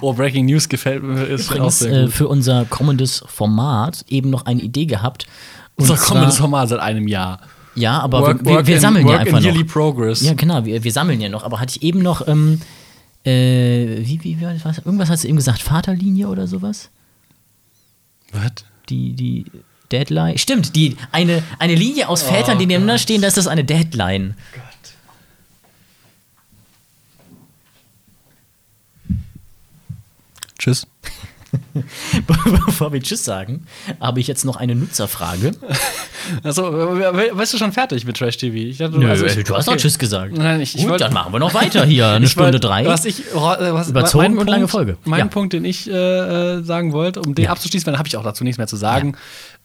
Oh, 0.00 0.12
Breaking 0.12 0.46
News 0.46 0.68
gefällt 0.68 1.02
mir, 1.02 1.24
ist 1.24 1.50
auch 1.50 1.54
Übrigens 1.56 1.78
sehr 1.80 1.92
äh, 1.92 2.04
gut. 2.04 2.12
für 2.12 2.28
unser 2.28 2.64
kommendes 2.66 3.24
Format 3.26 4.04
eben 4.08 4.30
noch 4.30 4.46
eine 4.46 4.60
Idee 4.60 4.86
gehabt. 4.86 5.26
Unser 5.76 5.96
zwar- 5.96 6.06
kommendes 6.08 6.36
Format 6.38 6.68
seit 6.68 6.78
einem 6.80 7.08
Jahr. 7.08 7.40
Ja, 7.74 8.00
aber 8.00 8.20
Work- 8.22 8.44
wir, 8.44 8.66
wir 8.66 8.74
in- 8.76 8.80
sammeln 8.80 9.06
ja 9.06 9.12
work 9.14 9.20
einfach 9.26 9.42
in 9.44 9.56
noch. 9.60 9.66
progress. 9.66 10.22
Ja, 10.22 10.34
genau, 10.34 10.64
wir, 10.64 10.82
wir 10.84 10.92
sammeln 10.92 11.20
ja 11.20 11.28
noch. 11.28 11.42
Aber 11.44 11.60
hatte 11.60 11.76
ich 11.76 11.82
eben 11.82 12.00
noch, 12.00 12.26
ähm, 12.28 12.60
äh, 13.24 13.98
wie, 14.00 14.22
wie, 14.22 14.38
wie 14.38 14.42
war 14.44 14.52
das? 14.52 14.64
Was? 14.64 14.78
Irgendwas 14.78 15.10
hast 15.10 15.24
du 15.24 15.28
eben 15.28 15.36
gesagt, 15.36 15.62
Vaterlinie 15.62 16.28
oder 16.28 16.46
sowas? 16.46 16.90
Was? 18.32 18.52
Die, 18.88 19.12
die 19.14 19.46
Deadline. 19.92 20.38
Stimmt, 20.38 20.74
die, 20.76 20.96
eine, 21.12 21.42
eine 21.58 21.74
Linie 21.74 22.08
aus 22.08 22.24
Oh 22.24 22.32
Vätern, 22.32 22.58
die 22.58 22.66
nebeneinander 22.66 22.98
stehen, 22.98 23.22
da 23.22 23.28
ist 23.28 23.36
das 23.36 23.46
eine 23.46 23.64
Deadline. 23.64 24.34
Tschüss. 30.58 30.86
Bevor 32.66 32.92
wir 32.92 33.00
Tschüss 33.00 33.24
sagen, 33.24 33.66
habe 34.00 34.20
ich 34.20 34.26
jetzt 34.26 34.44
noch 34.44 34.56
eine 34.56 34.74
Nutzerfrage. 34.74 35.52
Also, 36.42 36.64
we- 36.72 37.30
weißt 37.32 37.54
du 37.54 37.58
schon 37.58 37.72
fertig 37.72 38.04
mit 38.04 38.18
Trash 38.18 38.36
TV? 38.36 38.54
Ich 38.56 38.76
dachte, 38.78 38.98
Nö, 38.98 39.08
also 39.08 39.24
ich- 39.24 39.44
du 39.44 39.56
hast 39.56 39.66
doch 39.66 39.72
okay. 39.72 39.80
Tschüss 39.80 39.98
gesagt. 39.98 40.36
Nein, 40.36 40.60
ich, 40.60 40.74
ich 40.74 40.82
Gut, 40.82 40.90
wollte- 40.90 41.04
dann 41.04 41.14
machen 41.14 41.32
wir 41.32 41.38
noch 41.38 41.54
weiter 41.54 41.86
hier. 41.86 42.08
Eine 42.08 42.28
Stunde 42.28 42.52
wollt- 42.54 42.64
drei. 42.64 42.84
Was 42.84 43.06
ich, 43.06 43.22
was, 43.32 43.88
Überzogen 43.88 44.24
mein 44.34 44.38
und 44.38 44.46
lange 44.48 44.66
Punkt- 44.66 44.70
Folge. 44.72 44.96
Mein 45.04 45.20
Ja. 45.20 45.26
Punkt, 45.26 45.54
den 45.54 45.64
ich 45.64 45.88
äh, 45.88 45.92
äh, 46.58 46.62
sagen 46.64 46.92
wollte, 46.92 47.20
um 47.22 47.34
den 47.34 47.46
Ja. 47.46 47.52
abzuschließen, 47.52 47.86
weil 47.86 47.92
dann 47.92 47.98
habe 47.98 48.08
ich 48.08 48.16
auch 48.18 48.24
dazu 48.24 48.44
nichts 48.44 48.58
mehr 48.58 48.66
zu 48.66 48.76
sagen, 48.76 49.16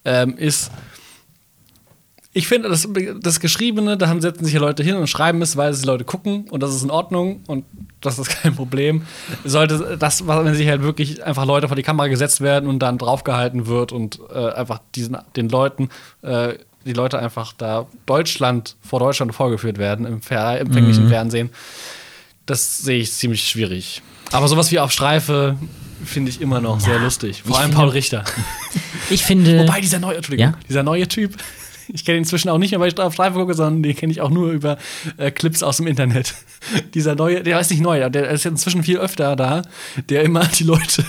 ähm, 0.05 0.37
ist, 0.37 0.71
ich 2.35 2.47
finde, 2.47 2.67
das, 2.69 2.87
das 3.21 3.39
Geschriebene, 3.39 3.95
da 3.95 4.07
haben, 4.07 4.19
setzen 4.19 4.43
sich 4.45 4.55
ja 4.55 4.59
Leute 4.59 4.81
hin 4.83 4.95
und 4.95 5.07
schreiben 5.07 5.41
es, 5.43 5.55
weil 5.55 5.71
es 5.71 5.81
die 5.81 5.87
Leute 5.87 6.03
gucken 6.03 6.45
und 6.49 6.63
das 6.63 6.73
ist 6.73 6.81
in 6.83 6.89
Ordnung 6.89 7.43
und 7.45 7.63
das 8.01 8.17
ist 8.17 8.29
kein 8.41 8.55
Problem. 8.55 9.03
Sollte 9.45 9.97
das, 9.99 10.25
was- 10.25 10.43
wenn 10.45 10.55
sich 10.55 10.67
halt 10.67 10.81
wirklich 10.81 11.23
einfach 11.23 11.45
Leute 11.45 11.67
vor 11.67 11.75
die 11.75 11.83
Kamera 11.83 12.07
gesetzt 12.07 12.41
werden 12.41 12.67
und 12.67 12.79
dann 12.79 12.97
draufgehalten 12.97 13.67
wird 13.67 13.91
und 13.91 14.19
äh, 14.33 14.49
einfach 14.49 14.79
diesen, 14.95 15.17
den 15.35 15.47
Leuten, 15.49 15.89
äh, 16.23 16.55
die 16.85 16.93
Leute 16.93 17.19
einfach 17.19 17.53
da 17.53 17.85
Deutschland 18.07 18.75
vor 18.81 18.99
Deutschland 18.99 19.33
vorgeführt 19.35 19.77
werden 19.77 20.05
im 20.07 20.15
empfänglichen 20.15 21.07
Fernsehen, 21.09 21.49
das 22.47 22.79
sehe 22.79 22.97
ich 22.99 23.13
ziemlich 23.13 23.47
schwierig. 23.47 24.01
Aber 24.31 24.47
sowas 24.47 24.71
wie 24.71 24.79
auf 24.79 24.91
Streife 24.91 25.55
finde 26.05 26.31
ich 26.31 26.41
immer 26.41 26.61
noch 26.61 26.79
sehr 26.79 26.99
lustig. 26.99 27.43
Vor 27.45 27.57
allem 27.57 27.69
finde- 27.71 27.77
Paul 27.77 27.89
Richter. 27.89 28.23
Ich 29.09 29.23
finde. 29.25 29.59
Wobei 29.59 29.81
dieser 29.81 29.99
neue, 29.99 30.15
Entschuldigung, 30.15 30.53
Ja? 30.53 30.59
dieser 30.69 30.81
neue 30.81 31.07
Typ, 31.09 31.35
ich 31.93 32.05
kenne 32.05 32.17
ihn 32.17 32.23
inzwischen 32.23 32.49
auch 32.49 32.57
nicht 32.57 32.71
mehr, 32.71 32.79
weil 32.79 32.89
ich 32.89 32.99
auf 32.99 33.13
Streife 33.13 33.39
gucke, 33.39 33.53
sondern 33.53 33.83
den 33.83 33.95
kenne 33.95 34.11
ich 34.11 34.21
auch 34.21 34.29
nur 34.29 34.51
über 34.51 34.77
äh, 35.17 35.31
Clips 35.31 35.63
aus 35.63 35.77
dem 35.77 35.87
Internet. 35.87 36.33
dieser 36.93 37.15
neue, 37.15 37.43
der 37.43 37.59
ist 37.59 37.71
nicht 37.71 37.81
neu, 37.81 38.09
der 38.09 38.29
ist 38.29 38.45
inzwischen 38.45 38.83
viel 38.83 38.97
öfter 38.97 39.35
da, 39.35 39.61
der 40.09 40.23
immer 40.23 40.45
die 40.59 40.63
Leute 40.63 41.05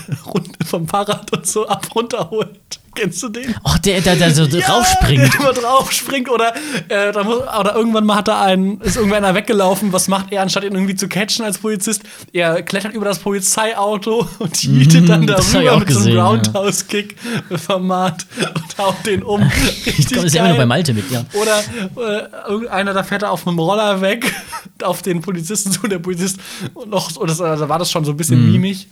vom 0.65 0.87
Fahrrad 0.87 1.31
und 1.35 1.45
so 1.45 1.67
ab 1.67 1.87
runterholt. 1.93 2.79
Kennst 2.95 3.21
du 3.23 3.27
den? 3.27 3.53
oh, 3.65 3.75
der, 3.83 3.99
der, 3.99 4.15
der 4.15 4.31
so 4.31 4.43
raufspringt. 4.43 5.33
Der 5.33 5.39
immer 5.41 5.51
draufspringt 5.51 6.29
oder, 6.29 6.55
äh, 6.87 7.11
da 7.11 7.25
muss, 7.25 7.41
oder 7.41 7.75
irgendwann 7.75 8.05
mal 8.05 8.15
hat 8.15 8.29
er 8.29 8.39
einen, 8.39 8.79
ist 8.79 8.95
irgendwer 8.95 9.17
einer 9.17 9.35
weggelaufen. 9.35 9.91
Was 9.91 10.07
macht 10.07 10.31
er, 10.31 10.41
anstatt 10.41 10.63
ihn 10.63 10.73
irgendwie 10.73 10.95
zu 10.95 11.09
catchen 11.09 11.43
als 11.43 11.57
Polizist? 11.57 12.03
Er 12.31 12.61
klettert 12.61 12.93
über 12.93 13.03
das 13.03 13.19
Polizeiauto 13.19 14.29
und 14.39 14.63
jietet 14.63 15.09
dann 15.09 15.25
Mhm, 15.25 15.29
ich 15.29 15.35
darüber 15.35 15.51
mit 15.51 15.53
so 15.53 15.57
einem 15.57 15.85
gesehen, 15.85 16.15
ja. 16.15 16.27
Roundhouse-Kick-Format 16.27 18.25
und 18.53 18.77
haut 18.77 19.05
den 19.05 19.23
um. 19.23 19.41
Richtig 19.41 20.13
Komm, 20.13 20.25
ist 20.25 20.35
ja 20.35 20.45
immer 20.45 20.57
geil. 20.57 20.64
Bei 20.65 20.75
Malte 20.75 20.93
mit, 20.93 21.09
ja. 21.11 21.25
Oder 21.33 21.59
äh, 21.95 22.49
irgendeiner, 22.49 22.93
da 22.93 23.03
fährt 23.03 23.23
er 23.23 23.31
auf 23.31 23.47
einem 23.47 23.59
Roller 23.59 24.01
weg, 24.01 24.33
auf 24.83 25.01
den 25.01 25.21
Polizisten 25.21 25.71
zu, 25.71 25.87
der 25.87 25.99
Polizist 25.99 26.39
und 26.73 26.89
noch, 26.89 27.15
und 27.15 27.29
das, 27.29 27.37
da 27.37 27.69
war 27.69 27.79
das 27.79 27.91
schon 27.91 28.03
so 28.05 28.11
ein 28.11 28.17
bisschen 28.17 28.45
Mhm. 28.45 28.51
mimig. 28.51 28.87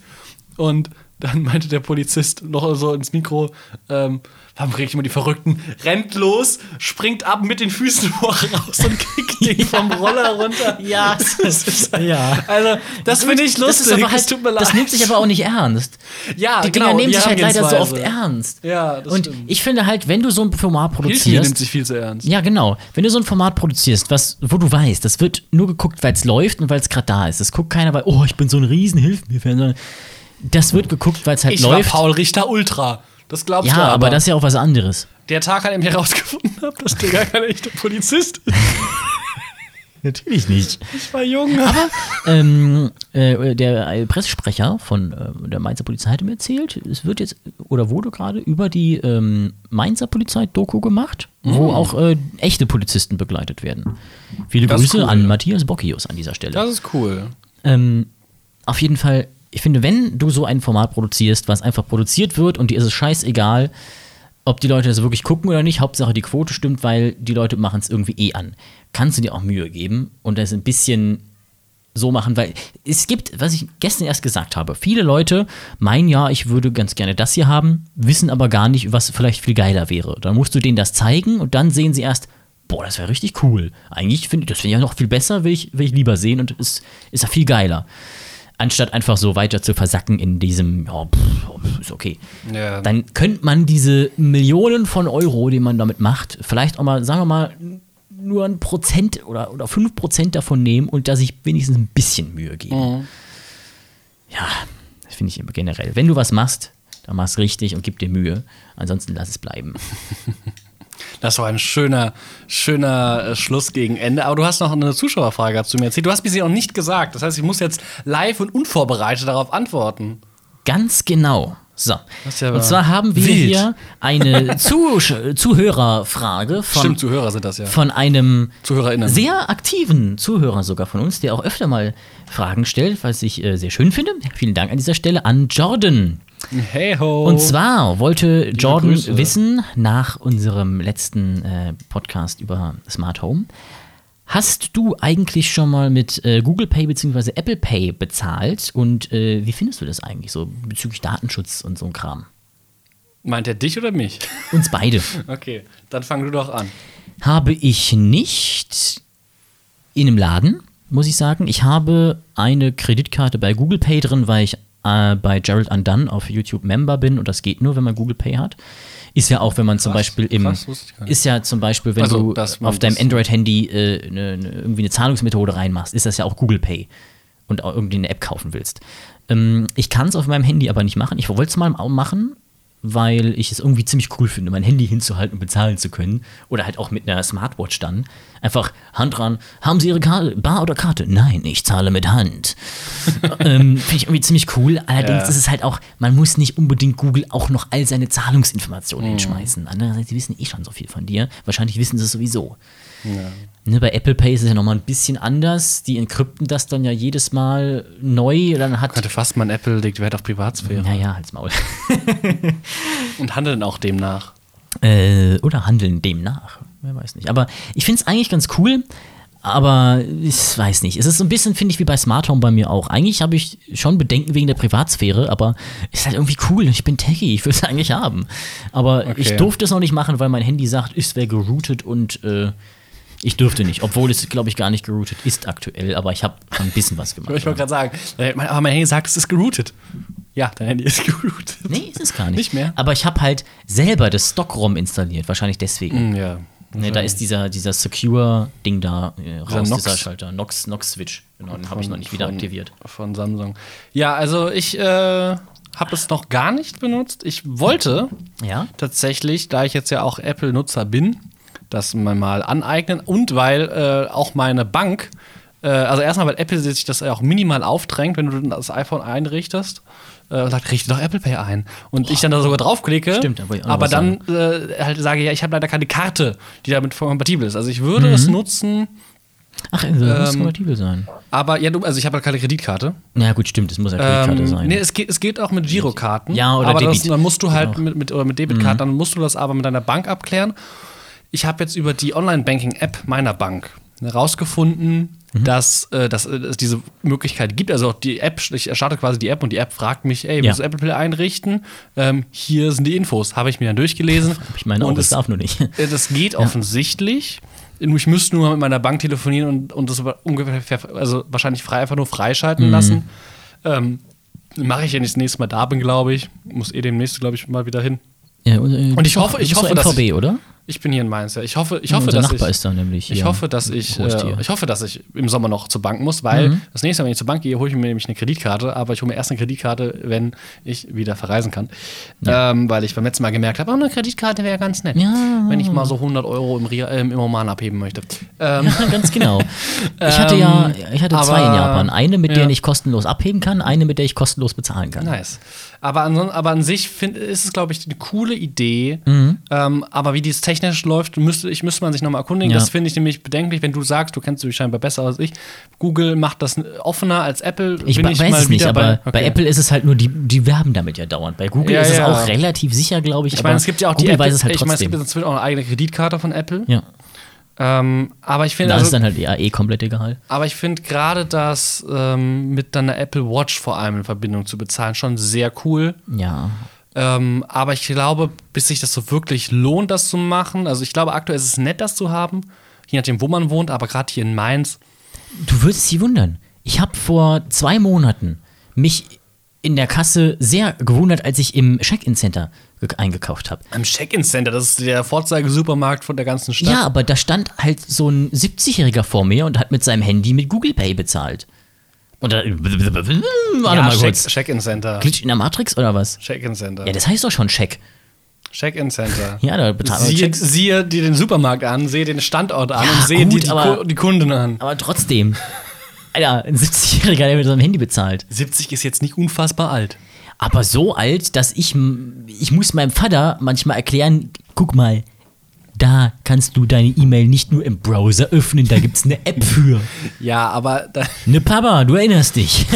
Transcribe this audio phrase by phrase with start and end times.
[0.56, 0.88] Und
[1.20, 3.52] dann meinte der Polizist noch so ins Mikro,
[3.88, 4.20] ähm,
[4.56, 8.44] warum krieg ich immer die Verrückten, rennt los, springt ab mit den Füßen raus
[8.84, 10.78] und kickt den vom Roller runter.
[10.84, 12.44] Ja, das ist halt, ja.
[12.46, 13.92] Also, das finde ich Das, lustig.
[13.94, 14.62] aber halt, tut mir leid.
[14.62, 15.98] das nimmt sich aber auch nicht ernst.
[16.36, 18.62] Ja, die Dinger genau, nehmen sich halt leider so oft ernst.
[18.64, 19.44] Ja, das Und stimmt.
[19.50, 21.44] ich finde halt, wenn du so ein Format produzierst.
[21.44, 22.26] nimmt sich viel zu ernst.
[22.26, 22.76] Ja, genau.
[22.92, 26.12] Wenn du so ein Format produzierst, was, wo du weißt, das wird nur geguckt, weil
[26.12, 27.40] es läuft und weil es gerade da ist.
[27.40, 29.74] Das guckt keiner, weil, oh, ich bin so ein riesen Hilf mir sondern
[30.50, 31.92] das wird geguckt, weil es halt Ich läuft.
[31.92, 33.02] war Paul Richter Ultra.
[33.28, 35.06] Das glaubst ja, du aber das ist ja auch was anderes.
[35.28, 38.54] Der Tag, an dem ich herausgefunden habe, dass der gar kein echter Polizist ist.
[40.02, 40.80] Natürlich nicht.
[40.94, 41.58] Ich war jung.
[42.26, 47.20] ähm, äh, der äh, Pressesprecher von äh, der Mainzer Polizei hatte mir erzählt, es wird
[47.20, 47.36] jetzt
[47.70, 53.16] oder wurde gerade über die ähm, Mainzer Polizei Doku gemacht, wo auch äh, echte Polizisten
[53.16, 53.96] begleitet werden.
[54.50, 54.68] Viele Mhm.
[54.68, 55.04] Das Grüße cool.
[55.04, 56.52] an Matthias Bockius an dieser Stelle.
[56.52, 57.28] Das ist cool.
[57.64, 58.08] Ähm,
[58.66, 62.58] auf jeden Fall, ich finde, wenn du so ein Format produzierst, was einfach produziert wird
[62.58, 63.70] und dir ist es scheißegal,
[64.44, 67.56] ob die Leute das wirklich gucken oder nicht, Hauptsache die Quote stimmt, weil die Leute
[67.56, 68.56] machen es irgendwie eh an.
[68.92, 71.20] Kannst du dir auch Mühe geben und das ein bisschen
[71.94, 72.52] so machen, weil
[72.84, 75.46] es gibt, was ich gestern erst gesagt habe, viele Leute
[75.78, 79.40] meinen ja, ich würde ganz gerne das hier haben, wissen aber gar nicht, was vielleicht
[79.40, 80.16] viel geiler wäre.
[80.20, 82.26] Dann musst du denen das zeigen und dann sehen sie erst,
[82.66, 83.70] boah, das wäre richtig cool.
[83.88, 86.16] Eigentlich finde ich, das finde ich ja noch viel besser, will ich, will ich lieber
[86.16, 86.82] sehen und es
[87.12, 87.86] ist ja viel geiler.
[88.56, 92.18] Anstatt einfach so weiter zu versacken in diesem, ja, pff, ist okay.
[92.52, 92.80] Ja.
[92.82, 97.20] Dann könnte man diese Millionen von Euro, die man damit macht, vielleicht auch mal, sagen
[97.20, 97.56] wir mal,
[98.10, 102.34] nur ein Prozent oder, oder fünf Prozent davon nehmen und da sich wenigstens ein bisschen
[102.34, 103.06] Mühe geben.
[104.30, 104.48] Ja,
[105.04, 105.94] das finde ich immer generell.
[105.94, 106.72] Wenn du was machst,
[107.04, 108.44] dann mach's richtig und gib dir Mühe.
[108.76, 109.74] Ansonsten lass es bleiben.
[111.20, 112.12] Das war ein schöner,
[112.46, 114.24] schöner äh, Schluss gegen Ende.
[114.24, 116.06] Aber du hast noch eine Zuschauerfrage dazu mir erzählt.
[116.06, 117.14] Du hast mir sie noch nicht gesagt.
[117.14, 120.20] Das heißt, ich muss jetzt live und unvorbereitet darauf antworten.
[120.64, 121.56] Ganz genau.
[121.76, 121.94] So.
[122.40, 123.36] Ja und zwar haben wir wild.
[123.36, 127.66] hier eine Zusch Zuhörerfrage von, Stimmt, Zuhörer sind das ja.
[127.66, 128.52] von einem
[129.06, 131.94] sehr aktiven Zuhörer sogar von uns, der auch öfter mal
[132.30, 134.12] Fragen stellt, was ich äh, sehr schön finde.
[134.36, 136.20] Vielen Dank an dieser Stelle an Jordan.
[136.50, 137.24] Hey ho.
[137.24, 139.16] Und zwar wollte Jordan Grüße.
[139.16, 143.44] wissen, nach unserem letzten äh, Podcast über Smart Home,
[144.26, 147.32] hast du eigentlich schon mal mit äh, Google Pay bzw.
[147.34, 148.70] Apple Pay bezahlt?
[148.74, 152.26] Und äh, wie findest du das eigentlich so bezüglich Datenschutz und so ein Kram?
[153.22, 154.18] Meint er dich oder mich?
[154.52, 155.02] Uns beide.
[155.26, 156.68] Okay, dann fang du doch an.
[157.22, 159.00] habe ich nicht
[159.94, 161.46] in einem Laden, muss ich sagen.
[161.48, 166.30] Ich habe eine Kreditkarte bei Google Pay drin, weil ich äh, bei Gerald Undone auf
[166.30, 168.56] YouTube Member bin und das geht nur, wenn man Google Pay hat.
[169.14, 170.42] Ist ja auch, wenn man zum Krass, Beispiel im.
[170.44, 170.66] krass.
[171.06, 174.90] Ist ja zum Beispiel, wenn Also, du auf deinem Android-Handy äh, ne, ne, irgendwie eine
[174.90, 176.88] Zahlungsmethode reinmachst, ist das ja auch Google Pay
[177.46, 178.80] und auch irgendwie eine App kaufen willst.
[179.28, 181.18] Ähm, ich kann es auf meinem Handy aber nicht machen.
[181.18, 182.34] Ich wollte es mal machen,
[182.86, 186.20] weil ich es irgendwie ziemlich cool finde, mein Handy hinzuhalten und bezahlen zu können.
[186.50, 188.04] Oder halt auch mit einer Smartwatch dann.
[188.42, 189.38] Einfach Hand dran.
[189.62, 191.06] Haben Sie Ihre Karte, Bar oder Karte?
[191.10, 192.56] Nein, ich zahle mit Hand.
[193.40, 194.82] ähm, finde ich irgendwie ziemlich cool.
[194.86, 195.28] Allerdings Ja.
[195.28, 199.66] ist es halt auch, man muss nicht unbedingt Google auch noch all seine Zahlungsinformationen hinschmeißen.
[199.66, 201.30] Andererseits, die wissen eh schon so viel von dir.
[201.46, 202.58] Wahrscheinlich wissen sie es sowieso.
[203.66, 205.82] Ne, bei Apple Pay ist es ja nochmal ein bisschen anders.
[205.82, 208.54] Die encrypten das dann ja jedes Mal neu.
[208.58, 208.92] Dann hat.
[208.92, 211.48] Könnte fast man Apple legt Wert auf Privatsphäre Naja, halt's Maul.
[213.18, 214.32] und handeln auch demnach.
[214.82, 216.58] Äh, oder handeln demnach.
[216.82, 217.30] Wer weiß nicht.
[217.30, 218.84] Aber ich finde es eigentlich ganz cool.
[219.40, 220.96] Aber ich weiß nicht.
[220.98, 222.86] Es ist so ein bisschen, finde ich, wie bei Smart Home bei mir auch.
[222.86, 225.54] Eigentlich habe ich schon Bedenken wegen der Privatsphäre, aber
[225.92, 226.66] ist halt irgendwie cool.
[226.66, 228.26] Ich bin techy, ich will es eigentlich haben.
[228.72, 229.14] Aber Okay.
[229.20, 232.52] ich durfte es noch nicht machen, weil mein Handy sagt, es wäre geroutet und äh,
[233.24, 233.82] ich dürfte nicht.
[233.82, 235.94] Obwohl es, glaube ich, gar nicht geroutet ist aktuell.
[235.96, 237.30] Aber ich habe ein bisschen was gemacht.
[237.36, 239.72] Ich wollte gerade sagen, äh, mein- aber mein Handy sagt, es ist geroutet.
[240.34, 241.56] Ja, dein Handy ist geroutet.
[241.68, 242.36] Nee, ist es gar nicht.
[242.38, 242.72] Nicht mehr?
[242.76, 245.98] Aber ich habe halt selber das Stock-ROM installiert, wahrscheinlich deswegen.
[246.12, 246.40] Hm, Ja.
[246.76, 250.32] Ne, da ist dieser, dieser Secure-Ding da äh, raus, Nox- dieser Schalter.
[250.32, 251.22] Nox, Nox-Switch.
[251.38, 252.72] Genau, den habe ich noch nicht wieder von- aktiviert.
[252.84, 253.54] Von Samsung.
[253.92, 255.40] Ja, also ich äh, habe
[255.92, 257.22] es noch gar nicht benutzt.
[257.24, 258.08] Ich wollte
[258.44, 258.66] Ja?
[258.76, 261.16] tatsächlich, da ich jetzt ja auch Apple-Nutzer bin,
[261.74, 263.62] das mal mal aneignen und weil
[264.08, 265.10] äh, auch meine Bank,
[265.62, 269.82] äh, also erstmal, weil Apple sich das auch minimal aufdrängt, wenn du das iPhone einrichtest.
[270.30, 271.66] Äh, sagt, richte doch Apple Pay ein.
[271.90, 273.14] Und ich dann da sogar draufklicke.
[273.16, 277.46] Stimmt, aber dann äh, halt sage, ja, ich habe leider keine Karte, die damit kompatibel
[277.46, 277.56] ist.
[277.56, 278.14] Also ich würde Mhm.
[278.14, 278.88] es nutzen,
[279.70, 281.06] Ach, also, das muss Ähm, kompatibel sein.
[281.30, 282.94] aber ja, du, also ich habe halt keine Kreditkarte.
[283.14, 284.66] Ja, gut, stimmt, es muss ja Kreditkarte Ähm, sein.
[284.68, 286.34] nee, es geht, es geht auch mit Girokarten.
[286.34, 287.10] Ja, oder aber Das, Debit.
[287.12, 287.76] dann musst du halt.
[287.76, 287.84] Mhm.
[287.84, 290.54] mit, mit, oder mit Debitkarten, dann musst du das aber mit deiner Bank abklären.
[291.34, 293.70] Ich habe jetzt über die Online-Banking-App meiner Bank
[294.00, 295.42] herausgefunden, Mhm.
[295.42, 297.72] dass, äh, dass äh, es diese Möglichkeit gibt.
[297.72, 300.60] Also die App, ich starte quasi die App und die App fragt mich, ey, willst
[300.60, 300.68] Ja.
[300.68, 301.64] du Apple Pay einrichten?
[301.96, 303.34] Ähm, hier sind die Infos.
[303.34, 304.36] Habe ich mir dann durchgelesen.
[304.56, 305.60] ich meine und das es, darf nur nicht.
[305.60, 307.40] äh, das geht offensichtlich.
[307.80, 311.96] Ich müsste nur mit meiner Bank telefonieren und, und das ungefähr, also wahrscheinlich frei, einfach
[311.96, 312.10] nur Mhm.
[312.10, 313.02] freischalten lassen.
[313.64, 313.98] Ähm,
[314.56, 316.30] Mache ich, wenn ich das nächste Mal da bin, glaube ich.
[316.44, 317.98] Muss eh demnächst, glaube ich, mal wieder hin.
[318.44, 320.38] Ja, und, äh, Und ich hoffe- ich hoffe, dass MVB, oder?
[320.66, 321.42] Ich bin hier in Mainz, ja.
[321.42, 323.16] Ich hoffe, ich hoffe Unser dass Nachbar ich, ist da nämlich hier.
[323.16, 326.24] ich hoffe, dass ich, äh, ich hoffe, dass ich im Sommer noch zur Bank muss,
[326.24, 326.60] weil Mhm.
[326.72, 328.94] das nächste Mal, wenn ich zur Bank gehe, hole ich mir nämlich eine Kreditkarte, aber
[328.94, 330.32] ich hole mir erst eine Kreditkarte, wenn
[330.64, 331.68] ich wieder verreisen kann.
[332.26, 335.12] Ähm, weil ich beim letzten Mal gemerkt habe, oh, eine Kreditkarte wäre ganz nett, Ja.
[335.48, 338.00] wenn ich mal so 100 Euro im, Ria, äh, im Oman abheben möchte.
[338.40, 339.40] Ähm, Ja, ganz genau.
[340.00, 341.90] Ich hatte ja, ich hatte zwei in aber- Japan.
[341.90, 342.38] Eine, mit ja.
[342.38, 345.04] der ich kostenlos abheben kann, eine, mit der ich kostenlos bezahlen kann.
[345.04, 345.40] Nice.
[345.80, 349.00] Aber, an, aber an sich find, ist es, glaube ich, eine coole Idee.
[349.04, 349.38] Mhm.
[349.50, 350.53] Ähm, aber wie dies technisch
[350.84, 352.52] läuft, müsste, ich müsste man sich nochmal erkundigen.
[352.52, 352.58] Ja.
[352.58, 355.32] Das finde ich nämlich bedenklich, wenn du sagst, du kennst dich scheinbar besser als ich.
[355.78, 357.78] Google macht das offener als Apple.
[357.86, 359.24] Ich bin weiß es nicht, aber bei, okay.
[359.26, 361.36] Apple ist es halt nur, die, die werben damit ja dauernd.
[361.36, 362.06] Bei Google Ja, ist es ja.
[362.06, 363.34] auch relativ sicher, glaube ich.
[363.34, 364.80] Ich meine, es gibt ja auch die Google Apple, weiß es halt ich meine, es
[364.80, 364.90] trotzdem.
[364.90, 366.64] gibt inzwischen auch eine eigene Kreditkarte von Apple.
[366.66, 366.82] ja,
[367.56, 370.18] Ähm, aber ich finde, da also, ist dann halt ja eh komplett egal.
[370.28, 374.58] aber ich finde gerade das ähm, mit deiner Apple Watch vor allem in Verbindung zu
[374.58, 375.94] bezahlen schon sehr cool.
[376.16, 376.50] Ja.
[376.94, 380.92] Ähm, aber ich glaube, bis sich das so wirklich lohnt, das zu machen, also ich
[380.92, 382.42] glaube, aktuell ist es nett, das zu haben,
[382.88, 384.78] je nachdem, wo man wohnt, aber gerade hier in Mainz,
[385.48, 386.38] Du würdest dich wundern.
[386.62, 388.40] Ich habe vor zwei Monaten
[388.76, 389.18] mich
[389.62, 393.64] in der Kasse sehr gewundert, als ich im Check-in-Center ge- eingekauft habe.
[393.72, 396.68] am Check-in-Center, das ist der Vorzeige-Supermarkt von der ganzen Stadt.
[396.70, 400.32] Ja, aber da stand halt so ein 70-Jähriger vor mir und hat mit seinem Handy
[400.34, 401.48] mit Google Pay bezahlt.
[402.24, 402.38] Und da,
[403.62, 404.26] warte mal Check- kurz.
[404.26, 404.98] Check-in-Center.
[405.00, 406.18] Glitch in der Matrix oder was?
[406.18, 406.86] Check-in-Center.
[406.86, 407.78] Ja, das heißt doch schon Check.
[408.52, 409.38] Check-in-Center.
[409.42, 410.40] Ja, da bezahlen wir Siehe, Checks.
[410.40, 413.84] siehe dir den Supermarkt an, sehe den Standort an Ja, und sehe die, die, aber-
[413.84, 414.56] die Kunden an.
[414.60, 415.36] Aber trotzdem.
[416.12, 418.24] Alter, ein 70-Jähriger, der mit seinem Handy bezahlt.
[418.30, 419.98] 70 ist jetzt nicht unfassbar alt.
[420.38, 421.74] Aber so alt, dass ich,
[422.40, 425.02] ich muss meinem Vater manchmal erklären, guck mal,
[425.78, 429.80] da kannst du deine E-Mail nicht nur im Browser öffnen, da gibt's eine App für.
[430.20, 430.88] Ja, aber,
[431.26, 432.66] Ne Papa, du erinnerst dich.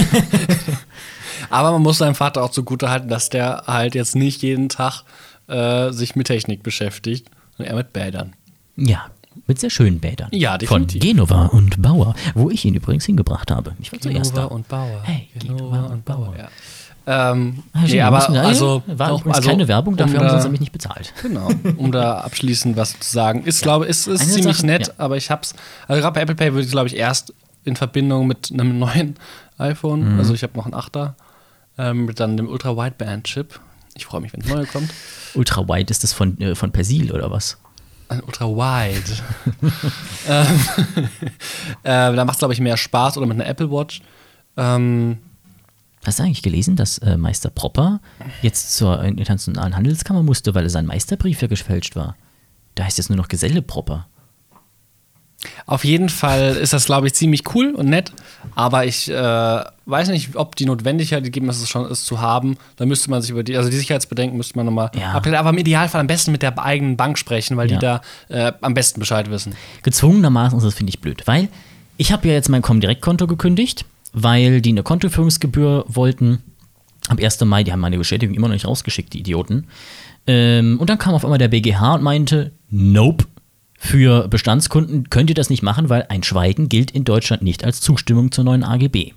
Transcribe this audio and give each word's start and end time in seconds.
aber 1.50 1.72
man 1.72 1.82
muss 1.82 1.98
seinem 1.98 2.14
Vater 2.14 2.42
auch 2.42 2.50
zugute 2.50 2.90
halten, 2.90 3.08
dass 3.08 3.28
der 3.30 3.64
halt 3.66 3.94
jetzt 3.94 4.16
nicht 4.16 4.42
jeden 4.42 4.68
Tag 4.68 5.02
äh, 5.46 5.90
sich 5.92 6.16
mit 6.16 6.26
Technik 6.26 6.62
beschäftigt, 6.62 7.28
sondern 7.56 7.72
eher 7.74 7.78
mit 7.78 7.92
Bädern. 7.92 8.34
ja, 8.76 9.06
mit 9.46 9.60
sehr 9.60 9.70
schönen 9.70 10.00
Bädern. 10.00 10.28
Ja, 10.32 10.52
Von 10.52 10.58
definitiv. 10.88 11.00
Genova 11.00 11.46
und 11.46 11.80
Bauer, 11.80 12.14
wo 12.34 12.50
ich 12.50 12.64
ihn 12.64 12.74
übrigens 12.74 13.06
hingebracht 13.06 13.50
habe. 13.52 13.74
Ich 13.80 13.92
war 13.92 14.00
zuerst 14.00 14.36
da. 14.36 14.46
und 14.46 14.66
Bauer. 14.66 15.00
Hey, 15.04 15.28
Genova 15.38 15.86
und 15.86 16.04
Bauer. 16.04 16.34
Ja. 16.36 16.48
Ähm, 17.10 17.62
Ah, 17.72 17.78
nee, 17.86 18.02
aber 18.02 18.28
wir- 18.30 18.42
also, 18.42 18.82
war 18.86 19.12
auch- 19.12 19.24
also, 19.24 19.48
keine 19.48 19.66
Werbung, 19.66 19.96
dafür 19.96 20.16
um 20.16 20.20
haben 20.20 20.26
sie 20.26 20.30
da- 20.30 20.34
uns 20.36 20.44
nämlich 20.44 20.60
nicht 20.60 20.72
bezahlt. 20.72 21.14
Genau, 21.22 21.48
um 21.78 21.90
da 21.90 22.18
abschließend 22.18 22.76
was 22.76 23.00
zu 23.00 23.10
sagen. 23.10 23.44
Ist, 23.44 23.62
glaube 23.62 23.86
ich, 23.86 23.90
ist, 23.92 24.06
ist 24.08 24.20
Eine 24.20 24.30
ziemlich 24.30 24.56
Sache, 24.58 24.66
nett, 24.66 24.86
ja. 24.88 24.92
aber 24.98 25.16
ich 25.16 25.30
hab's. 25.30 25.54
Also 25.86 26.02
gerade 26.02 26.14
bei 26.14 26.20
Apple 26.20 26.34
Pay 26.34 26.52
würde 26.52 26.66
ich, 26.66 26.70
glaube 26.70 26.88
ich, 26.88 26.96
erst 26.96 27.32
in 27.64 27.76
Verbindung 27.76 28.26
mit 28.26 28.50
einem 28.52 28.78
neuen 28.78 29.16
iPhone, 29.58 30.12
Mhm. 30.14 30.18
also 30.18 30.34
ich 30.34 30.42
habe 30.42 30.52
noch 30.58 30.66
einen 30.66 30.74
8er, 30.74 31.14
ähm, 31.78 32.04
mit 32.04 32.20
dann 32.20 32.36
dem 32.36 32.46
Ultra 32.48 32.76
Wideband 32.76 33.24
Chip. 33.24 33.58
Ich 33.94 34.04
freue 34.04 34.20
mich, 34.20 34.32
wenn 34.34 34.42
es 34.42 34.48
neue 34.48 34.66
kommt. 34.66 34.90
Ultra 35.34 35.66
Wide 35.66 35.90
ist 35.90 36.04
das 36.04 36.12
von, 36.12 36.38
äh, 36.42 36.54
von 36.54 36.72
Persil 36.72 37.10
oder 37.10 37.30
was? 37.30 37.56
Ein 38.10 38.22
Ultra 38.22 38.46
Wide. 38.48 39.12
ähm, 40.28 40.46
äh, 41.84 42.14
da 42.14 42.24
macht 42.24 42.34
es, 42.34 42.38
glaube 42.38 42.54
ich, 42.54 42.60
mehr 42.60 42.76
Spaß 42.76 43.16
oder 43.16 43.26
mit 43.26 43.40
einer 43.40 43.46
Apple 43.48 43.70
Watch. 43.70 44.02
Ähm, 44.56 45.18
Hast 46.04 46.18
du 46.18 46.22
eigentlich 46.22 46.42
gelesen, 46.42 46.76
dass 46.76 46.98
äh, 46.98 47.16
Meister 47.16 47.50
Propper 47.50 48.00
jetzt 48.42 48.76
zur 48.76 49.02
internationalen 49.02 49.76
Handelskammer 49.76 50.22
musste, 50.22 50.54
weil 50.54 50.68
sein 50.70 50.86
Meisterbrief 50.86 51.42
ja 51.42 51.48
gefälscht 51.48 51.96
war? 51.96 52.16
Da 52.76 52.84
heißt 52.84 52.98
jetzt 52.98 53.10
nur 53.10 53.16
noch 53.16 53.28
Geselle 53.28 53.62
Propper. 53.62 54.06
Auf 55.66 55.84
jeden 55.84 56.08
Fall 56.08 56.56
ist 56.56 56.72
das, 56.72 56.86
glaube 56.86 57.06
ich, 57.06 57.14
ziemlich 57.14 57.42
cool 57.54 57.72
und 57.76 57.88
nett. 57.88 58.10
Aber 58.56 58.86
ich 58.86 59.08
äh, 59.08 59.14
weiß 59.86 60.08
nicht, 60.08 60.34
ob 60.34 60.56
die 60.56 60.66
Notwendigkeit 60.66 61.22
gegeben 61.22 61.48
ist, 61.48 61.62
es 61.62 61.68
schon 61.68 61.88
ist 61.88 62.06
zu 62.06 62.20
haben. 62.20 62.56
Da 62.76 62.86
müsste 62.86 63.08
man 63.10 63.22
sich 63.22 63.30
über 63.30 63.44
die, 63.44 63.56
also 63.56 63.70
die 63.70 63.76
Sicherheitsbedenken 63.76 64.36
müsste 64.36 64.56
man 64.56 64.66
nochmal 64.66 64.90
Ja. 64.98 65.12
abklären. 65.12 65.38
Aber 65.38 65.50
im 65.50 65.58
Idealfall 65.58 66.00
am 66.00 66.08
besten 66.08 66.32
mit 66.32 66.42
der 66.42 66.58
eigenen 66.58 66.96
Bank 66.96 67.18
sprechen, 67.18 67.56
weil 67.56 67.70
Ja. 67.70 67.78
die 67.78 67.84
da 67.84 68.00
äh, 68.28 68.52
am 68.62 68.74
besten 68.74 68.98
Bescheid 68.98 69.30
wissen. 69.30 69.54
Gezwungenermaßen 69.82 70.58
ist 70.58 70.64
das, 70.64 70.74
finde 70.74 70.90
ich, 70.90 71.00
blöd, 71.00 71.22
weil 71.26 71.48
ich 71.98 72.10
habe 72.10 72.26
ja 72.26 72.34
jetzt 72.34 72.48
mein 72.48 72.62
Comdirect-Konto 72.62 73.28
gekündigt, 73.28 73.84
weil 74.12 74.60
die 74.60 74.70
eine 74.70 74.82
Kontoführungsgebühr 74.82 75.84
wollten. 75.88 76.42
Am 77.08 77.18
1. 77.18 77.40
Mai, 77.44 77.64
die 77.64 77.72
haben 77.72 77.80
meine 77.80 77.98
Bestätigung 77.98 78.34
immer 78.34 78.48
noch 78.48 78.54
nicht 78.54 78.66
rausgeschickt, 78.66 79.14
die 79.14 79.20
Idioten. 79.20 79.66
Ähm, 80.26 80.78
und 80.78 80.90
dann 80.90 80.98
kam 80.98 81.14
auf 81.14 81.24
einmal 81.24 81.38
der 81.38 81.48
BGH 81.48 81.94
und 81.94 82.02
meinte, 82.02 82.52
nope, 82.70 83.24
für 83.78 84.28
Bestandskunden 84.28 85.08
könnt 85.08 85.30
ihr 85.30 85.34
das 85.34 85.50
nicht 85.50 85.62
machen, 85.62 85.88
weil 85.88 86.06
ein 86.08 86.22
Schweigen 86.22 86.68
gilt 86.68 86.90
in 86.90 87.04
Deutschland 87.04 87.42
nicht 87.42 87.64
als 87.64 87.80
Zustimmung 87.80 88.32
zur 88.32 88.44
neuen 88.44 88.64
AGB. 88.64 89.12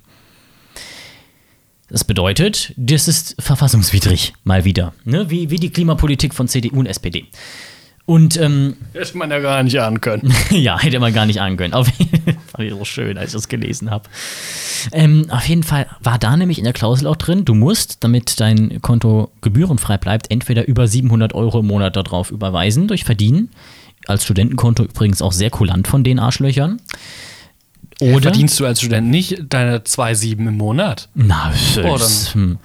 Das 1.90 2.06
bedeutet, 2.06 2.74
das 2.78 3.10
ist 3.10 3.36
verfassungswidrig, 3.40 4.34
mal 4.46 4.64
wieder. 4.64 4.94
Ne? 5.04 5.30
Wie, 5.30 5.50
wie 5.50 5.58
die 5.58 5.72
Klimapolitik 5.72 6.34
von 6.34 6.48
CDU 6.48 6.80
und 6.80 6.86
SPD. 6.86 7.26
Und 8.06 8.38
ähm, 8.38 8.76
Hätte 8.94 9.18
man 9.18 9.30
ja 9.30 9.40
gar 9.40 9.64
nicht 9.64 9.80
ahnen 9.80 10.02
können. 10.02 10.34
ja, 10.50 10.80
hätte 10.80 11.00
man 11.00 11.14
gar 11.14 11.26
nicht 11.26 11.40
ahnen 11.40 11.56
können. 11.56 11.74
Auf 11.74 11.88
jeden 11.98 12.38
Fall 12.48 12.70
so 12.70 12.84
schön, 12.84 13.18
als 13.18 13.30
ich 13.30 13.34
das 13.34 13.48
gelesen 13.48 13.92
habe. 13.92 14.10
Ähm, 14.92 15.28
auf 15.30 15.46
jeden 15.48 15.64
Fall 15.64 15.88
war 16.02 16.18
da 16.18 16.36
nämlich 16.36 16.58
in 16.58 16.64
der 16.64 16.74
Klausel 16.74 17.08
auch 17.08 17.16
drin, 17.16 17.46
du 17.46 17.54
musst, 17.54 18.04
damit 18.04 18.40
dein 18.40 18.82
Konto 18.82 19.32
gebührenfrei 19.42 19.98
bleibt, 19.98 20.32
entweder 20.32 20.68
über 20.68 20.88
700 20.88 21.34
Euro 21.36 21.60
im 21.60 21.68
Monat 21.68 21.96
darauf 21.96 22.32
überweisen 22.32 22.88
durch 22.88 23.04
Verdienen. 23.04 23.50
Als 24.08 24.24
Studentenkonto 24.24 24.84
übrigens 24.84 25.22
auch 25.22 25.32
sehr 25.32 25.52
kulant 25.52 25.88
von 25.88 26.04
den 26.04 26.18
Arschlöchern. 26.18 26.82
Oder. 28.00 28.24
Verdienst 28.24 28.60
du 28.60 28.66
als 28.66 28.80
Student 28.82 29.10
nicht 29.10 29.44
deine 29.50 29.78
2,7 29.80 30.48
im 30.48 30.58
Monat? 30.58 31.08
Na, 31.14 31.54
Oh, 31.84 31.98
das, 31.98 32.34
hm. 32.34 32.58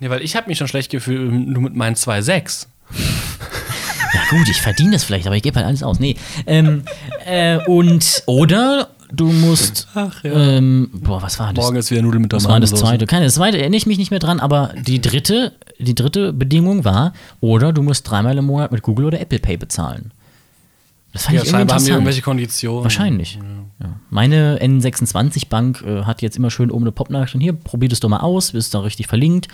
Nee, 0.00 0.08
weil 0.08 0.22
ich 0.22 0.36
habe 0.36 0.48
mich 0.48 0.56
schon 0.56 0.68
schlecht 0.68 0.90
gefühlt, 0.90 1.30
nur 1.30 1.62
mit 1.62 1.74
meinen 1.74 1.96
2,6. 1.96 2.66
Ja 4.14 4.20
gut, 4.30 4.48
ich 4.48 4.60
verdiene 4.60 4.92
das 4.92 5.04
vielleicht, 5.04 5.26
aber 5.26 5.36
ich 5.36 5.42
gebe 5.42 5.56
halt 5.56 5.66
alles 5.66 5.82
aus. 5.82 6.00
Nee. 6.00 6.16
Ähm, 6.46 6.82
äh, 7.26 7.58
und 7.66 8.22
oder 8.26 8.88
du 9.12 9.26
musst. 9.30 9.88
Ach, 9.94 10.22
ja. 10.24 10.32
ähm, 10.32 10.90
boah, 10.92 11.22
was 11.22 11.38
war 11.38 11.52
das? 11.52 11.64
Morgen 11.64 11.76
ist 11.76 11.90
wieder 11.90 12.02
Nudeln 12.02 12.22
mit 12.22 12.32
Das 12.32 12.46
war 12.48 12.60
das 12.60 12.70
zweite. 12.70 13.06
Keine, 13.06 13.24
das 13.26 13.34
zweite 13.34 13.58
erinnere 13.58 13.76
ich 13.76 13.86
mich 13.86 13.98
nicht 13.98 14.10
mehr 14.10 14.20
dran, 14.20 14.40
aber 14.40 14.72
die 14.76 15.00
dritte, 15.00 15.52
die 15.78 15.94
dritte 15.94 16.32
Bedingung 16.32 16.84
war, 16.84 17.12
oder 17.40 17.72
du 17.72 17.82
musst 17.82 18.08
dreimal 18.08 18.36
im 18.38 18.46
Monat 18.46 18.72
mit 18.72 18.82
Google 18.82 19.06
oder 19.06 19.20
Apple 19.20 19.38
Pay 19.38 19.56
bezahlen. 19.56 20.12
Das 21.12 21.24
fand 21.24 21.36
Ja, 21.36 21.42
ich 21.42 21.50
scheinbar 21.50 21.76
haben 21.76 21.84
die 21.84 21.90
irgendwelche 21.90 22.22
Konditionen. 22.22 22.84
Wahrscheinlich. 22.84 23.38
Ja. 23.80 23.86
Meine 24.10 24.58
N26-Bank 24.60 25.82
äh, 25.82 26.02
hat 26.02 26.20
jetzt 26.22 26.36
immer 26.36 26.50
schön 26.50 26.70
oben 26.70 26.84
eine 26.84 26.92
Pop-Nachricht. 26.92 27.36
Hier, 27.40 27.54
probier 27.54 27.88
das 27.88 28.00
doch 28.00 28.08
mal 28.08 28.20
aus, 28.20 28.50
ist 28.50 28.74
da 28.74 28.80
richtig 28.80 29.06
verlinkt. 29.06 29.48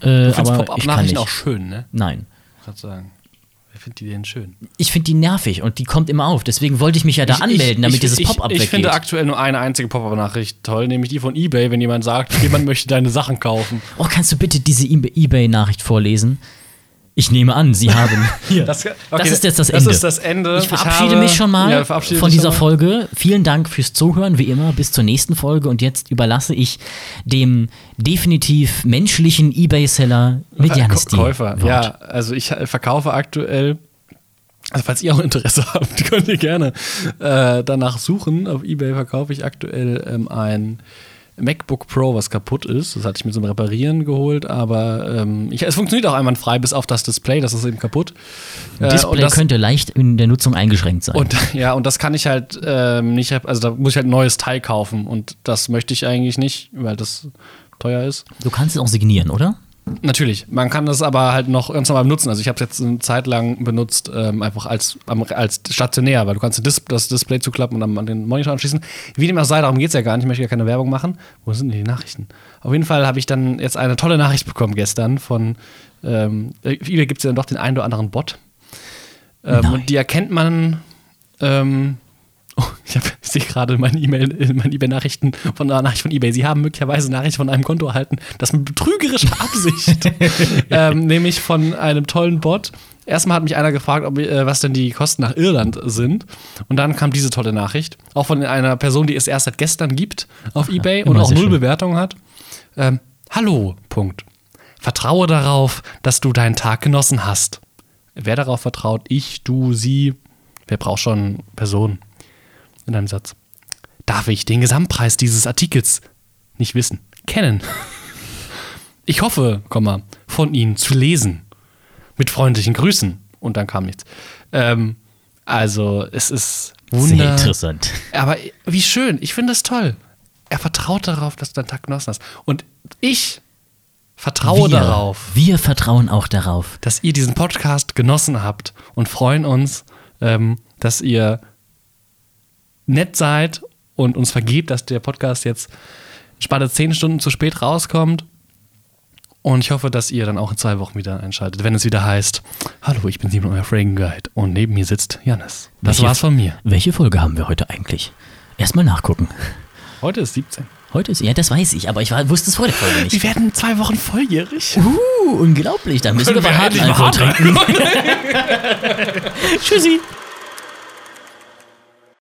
Äh, 0.00 0.28
Du 0.30 0.36
aber 0.38 0.60
ich 0.60 0.66
Pop-Up-Nachrichten 0.66 1.18
auch 1.18 1.28
schön, 1.28 1.68
ne? 1.68 1.84
Nein. 1.92 2.26
Gerade 2.64 2.78
sagen. 2.78 3.10
Wer 3.80 3.84
findet 3.84 4.00
die 4.00 4.08
denn 4.10 4.24
schön? 4.26 4.56
Ich 4.76 4.92
finde 4.92 5.04
die 5.06 5.14
nervig 5.14 5.62
und 5.62 5.78
die 5.78 5.84
kommt 5.84 6.10
immer 6.10 6.26
auf. 6.26 6.44
Deswegen 6.44 6.80
wollte 6.80 6.98
ich 6.98 7.06
mich 7.06 7.16
ja 7.16 7.24
da 7.24 7.36
anmelden, 7.36 7.80
damit 7.80 8.02
dieses 8.02 8.22
Pop-up 8.22 8.50
ich, 8.50 8.56
ich 8.56 8.60
weggeht. 8.64 8.68
finde 8.68 8.92
aktuell 8.92 9.24
nur 9.24 9.38
eine 9.38 9.58
einzige 9.58 9.88
Pop-Up-Nachricht 9.88 10.58
toll, 10.62 10.86
nämlich 10.86 11.08
die 11.08 11.18
von 11.18 11.34
eBay, 11.34 11.70
wenn 11.70 11.80
jemand 11.80 12.04
sagt, 12.04 12.34
jemand 12.42 12.64
möchte 12.66 12.88
deine 12.88 13.08
Sachen 13.08 13.40
kaufen. 13.40 13.80
oh, 13.96 14.04
kannst 14.06 14.32
du 14.32 14.36
bitte 14.36 14.60
diese 14.60 14.84
eBay- 14.86 15.12
eBay-Nachricht 15.16 15.80
vorlesen? 15.80 16.36
Ich 17.16 17.30
nehme 17.30 17.54
an, 17.54 17.74
Sie 17.74 17.92
haben. 17.92 18.24
Das, 18.66 18.86
Das 19.10 19.30
ist 19.30 19.44
jetzt 19.44 19.58
das 19.58 19.68
Ende. 19.70 19.84
Das 19.86 19.94
ist 19.96 20.04
das 20.04 20.18
Ende. 20.18 20.58
Ich 20.58 20.68
verabschiede 20.68 21.10
habe- 21.10 21.20
mich 21.22 21.34
schon 21.34 21.50
mal 21.50 21.70
Ja, 21.70 21.84
von 21.84 22.30
dieser 22.30 22.48
mal. 22.50 22.54
Folge. 22.54 23.08
Vielen 23.14 23.44
Dank 23.44 23.68
fürs 23.68 23.92
Zuhören, 23.92 24.38
wie 24.38 24.44
immer, 24.44 24.72
bis 24.72 24.92
zur 24.92 25.04
nächsten 25.04 25.34
Folge. 25.36 25.68
Und 25.68 25.82
jetzt 25.82 26.10
überlasse 26.10 26.54
ich 26.54 26.78
dem 27.24 27.68
definitiv 27.96 28.84
menschlichen 28.84 29.52
Ebay-Seller 29.52 30.40
Medianis 30.56 31.04
die 31.06 31.16
Käufer. 31.16 31.60
Wort. 31.60 31.68
Ja, 31.68 31.80
also 32.00 32.34
ich 32.34 32.50
äh, 32.52 32.66
verkaufe 32.66 33.12
aktuell. 33.12 33.76
Also 34.70 34.84
falls 34.84 35.02
ihr 35.02 35.14
auch 35.14 35.18
Interesse 35.20 35.64
habt, 35.74 36.04
könnt 36.04 36.28
ihr 36.28 36.36
gerne 36.38 36.72
äh, 37.18 37.64
danach 37.64 37.98
suchen. 37.98 38.46
Auf 38.46 38.62
Ebay 38.62 38.94
verkaufe 38.94 39.32
ich 39.32 39.44
aktuell 39.44 40.04
ähm, 40.06 40.28
ein 40.28 40.78
MacBook 41.40 41.86
Pro, 41.86 42.14
was 42.14 42.30
kaputt 42.30 42.64
ist. 42.66 42.96
Das 42.96 43.04
hatte 43.04 43.18
ich 43.18 43.24
mir 43.24 43.32
zum 43.32 43.44
Reparieren 43.44 44.04
geholt, 44.04 44.46
aber 44.46 45.20
ähm, 45.20 45.50
ich, 45.50 45.62
es 45.62 45.74
funktioniert 45.74 46.06
auch 46.06 46.14
einwandfrei, 46.14 46.58
bis 46.58 46.72
auf 46.72 46.86
das 46.86 47.02
Display, 47.02 47.40
das 47.40 47.52
ist 47.52 47.64
eben 47.64 47.78
kaputt. 47.78 48.14
Äh, 48.78 48.88
Display 48.88 49.20
das, 49.20 49.34
könnte 49.34 49.56
leicht 49.56 49.90
in 49.90 50.16
der 50.16 50.26
Nutzung 50.26 50.54
eingeschränkt 50.54 51.04
sein. 51.04 51.16
und 51.16 51.34
ja, 51.54 51.72
und 51.72 51.86
das 51.86 51.98
kann 51.98 52.14
ich 52.14 52.26
halt 52.26 52.60
ähm, 52.64 53.14
nicht, 53.14 53.32
also 53.46 53.60
da 53.60 53.70
muss 53.70 53.92
ich 53.92 53.96
halt 53.96 54.06
ein 54.06 54.10
neues 54.10 54.36
Teil 54.36 54.60
kaufen 54.60 55.06
und 55.06 55.36
das 55.44 55.68
möchte 55.68 55.94
ich 55.94 56.06
eigentlich 56.06 56.38
nicht, 56.38 56.70
weil 56.72 56.96
das 56.96 57.28
teuer 57.78 58.04
ist. 58.04 58.24
du 58.42 58.50
kannst 58.50 58.76
es 58.76 58.82
auch 58.82 58.88
signieren, 58.88 59.30
oder? 59.30 59.56
Natürlich, 60.02 60.46
man 60.48 60.70
kann 60.70 60.86
das 60.86 61.02
aber 61.02 61.32
halt 61.32 61.48
noch 61.48 61.72
ganz 61.72 61.88
normal 61.88 62.04
benutzen. 62.04 62.28
Also 62.28 62.40
ich 62.40 62.48
habe 62.48 62.54
es 62.56 62.60
jetzt 62.60 62.80
eine 62.80 62.98
Zeit 63.00 63.26
lang 63.26 63.64
benutzt, 63.64 64.10
ähm, 64.14 64.42
einfach 64.42 64.66
als, 64.66 64.98
als 65.06 65.60
stationär, 65.70 66.26
weil 66.26 66.34
du 66.34 66.40
kannst 66.40 66.58
das 66.58 66.64
Dis- 66.64 66.84
das 66.86 67.08
Display 67.08 67.40
zuklappen 67.40 67.74
und 67.74 67.80
dann 67.80 67.98
an 67.98 68.06
den 68.06 68.26
Monitor 68.26 68.52
anschließen. 68.52 68.80
Wie 69.16 69.26
dem 69.26 69.36
auch 69.38 69.44
sei, 69.44 69.60
darum 69.60 69.78
geht 69.78 69.88
es 69.88 69.94
ja 69.94 70.02
gar 70.02 70.16
nicht, 70.16 70.24
ich 70.24 70.28
möchte 70.28 70.42
ja 70.42 70.48
keine 70.48 70.66
Werbung 70.66 70.90
machen. 70.90 71.18
Wo 71.44 71.52
sind 71.52 71.70
denn 71.70 71.84
die 71.84 71.90
Nachrichten? 71.90 72.28
Auf 72.60 72.72
jeden 72.72 72.84
Fall 72.84 73.06
habe 73.06 73.18
ich 73.18 73.26
dann 73.26 73.58
jetzt 73.58 73.76
eine 73.76 73.96
tolle 73.96 74.16
Nachricht 74.16 74.46
bekommen 74.46 74.74
gestern 74.74 75.18
von, 75.18 75.56
ähm, 76.04 76.52
äh, 76.62 76.74
eBay 76.74 77.06
gibt 77.06 77.18
es 77.20 77.24
ja 77.24 77.28
dann 77.28 77.36
doch 77.36 77.44
den 77.44 77.58
einen 77.58 77.76
oder 77.76 77.84
anderen 77.84 78.10
Bot. 78.10 78.38
Ähm, 79.44 79.72
und 79.72 79.88
die 79.88 79.96
erkennt 79.96 80.30
man, 80.30 80.80
ähm, 81.40 81.96
Oh, 82.60 82.66
ich, 82.84 82.96
ich 82.96 83.28
sehe 83.28 83.42
gerade 83.42 83.78
meine 83.78 83.98
E-Mail, 83.98 84.40
äh, 84.40 84.52
meine 84.52 84.74
eBay-Nachrichten 84.74 85.32
von 85.54 85.70
einer 85.70 85.82
Nachricht 85.82 86.02
von 86.02 86.10
eBay. 86.10 86.32
Sie 86.32 86.46
haben 86.46 86.60
möglicherweise 86.60 87.10
Nachricht 87.10 87.36
von 87.36 87.48
einem 87.48 87.64
Konto 87.64 87.86
erhalten, 87.86 88.16
das 88.38 88.52
mit 88.52 88.64
betrügerischer 88.64 89.40
Absicht, 89.40 90.10
ähm, 90.70 91.06
nämlich 91.06 91.40
von 91.40 91.74
einem 91.74 92.06
tollen 92.06 92.40
Bot. 92.40 92.72
Erstmal 93.06 93.36
hat 93.36 93.42
mich 93.42 93.56
einer 93.56 93.72
gefragt, 93.72 94.04
ob, 94.04 94.18
äh, 94.18 94.46
was 94.46 94.60
denn 94.60 94.72
die 94.72 94.90
Kosten 94.90 95.22
nach 95.22 95.36
Irland 95.36 95.78
sind. 95.84 96.26
Und 96.68 96.76
dann 96.76 96.94
kam 96.94 97.10
diese 97.10 97.30
tolle 97.30 97.52
Nachricht, 97.52 97.98
auch 98.14 98.26
von 98.26 98.42
einer 98.44 98.76
Person, 98.76 99.06
die 99.06 99.16
es 99.16 99.26
erst 99.26 99.46
seit 99.46 99.58
gestern 99.58 99.96
gibt 99.96 100.28
auf 100.54 100.68
eBay 100.68 101.04
und 101.04 101.16
auch 101.16 101.30
null 101.30 101.44
schön. 101.44 101.50
Bewertungen 101.50 101.96
hat. 101.96 102.14
Ähm, 102.76 103.00
Hallo, 103.30 103.76
Punkt. 103.88 104.24
Vertraue 104.80 105.28
darauf, 105.28 105.84
dass 106.02 106.20
du 106.20 106.32
deinen 106.32 106.56
Tag 106.56 106.80
genossen 106.80 107.24
hast. 107.24 107.60
Wer 108.16 108.34
darauf 108.34 108.62
vertraut? 108.62 109.02
Ich, 109.08 109.44
du, 109.44 109.72
sie. 109.72 110.14
Wer 110.66 110.78
braucht 110.78 110.98
schon 111.00 111.38
Personen? 111.54 112.00
In 112.90 112.96
einem 112.96 113.06
Satz. 113.06 113.36
Darf 114.04 114.26
ich 114.26 114.44
den 114.44 114.60
Gesamtpreis 114.60 115.16
dieses 115.16 115.46
Artikels 115.46 116.00
nicht 116.58 116.74
wissen? 116.74 116.98
Kennen. 117.28 117.62
Ich 119.06 119.22
hoffe, 119.22 119.62
Komma, 119.68 120.02
von 120.26 120.54
Ihnen 120.54 120.76
zu 120.76 120.94
lesen. 120.94 121.42
Mit 122.16 122.30
freundlichen 122.30 122.74
Grüßen. 122.74 123.22
Und 123.38 123.56
dann 123.56 123.68
kam 123.68 123.86
nichts. 123.86 124.02
Ähm, 124.50 124.96
also, 125.44 126.04
es 126.10 126.32
ist 126.32 126.74
Sehr 126.90 127.00
wunder. 127.00 127.30
interessant. 127.30 127.92
Aber 128.12 128.36
wie 128.66 128.82
schön, 128.82 129.18
ich 129.20 129.34
finde 129.34 129.52
das 129.52 129.62
toll. 129.62 129.94
Er 130.48 130.58
vertraut 130.58 131.06
darauf, 131.06 131.36
dass 131.36 131.52
du 131.52 131.60
deinen 131.60 131.68
Tag 131.68 131.84
genossen 131.84 132.08
hast. 132.08 132.22
Und 132.44 132.64
ich 133.00 133.40
vertraue 134.16 134.68
wir, 134.68 134.80
darauf, 134.80 135.30
Wir 135.34 135.58
vertrauen 135.60 136.08
auch 136.08 136.26
darauf. 136.26 136.78
dass 136.80 137.04
ihr 137.04 137.12
diesen 137.12 137.34
Podcast 137.34 137.94
genossen 137.94 138.42
habt 138.42 138.74
und 138.96 139.08
freuen 139.08 139.44
uns, 139.44 139.84
ähm, 140.20 140.56
dass 140.80 141.00
ihr 141.00 141.40
nett 142.90 143.16
seid 143.16 143.62
und 143.96 144.16
uns 144.16 144.30
vergebt, 144.30 144.70
dass 144.70 144.86
der 144.86 145.00
Podcast 145.00 145.44
jetzt 145.44 145.68
spanne 146.38 146.70
zehn 146.70 146.94
Stunden 146.94 147.20
zu 147.20 147.30
spät 147.30 147.60
rauskommt. 147.62 148.24
Und 149.42 149.60
ich 149.60 149.70
hoffe, 149.70 149.90
dass 149.90 150.10
ihr 150.10 150.26
dann 150.26 150.36
auch 150.36 150.50
in 150.50 150.58
zwei 150.58 150.78
Wochen 150.78 150.98
wieder 150.98 151.20
einschaltet, 151.20 151.64
wenn 151.64 151.74
es 151.74 151.86
wieder 151.86 152.04
heißt: 152.04 152.42
Hallo, 152.82 153.08
ich 153.08 153.18
bin 153.18 153.30
Simon, 153.30 153.52
euer 153.52 153.64
Fragen 153.64 153.96
Guide. 153.96 154.28
Und 154.34 154.52
neben 154.52 154.74
mir 154.74 154.84
sitzt 154.84 155.18
Janis. 155.24 155.70
Das 155.80 155.96
Welche- 155.96 156.02
war's 156.08 156.18
von 156.18 156.36
mir. 156.36 156.58
Welche 156.62 156.92
Folge 156.92 157.22
haben 157.22 157.38
wir 157.38 157.48
heute 157.48 157.70
eigentlich? 157.70 158.12
Erstmal 158.58 158.84
nachgucken. 158.84 159.28
Heute 160.02 160.20
ist 160.20 160.34
17. 160.34 160.66
Heute 160.92 161.12
ist, 161.12 161.20
ja, 161.20 161.32
das 161.32 161.52
weiß 161.52 161.72
ich, 161.74 161.88
aber 161.88 162.02
ich 162.02 162.10
war, 162.10 162.28
wusste 162.28 162.50
es 162.50 162.56
vor 162.56 162.66
der 162.66 162.74
Folge 162.74 163.02
nicht. 163.02 163.12
Wir 163.12 163.22
werden 163.22 163.54
zwei 163.54 163.78
Wochen 163.78 163.94
volljährig. 163.96 164.76
Uh, 164.76 165.36
unglaublich, 165.36 166.00
da 166.00 166.12
müssen 166.12 166.34
wir 166.34 166.42
Können 166.42 166.58
wir 166.58 166.64
endlich 166.66 166.82
mal 166.82 166.88
Alkohol 166.88 167.26
hart 167.28 167.36
trinken. 167.36 167.56
Tschüssi. 169.62 170.00